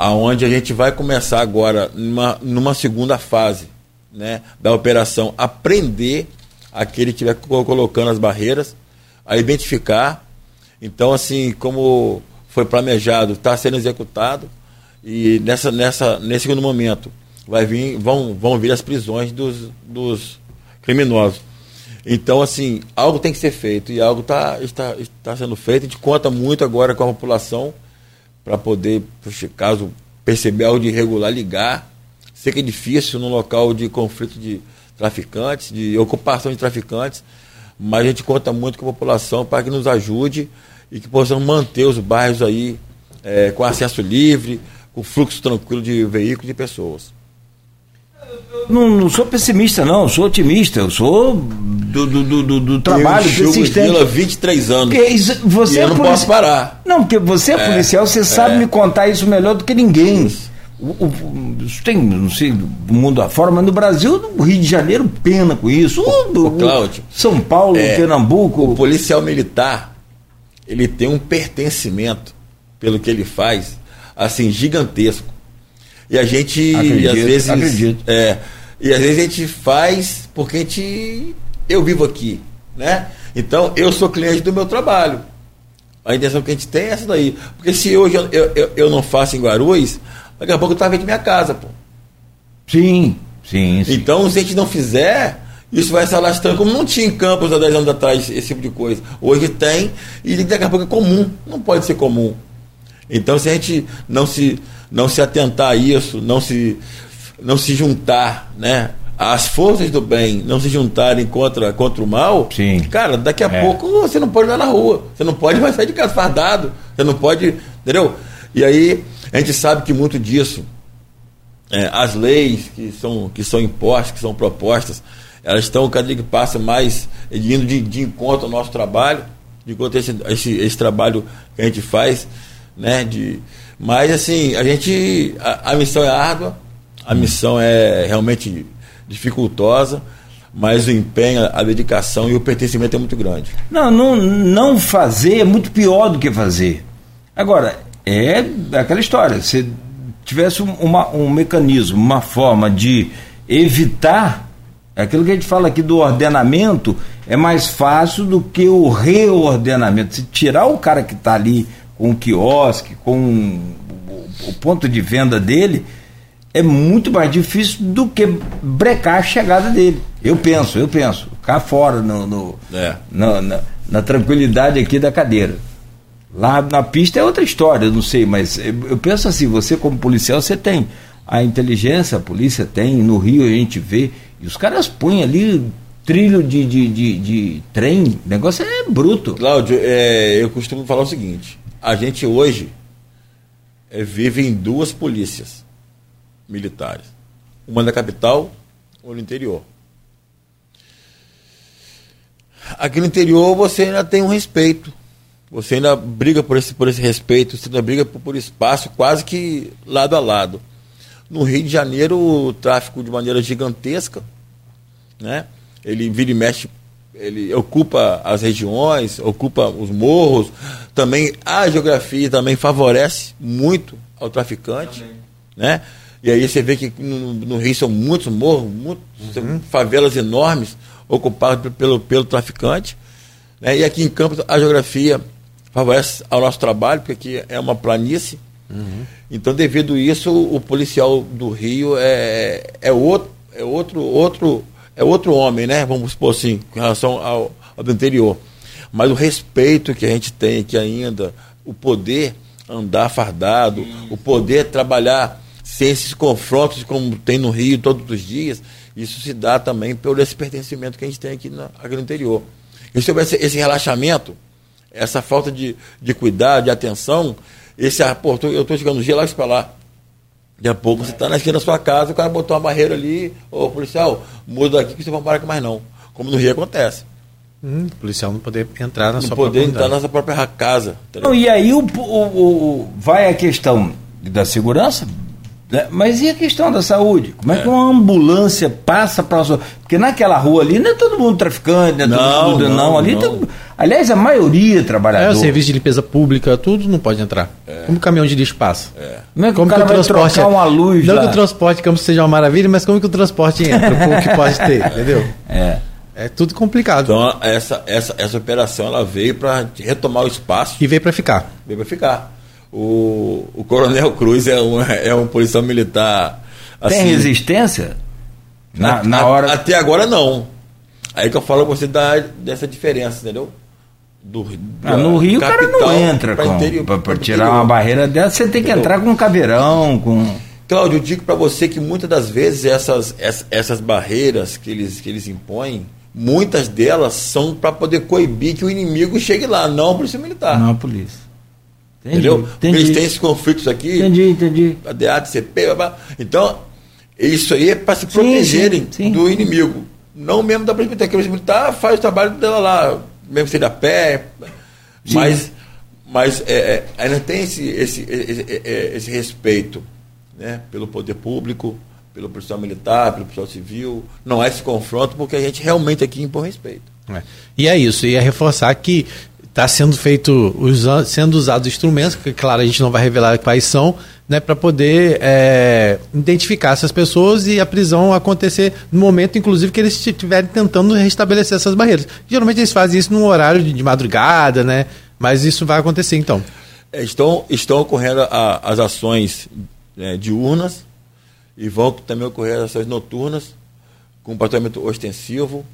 [0.00, 3.68] aonde a gente vai começar agora numa, numa segunda fase
[4.10, 6.26] né, da operação, aprender
[6.72, 8.74] aquele que estiver colocando as barreiras,
[9.26, 10.26] a identificar.
[10.80, 14.48] Então, assim, como foi planejado, está sendo executado,
[15.04, 17.12] e nessa, nessa, nesse segundo momento
[17.46, 20.40] vai vir, vão, vão vir as prisões dos, dos
[20.80, 21.42] criminosos.
[22.06, 25.82] Então, assim, algo tem que ser feito e algo tá, está, está sendo feito.
[25.82, 27.74] A gente conta muito agora com a população
[28.44, 29.02] para poder,
[29.56, 29.92] caso
[30.24, 31.90] perceber algo de irregular, ligar.
[32.34, 34.60] Sei que é difícil num local de conflito de
[34.96, 37.22] traficantes, de ocupação de traficantes,
[37.78, 40.48] mas a gente conta muito com a população para que nos ajude
[40.90, 42.78] e que possamos manter os bairros aí
[43.22, 44.60] é, com acesso livre,
[44.92, 47.12] com fluxo tranquilo de veículos e pessoas.
[48.68, 53.52] Não, não, sou pessimista, não, sou otimista, eu sou do, do, do, do trabalho eu
[53.52, 53.96] persistente.
[53.96, 54.94] há 23 anos.
[54.94, 56.12] Porque você e é eu não polici...
[56.12, 56.82] posso parar.
[56.86, 58.24] Não, porque você é, é policial, você é.
[58.24, 60.30] sabe me contar isso melhor do que ninguém.
[60.78, 65.10] O, o, tem, não sei, do mundo afora, mas no Brasil, no Rio de Janeiro,
[65.22, 66.00] pena com isso.
[66.00, 68.62] O, o Cláudio, São Paulo, é, Pernambuco.
[68.62, 69.94] O policial militar,
[70.66, 72.34] ele tem um pertencimento
[72.78, 73.78] pelo que ele faz,
[74.16, 75.29] assim, gigantesco.
[76.10, 77.50] E a gente, acredito, às vezes.
[77.50, 78.04] Acredito.
[78.06, 78.38] É,
[78.80, 81.36] e às vezes a gente faz porque a gente.
[81.68, 82.40] Eu vivo aqui,
[82.76, 83.06] né?
[83.34, 85.20] Então eu sou cliente do meu trabalho.
[86.04, 87.36] A intenção que a gente tem é essa daí.
[87.56, 90.00] Porque se hoje eu, eu, eu não faço em Guarulhos,
[90.38, 91.68] daqui a pouco eu estava de minha casa, pô.
[92.66, 93.94] Sim, sim, sim.
[93.94, 95.40] Então, se a gente não fizer,
[95.72, 98.60] isso vai se alastrando, como não tinha em Campos há 10 anos atrás esse tipo
[98.60, 99.02] de coisa.
[99.20, 99.90] Hoje tem,
[100.24, 101.30] e daqui a pouco é comum.
[101.46, 102.34] Não pode ser comum.
[103.08, 104.58] Então, se a gente não se,
[104.90, 106.78] não se atentar a isso, não se
[107.42, 108.90] não se juntar, né?
[109.16, 112.80] As forças do bem não se juntarem contra, contra o mal, Sim.
[112.84, 113.60] cara, daqui a é.
[113.60, 115.02] pouco você não pode ir na rua.
[115.14, 116.72] Você não pode mais sair de casa fardado.
[116.96, 117.54] Você não pode.
[117.82, 118.14] Entendeu?
[118.54, 120.64] E aí, a gente sabe que muito disso,
[121.70, 125.02] é, as leis que são, que são impostas, que são propostas,
[125.44, 129.22] elas estão cada dia que passa mais indo de, de encontro ao nosso trabalho,
[129.66, 132.26] de encontro a esse, esse, esse trabalho que a gente faz,
[132.76, 133.04] né?
[133.04, 133.38] De,
[133.80, 135.34] mas assim, a gente.
[135.40, 136.58] A, a missão é árdua,
[137.06, 138.66] a missão é realmente
[139.08, 140.02] dificultosa,
[140.52, 143.50] mas o empenho, a dedicação e o pertencimento é muito grande.
[143.70, 146.84] Não, não, não fazer é muito pior do que fazer.
[147.34, 148.44] Agora, é
[148.78, 149.72] aquela história, se
[150.26, 153.10] tivesse uma, um mecanismo, uma forma de
[153.48, 154.46] evitar,
[154.94, 156.94] aquilo que a gente fala aqui do ordenamento,
[157.26, 160.16] é mais fácil do que o reordenamento.
[160.16, 161.66] Se tirar o cara que está ali
[162.00, 163.60] com o quiosque, com
[164.48, 165.84] o ponto de venda dele,
[166.54, 168.26] é muito mais difícil do que
[168.62, 170.00] brecar a chegada dele.
[170.24, 171.28] Eu penso, eu penso.
[171.42, 172.96] Cá fora, no, no é.
[173.12, 175.58] na, na, na, tranquilidade aqui da cadeira.
[176.34, 179.98] Lá na pista é outra história, eu não sei, mas eu penso assim, você como
[179.98, 180.88] policial, você tem
[181.26, 184.10] a inteligência, a polícia tem, no Rio a gente vê,
[184.40, 185.70] e os caras põem ali
[186.10, 189.34] trilho de, de, de, de trem, o negócio é bruto.
[189.34, 192.70] Cláudio, é, eu costumo falar o seguinte, a gente hoje
[193.90, 195.64] é, vive em duas polícias
[196.48, 197.06] militares.
[197.66, 198.52] Uma na capital,
[199.02, 199.62] ou no interior.
[202.78, 204.92] Aqui no interior você ainda tem um respeito.
[205.50, 209.24] Você ainda briga por esse, por esse respeito, você ainda briga por, por espaço quase
[209.24, 210.60] que lado a lado.
[211.28, 214.22] No Rio de Janeiro, o tráfico de maneira gigantesca,
[215.20, 215.46] né?
[215.84, 216.68] Ele vira e mexe,
[217.14, 220.50] ele ocupa as regiões, ocupa os morros,
[220.94, 225.04] também a geografia também favorece muito ao traficante,
[225.56, 225.82] né?
[226.22, 229.04] E aí você vê que no, no Rio são muitos morros, muitos,
[229.36, 229.58] uhum.
[229.70, 230.76] favelas enormes
[231.08, 232.96] ocupadas pelo, pelo traficante.
[233.60, 233.78] Né?
[233.78, 235.20] E aqui em Campos a geografia
[235.72, 238.38] favorece ao nosso trabalho, porque aqui é uma planície.
[238.68, 239.04] Uhum.
[239.30, 244.64] Então, devido a isso, o policial do Rio é, é outro, é outro, outro,
[244.96, 245.84] é outro homem, né?
[245.86, 248.36] Vamos supor assim, com relação ao, ao do interior.
[248.92, 251.34] Mas o respeito que a gente tem aqui ainda,
[251.64, 252.34] o poder
[252.68, 258.62] andar fardado, o poder trabalhar sem esses confrontos como tem no Rio todos os dias,
[258.96, 262.00] isso se dá também pelo esse pertencimento que a gente tem aqui, no, aqui no
[262.00, 262.42] interior.
[262.94, 264.36] E se houver esse, relaxamento,
[264.90, 267.36] essa falta de, de cuidado, de atenção,
[267.78, 269.74] esse, pô, eu estou chegando lá para lá.
[270.60, 272.94] Daqui a pouco você está na esquina da sua casa, o cara botou uma barreira
[272.94, 275.80] ali, ô policial, muda daqui que você não para aqui mais não.
[276.12, 277.04] Como no Rio acontece.
[277.64, 280.96] Hum, o policial não poder entrar na não sua poder entrar na sua própria casa.
[281.22, 283.92] Não, e aí o, o, o, vai a questão
[284.22, 285.06] da segurança,
[285.70, 285.86] né?
[285.90, 287.32] Mas e a questão da saúde?
[287.36, 287.62] Como é, é.
[287.62, 289.60] que uma ambulância passa para sua.
[289.80, 292.76] Porque naquela rua ali não é todo mundo traficante, não é todo mundo, não.
[292.76, 292.98] não.
[292.98, 293.38] Ali não.
[293.38, 293.48] Tem...
[293.78, 295.26] aliás, a maioria é trabalhador.
[295.26, 297.50] É, o serviço de limpeza pública, tudo não pode entrar.
[297.66, 297.84] É.
[297.86, 298.90] como o caminhão de lixo passa?
[298.98, 299.18] É.
[299.32, 300.40] Como é que como o, que o transporte.
[300.40, 301.22] uma luz não lá.
[301.22, 303.90] que o transporte Campos seja uma maravilha, mas como que o transporte entra?
[303.90, 305.24] o que pode ter, entendeu?
[305.48, 305.78] É.
[306.12, 307.04] É tudo complicado.
[307.04, 310.76] Então, essa, essa, essa operação ela veio para retomar o espaço.
[310.78, 311.50] E veio para ficar.
[311.66, 312.39] Veio para ficar.
[312.72, 316.44] O, o Coronel Cruz é um, é um policial militar.
[316.80, 317.96] Assim, Tem resistência?
[318.72, 319.52] Na, na hora...
[319.52, 320.46] Até agora não.
[321.14, 323.50] Aí que eu falo com você da, dessa diferença, entendeu?
[324.22, 324.46] Do,
[324.84, 328.70] ah, no Rio o cara não entra para tirar uma barreira dessa, você tem que
[328.70, 328.78] entendeu?
[328.78, 330.36] entrar com um caveirão, com.
[330.68, 335.00] Cláudio, eu digo para você que muitas das vezes essas, essas, essas, barreiras que eles,
[335.00, 335.84] que eles impõem,
[336.14, 340.60] muitas delas são para poder coibir que o inimigo chegue lá, não a polícia militar.
[340.60, 341.18] Não a polícia.
[342.04, 342.38] Entendi, entendeu?
[342.38, 342.56] Entendi.
[342.58, 343.98] Porque eles têm esses conflitos aqui.
[343.98, 344.76] Entendi, entendi.
[344.86, 345.66] A DADCP,
[346.18, 346.58] então,
[347.18, 349.84] isso aí é para se protegerem sim, sim, do inimigo.
[350.14, 353.66] Não mesmo da militar, que a polícia militar faz o trabalho dela lá, mesmo seja
[353.66, 354.24] a pé,
[355.12, 355.52] mas,
[356.06, 359.82] mas é, é, ainda tem esse, esse, esse, esse, respeito
[360.38, 361.78] né, pelo poder público,
[362.12, 364.04] pelo policial militar, pelo policial civil.
[364.24, 366.90] Não há esse confronto, porque a gente realmente aqui impõe respeito.
[367.08, 367.22] É.
[367.56, 369.06] E é isso, e é reforçar que
[369.60, 370.54] está sendo feito,
[371.04, 373.94] sendo usados instrumentos, que claro a gente não vai revelar quais são,
[374.26, 379.78] né, para poder é, identificar essas pessoas e a prisão acontecer no momento, inclusive, que
[379.78, 382.08] eles estiverem tentando restabelecer essas barreiras.
[382.26, 384.86] Geralmente eles fazem isso num horário de, de madrugada, né?
[385.18, 386.42] Mas isso vai acontecer então.
[386.90, 389.46] É, estão, estão ocorrendo a, as ações
[389.98, 390.86] é, diurnas
[391.54, 393.54] e vão também ocorrer as ações noturnas,
[394.22, 395.66] com patrulhamento ostensivo,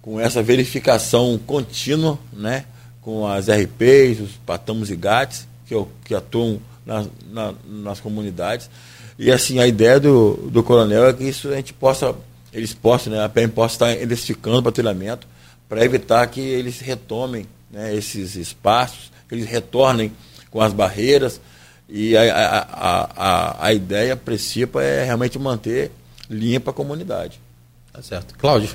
[0.00, 2.64] com essa verificação contínua, né?
[3.02, 5.74] Com as RPs, os patamos e gatos, que,
[6.04, 8.70] que atuam na, na, nas comunidades.
[9.18, 12.14] E assim, a ideia do, do coronel é que isso a gente possa,
[12.52, 15.26] eles possam, né, a PM possa estar intensificando o patrulhamento
[15.68, 20.12] para evitar que eles retomem né, esses espaços, que eles retornem
[20.50, 21.40] com as barreiras.
[21.88, 25.90] E a, a, a, a ideia, a princípio, é realmente manter
[26.30, 27.40] limpa a comunidade.
[27.92, 28.34] Tá certo.
[28.38, 28.70] Cláudio.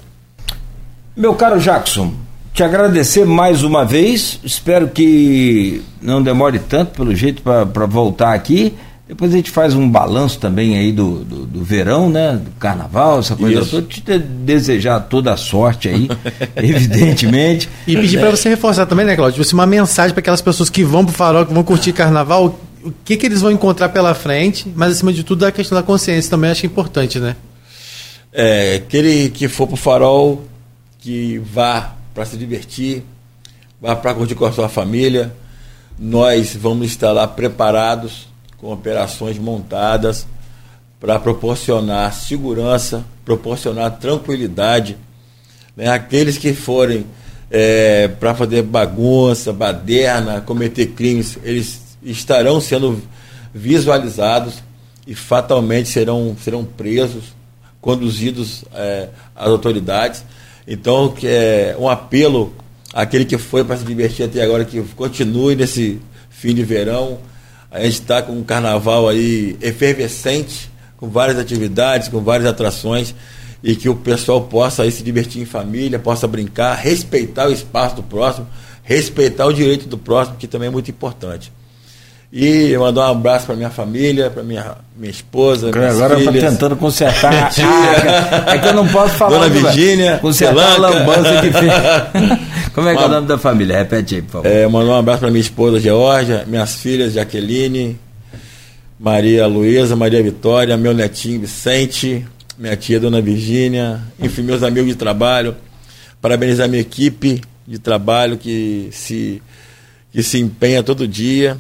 [1.16, 2.14] Meu caro Jackson,
[2.58, 4.40] te agradecer mais uma vez.
[4.44, 8.74] Espero que não demore tanto, pelo jeito, para voltar aqui.
[9.08, 12.42] Depois a gente faz um balanço também aí do, do, do verão, né?
[12.44, 13.70] Do carnaval, essa coisa Isso.
[13.70, 13.88] toda.
[13.88, 16.10] Te desejar toda a sorte aí,
[16.58, 17.70] evidentemente.
[17.86, 18.22] E pedir é.
[18.22, 19.44] para você reforçar também, né, Cláudio?
[19.44, 22.92] Você uma mensagem para aquelas pessoas que vão pro farol, que vão curtir carnaval, o
[23.06, 26.32] que, que eles vão encontrar pela frente, mas acima de tudo a questão da consciência
[26.32, 27.36] também acho importante, né?
[28.34, 30.44] É, aquele que for pro farol,
[30.98, 33.04] que vá para se divertir,
[33.80, 35.32] para curtir com a sua família.
[36.00, 38.28] Nós vamos estar lá preparados,
[38.58, 40.26] com operações montadas,
[41.00, 44.98] para proporcionar segurança, proporcionar tranquilidade.
[45.76, 45.90] Né?
[45.90, 47.06] Aqueles que forem
[47.52, 53.00] é, para fazer bagunça, baderna, cometer crimes, eles estarão sendo
[53.54, 54.56] visualizados
[55.06, 57.26] e fatalmente serão, serão presos,
[57.80, 60.24] conduzidos é, às autoridades.
[60.68, 62.54] Então, que é um apelo
[62.94, 67.20] àquele que foi para se divertir até agora, que continue nesse fim de verão.
[67.72, 73.16] A gente está com um carnaval aí efervescente, com várias atividades, com várias atrações,
[73.64, 77.96] e que o pessoal possa aí se divertir em família, possa brincar, respeitar o espaço
[77.96, 78.48] do próximo,
[78.84, 81.52] respeitar o direito do próximo, que também é muito importante.
[82.32, 86.32] E mandar um abraço para minha família, para minha, minha esposa, minhas Agora eu tô
[86.34, 87.52] tentando consertar.
[88.46, 89.48] Ah, é que eu não posso falar.
[89.48, 92.42] Dona do- Virgínia, Consertar a lambança que fez.
[92.76, 93.78] Como é que é o nome da família?
[93.78, 94.48] Repete aí, por favor.
[94.48, 97.98] É, mandar um abraço para minha esposa Georgia, minhas filhas Jaqueline,
[99.00, 102.26] Maria Luísa, Maria Vitória, meu netinho Vicente,
[102.58, 105.56] minha tia Dona Virgínia, enfim, meus amigos de trabalho.
[106.22, 109.42] Parabenizar minha equipe de trabalho que se,
[110.12, 111.58] que se empenha todo dia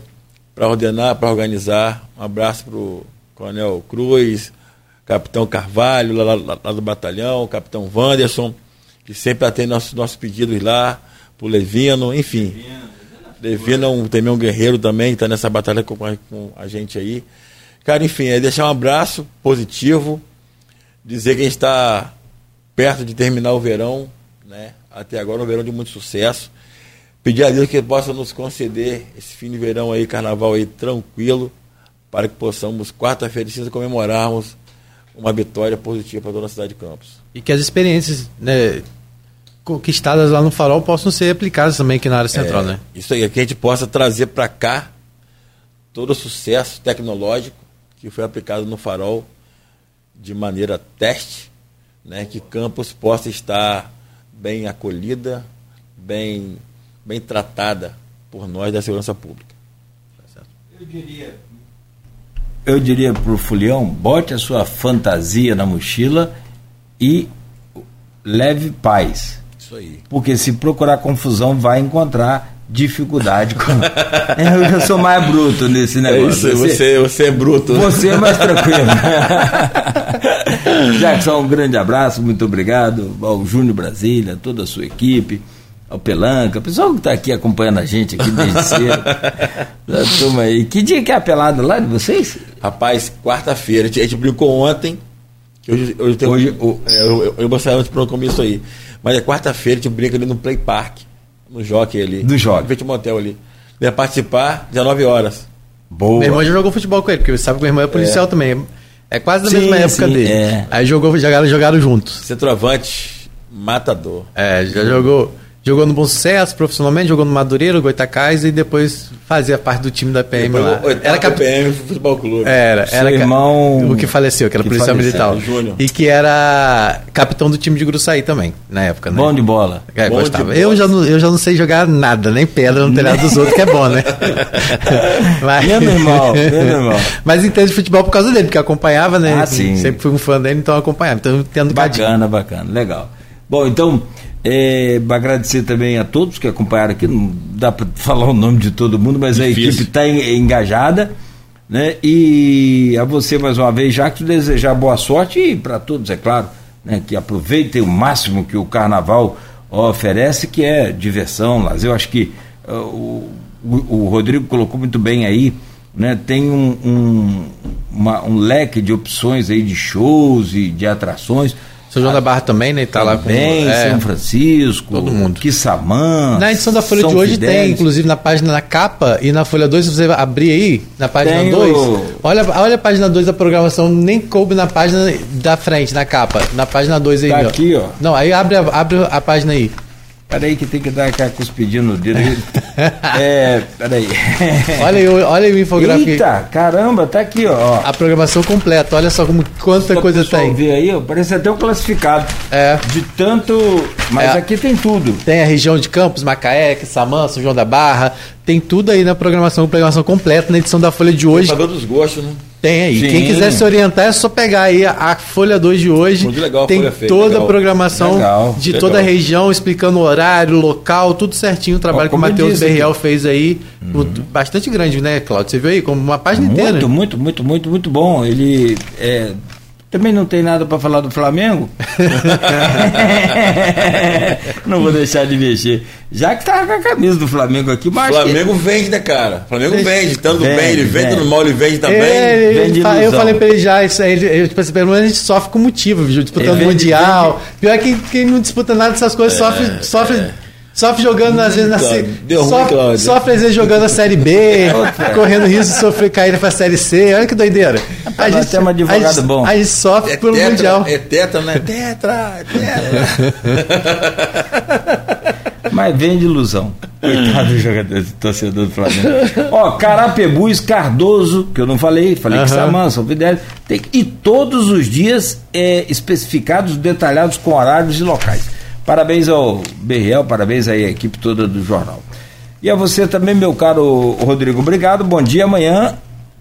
[0.57, 2.09] para ordenar, para organizar.
[2.17, 3.05] Um abraço para o
[3.35, 4.51] Coronel Cruz,
[5.05, 8.55] Capitão Carvalho, lá, lá- lá do batalhão, Capitão Wanderson,
[9.05, 10.99] que sempre atende nossos, nossos pedidos lá,
[11.37, 12.65] pro Levino, enfim.
[13.39, 17.23] Levino é um, também um guerreiro também, está nessa batalha com, com a gente aí.
[17.83, 20.19] Cara, enfim, é deixar um abraço positivo,
[21.05, 22.13] dizer que a gente está
[22.75, 24.09] perto de terminar o verão,
[24.43, 24.73] né?
[24.89, 26.49] Até agora um verão de muito sucesso.
[27.23, 31.51] Pedir a Deus que possa nos conceder esse fim de verão aí, carnaval aí tranquilo,
[32.09, 34.55] para que possamos, quarta-feira, de cinza, comemorarmos
[35.13, 37.19] uma vitória positiva para toda a cidade de Campos.
[37.33, 38.81] E que as experiências né,
[39.63, 42.79] conquistadas lá no farol possam ser aplicadas também aqui na área central, É, né?
[42.95, 44.91] Isso aí, que a gente possa trazer para cá
[45.91, 47.57] todo o sucesso tecnológico
[47.97, 49.25] que foi aplicado no farol
[50.15, 51.51] de maneira teste,
[52.05, 53.91] né, que Campos possa estar
[54.31, 55.45] bem acolhida,
[55.97, 56.57] bem,
[57.07, 57.95] bem tratada
[58.29, 59.55] por nós da segurança pública.
[62.65, 66.35] Eu diria pro Fulião, bote a sua fantasia na mochila
[66.99, 67.29] e
[68.25, 69.39] leve paz.
[69.57, 70.01] Isso aí.
[70.09, 73.55] Porque se procurar confusão, vai encontrar dificuldade.
[73.55, 73.71] Com...
[74.41, 76.49] eu já sou mais bruto nesse É negócio.
[76.49, 77.73] isso, você, você é bruto.
[77.75, 78.85] Você é mais tranquilo.
[80.99, 85.41] Jackson, um grande abraço, muito obrigado ao Júnior Brasília, toda a sua equipe,
[85.89, 89.03] ao Pelanca, o pessoal que está aqui acompanhando a gente aqui desde cedo.
[89.87, 90.65] Da turma aí.
[90.65, 92.37] Que dia que é a pelada lá de vocês?
[92.61, 94.97] Rapaz, quarta-feira, a gente- brincou ontem.
[95.61, 98.07] que Hoje, hoje tem Hoje- o, é, eu, eu, eu vou sair antes para o
[98.07, 98.61] começo aí.
[99.01, 100.97] Mas é quarta-feira, a gente brinca ali no Play Park,
[101.49, 102.23] no Jockey ali.
[102.23, 102.77] Do Jockey.
[102.81, 103.37] Ao motel ali.
[103.79, 105.47] Vai participar, 19 horas.
[105.89, 106.19] Boa.
[106.19, 108.65] Meu irmão já jogou futebol com ele, porque sabe que meu irmão é policial também.
[109.09, 110.31] É quase da Sim, mesma época sim, dele.
[110.33, 110.67] é.
[110.69, 112.13] Aí jogou, jogaram, jogaram juntos.
[112.25, 114.25] Centroavante, matador.
[114.35, 115.33] É, já jogou.
[115.67, 120.13] Jogou no Bom Sucesso profissionalmente, jogou no Madureira, Goitacás e depois fazia parte do time
[120.13, 120.81] da PM Depois, lá.
[121.03, 121.35] Era cap...
[121.37, 122.49] PM Futebol Clube.
[122.49, 125.45] Era, Seu era irmão o que faleceu, que era que policial faleceu, militar.
[125.45, 125.75] Júnior.
[125.77, 129.17] E que era capitão do time de Gruçaí também, na época, né?
[129.17, 129.83] Bom de bola.
[129.93, 130.45] É, Bom de gostava.
[130.45, 130.55] bola.
[130.55, 133.53] Eu já, não, eu já não sei jogar nada, nem pedra no telhado dos outros,
[133.53, 134.01] que é bom, né?
[135.43, 136.99] Mas, Menos mal, menos mal.
[137.25, 139.33] Mas entendo de futebol por causa dele, porque acompanhava, né?
[139.41, 139.75] Ah, sim.
[139.75, 141.19] Sempre fui um fã dele, então acompanhava.
[141.19, 142.05] Então eu entendo cadinho.
[142.05, 143.09] Bacana, bacana, legal.
[143.49, 144.01] Bom, então,
[144.49, 147.07] é, agradecer também a todos que acompanharam aqui.
[147.07, 149.69] Não dá para falar o nome de todo mundo, mas a Difícil.
[149.71, 151.11] equipe está engajada.
[151.69, 151.95] Né?
[152.01, 156.47] E a você mais uma vez, Jacques, desejar boa sorte e para todos, é claro,
[156.85, 157.01] né?
[157.05, 159.37] que aproveitem o máximo que o carnaval
[159.69, 161.89] oferece, que é diversão, lazer.
[161.89, 162.31] Eu acho que
[162.67, 163.29] uh, o,
[163.65, 165.53] o, o Rodrigo colocou muito bem aí,
[165.93, 166.17] né?
[166.25, 167.43] tem um, um,
[167.91, 171.53] uma- um leque de opções aí de shows e de atrações.
[171.97, 172.85] São João da Barra também, né?
[172.85, 173.89] Tá lá com Também, é.
[173.91, 175.39] São Francisco, todo mundo.
[175.39, 176.37] Quissamã.
[176.39, 179.43] Na edição da Folha São de hoje tem, inclusive na página na capa e na
[179.45, 183.09] Folha 2, se você abrir aí, na página Tem 2, o- olha, olha a página
[183.09, 186.41] 2 da programação, nem coube na página da frente, na capa.
[186.53, 187.47] Na página 2 aí, Tá ó.
[187.47, 187.83] aqui, ó.
[187.99, 189.71] Não, aí abre, abre a página aí.
[190.29, 192.19] Peraí que tem que dar aquela cuspidinha no dedo.
[193.17, 194.07] é, peraí.
[194.83, 196.09] Olha aí, olha aí o infográfico.
[196.09, 197.79] Eita, caramba, tá aqui, ó.
[197.83, 200.53] A programação completa, olha só como, quanta Pra coisa tem.
[200.53, 202.25] ver aí, ó, parece até um classificado.
[202.51, 202.77] É.
[202.91, 203.87] De tanto.
[204.11, 204.37] Mas É.
[204.39, 205.13] aqui tem tudo.
[205.23, 208.13] Tem a região de Campos, Macaé, Samã, São João da Barra.
[208.45, 211.47] Tem tudo aí na programação, programação completa na edição da Folha de hoje.
[211.47, 212.31] Saber dos gostos, né?
[212.67, 212.99] Tem aí.
[212.99, 213.07] Sim.
[213.07, 216.25] Quem quiser se orientar é só pegar aí a, Folha 2 de hoje.
[216.25, 217.43] Muito legal Tem Folha toda legal.
[217.43, 218.81] a programação Legal, de legal.
[218.89, 221.77] toda a região, explicando o horário, local, tudo certinho.
[221.77, 222.67] O trabalho Ó, que o como eu Matheus Uhum.
[222.67, 223.59] Berriel fez aí.
[223.93, 225.49] o- Bastante grande, né, Claudio?
[225.51, 225.81] Você viu aí?
[225.81, 226.71] Como uma página inteira.
[226.71, 228.25] Muito, muito, muito, muito, muito bom.
[228.25, 229.31] Ele é,
[229.89, 231.69] também não tem nada para falar do Flamengo.
[234.65, 235.83] não vou deixar de mexer.
[236.11, 239.45] Já que tava com a camisa do Flamengo aqui, mas Flamengo vende, né, cara?
[239.47, 240.17] Flamengo vende.
[240.17, 241.15] Tanto Vende, bem, ele vende, vende.
[241.15, 241.99] tanto mal, ele vende também.
[242.01, 243.19] É, ele- vende fa- eu ilusão.
[243.19, 245.49] falei pra ele já, isso aí, ele, eu, tipo assim, pelo menos a gente sofre
[245.51, 246.21] com motivo, viu?
[246.23, 247.41] disputando Ele vende- Mundial.
[247.59, 250.17] Pior que quem não disputa nada dessas coisas sofre, sofre,
[250.77, 252.11] sofre jogando às vezes na Claudio, C.
[252.23, 254.67] deu ruim, Sofre, às vezes jogando a Série B,
[255.15, 257.15] correndo risco de sofrer cair pra Série C.
[257.15, 257.81] Olha que doideira.
[258.05, 259.45] Rapaz, nós temos um advogado a gente, bom.
[259.45, 260.83] A gente sofre É pelo tetra, Mundial.
[260.87, 261.59] é tetra, né?
[261.65, 263.77] Tetra, é tetra.
[265.71, 266.73] Mas vende ilusão.
[267.01, 269.07] Coitado do jogador, do torcedor do Flamengo.
[269.51, 273.37] Ó, Carapebus, Cardoso, que eu não falei, falei que Saman, São Fidel,
[273.67, 278.56] tem, e todos os dias é, especificados, detalhados com horários e locais.
[278.87, 282.01] Parabéns ao Berriel, parabéns aí à equipe toda do jornal.
[282.63, 285.43] E a você também, meu caro Rodrigo, obrigado, bom dia.
[285.43, 285.93] Amanhã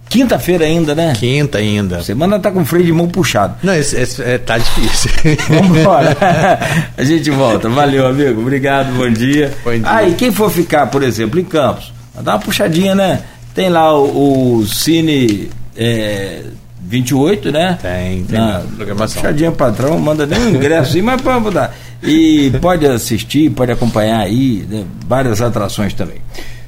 [0.08, 1.14] Quinta-feira ainda, né?
[1.18, 2.00] Quinta ainda.
[2.04, 3.56] Semana tá com freio de mão puxado.
[3.64, 5.10] Não, esse, esse, é, tá difícil.
[5.50, 6.16] Vamos embora.
[6.96, 7.68] A gente volta.
[7.68, 8.40] Valeu, amigo.
[8.40, 9.52] Obrigado, bom dia.
[9.64, 9.82] Bom dia.
[9.84, 11.92] Ah, e quem for ficar, por exemplo, em Campos,
[12.22, 13.24] dá uma puxadinha, né?
[13.52, 16.42] Tem lá o, o Cine é,
[16.80, 17.76] 28, né?
[17.82, 18.38] Tem, tem.
[18.38, 19.20] Na, programação.
[19.20, 21.74] Puxadinha patrão, manda nem um ingresso mas vamos dar.
[22.02, 24.84] E pode assistir, pode acompanhar aí, né?
[25.06, 26.18] várias atrações também.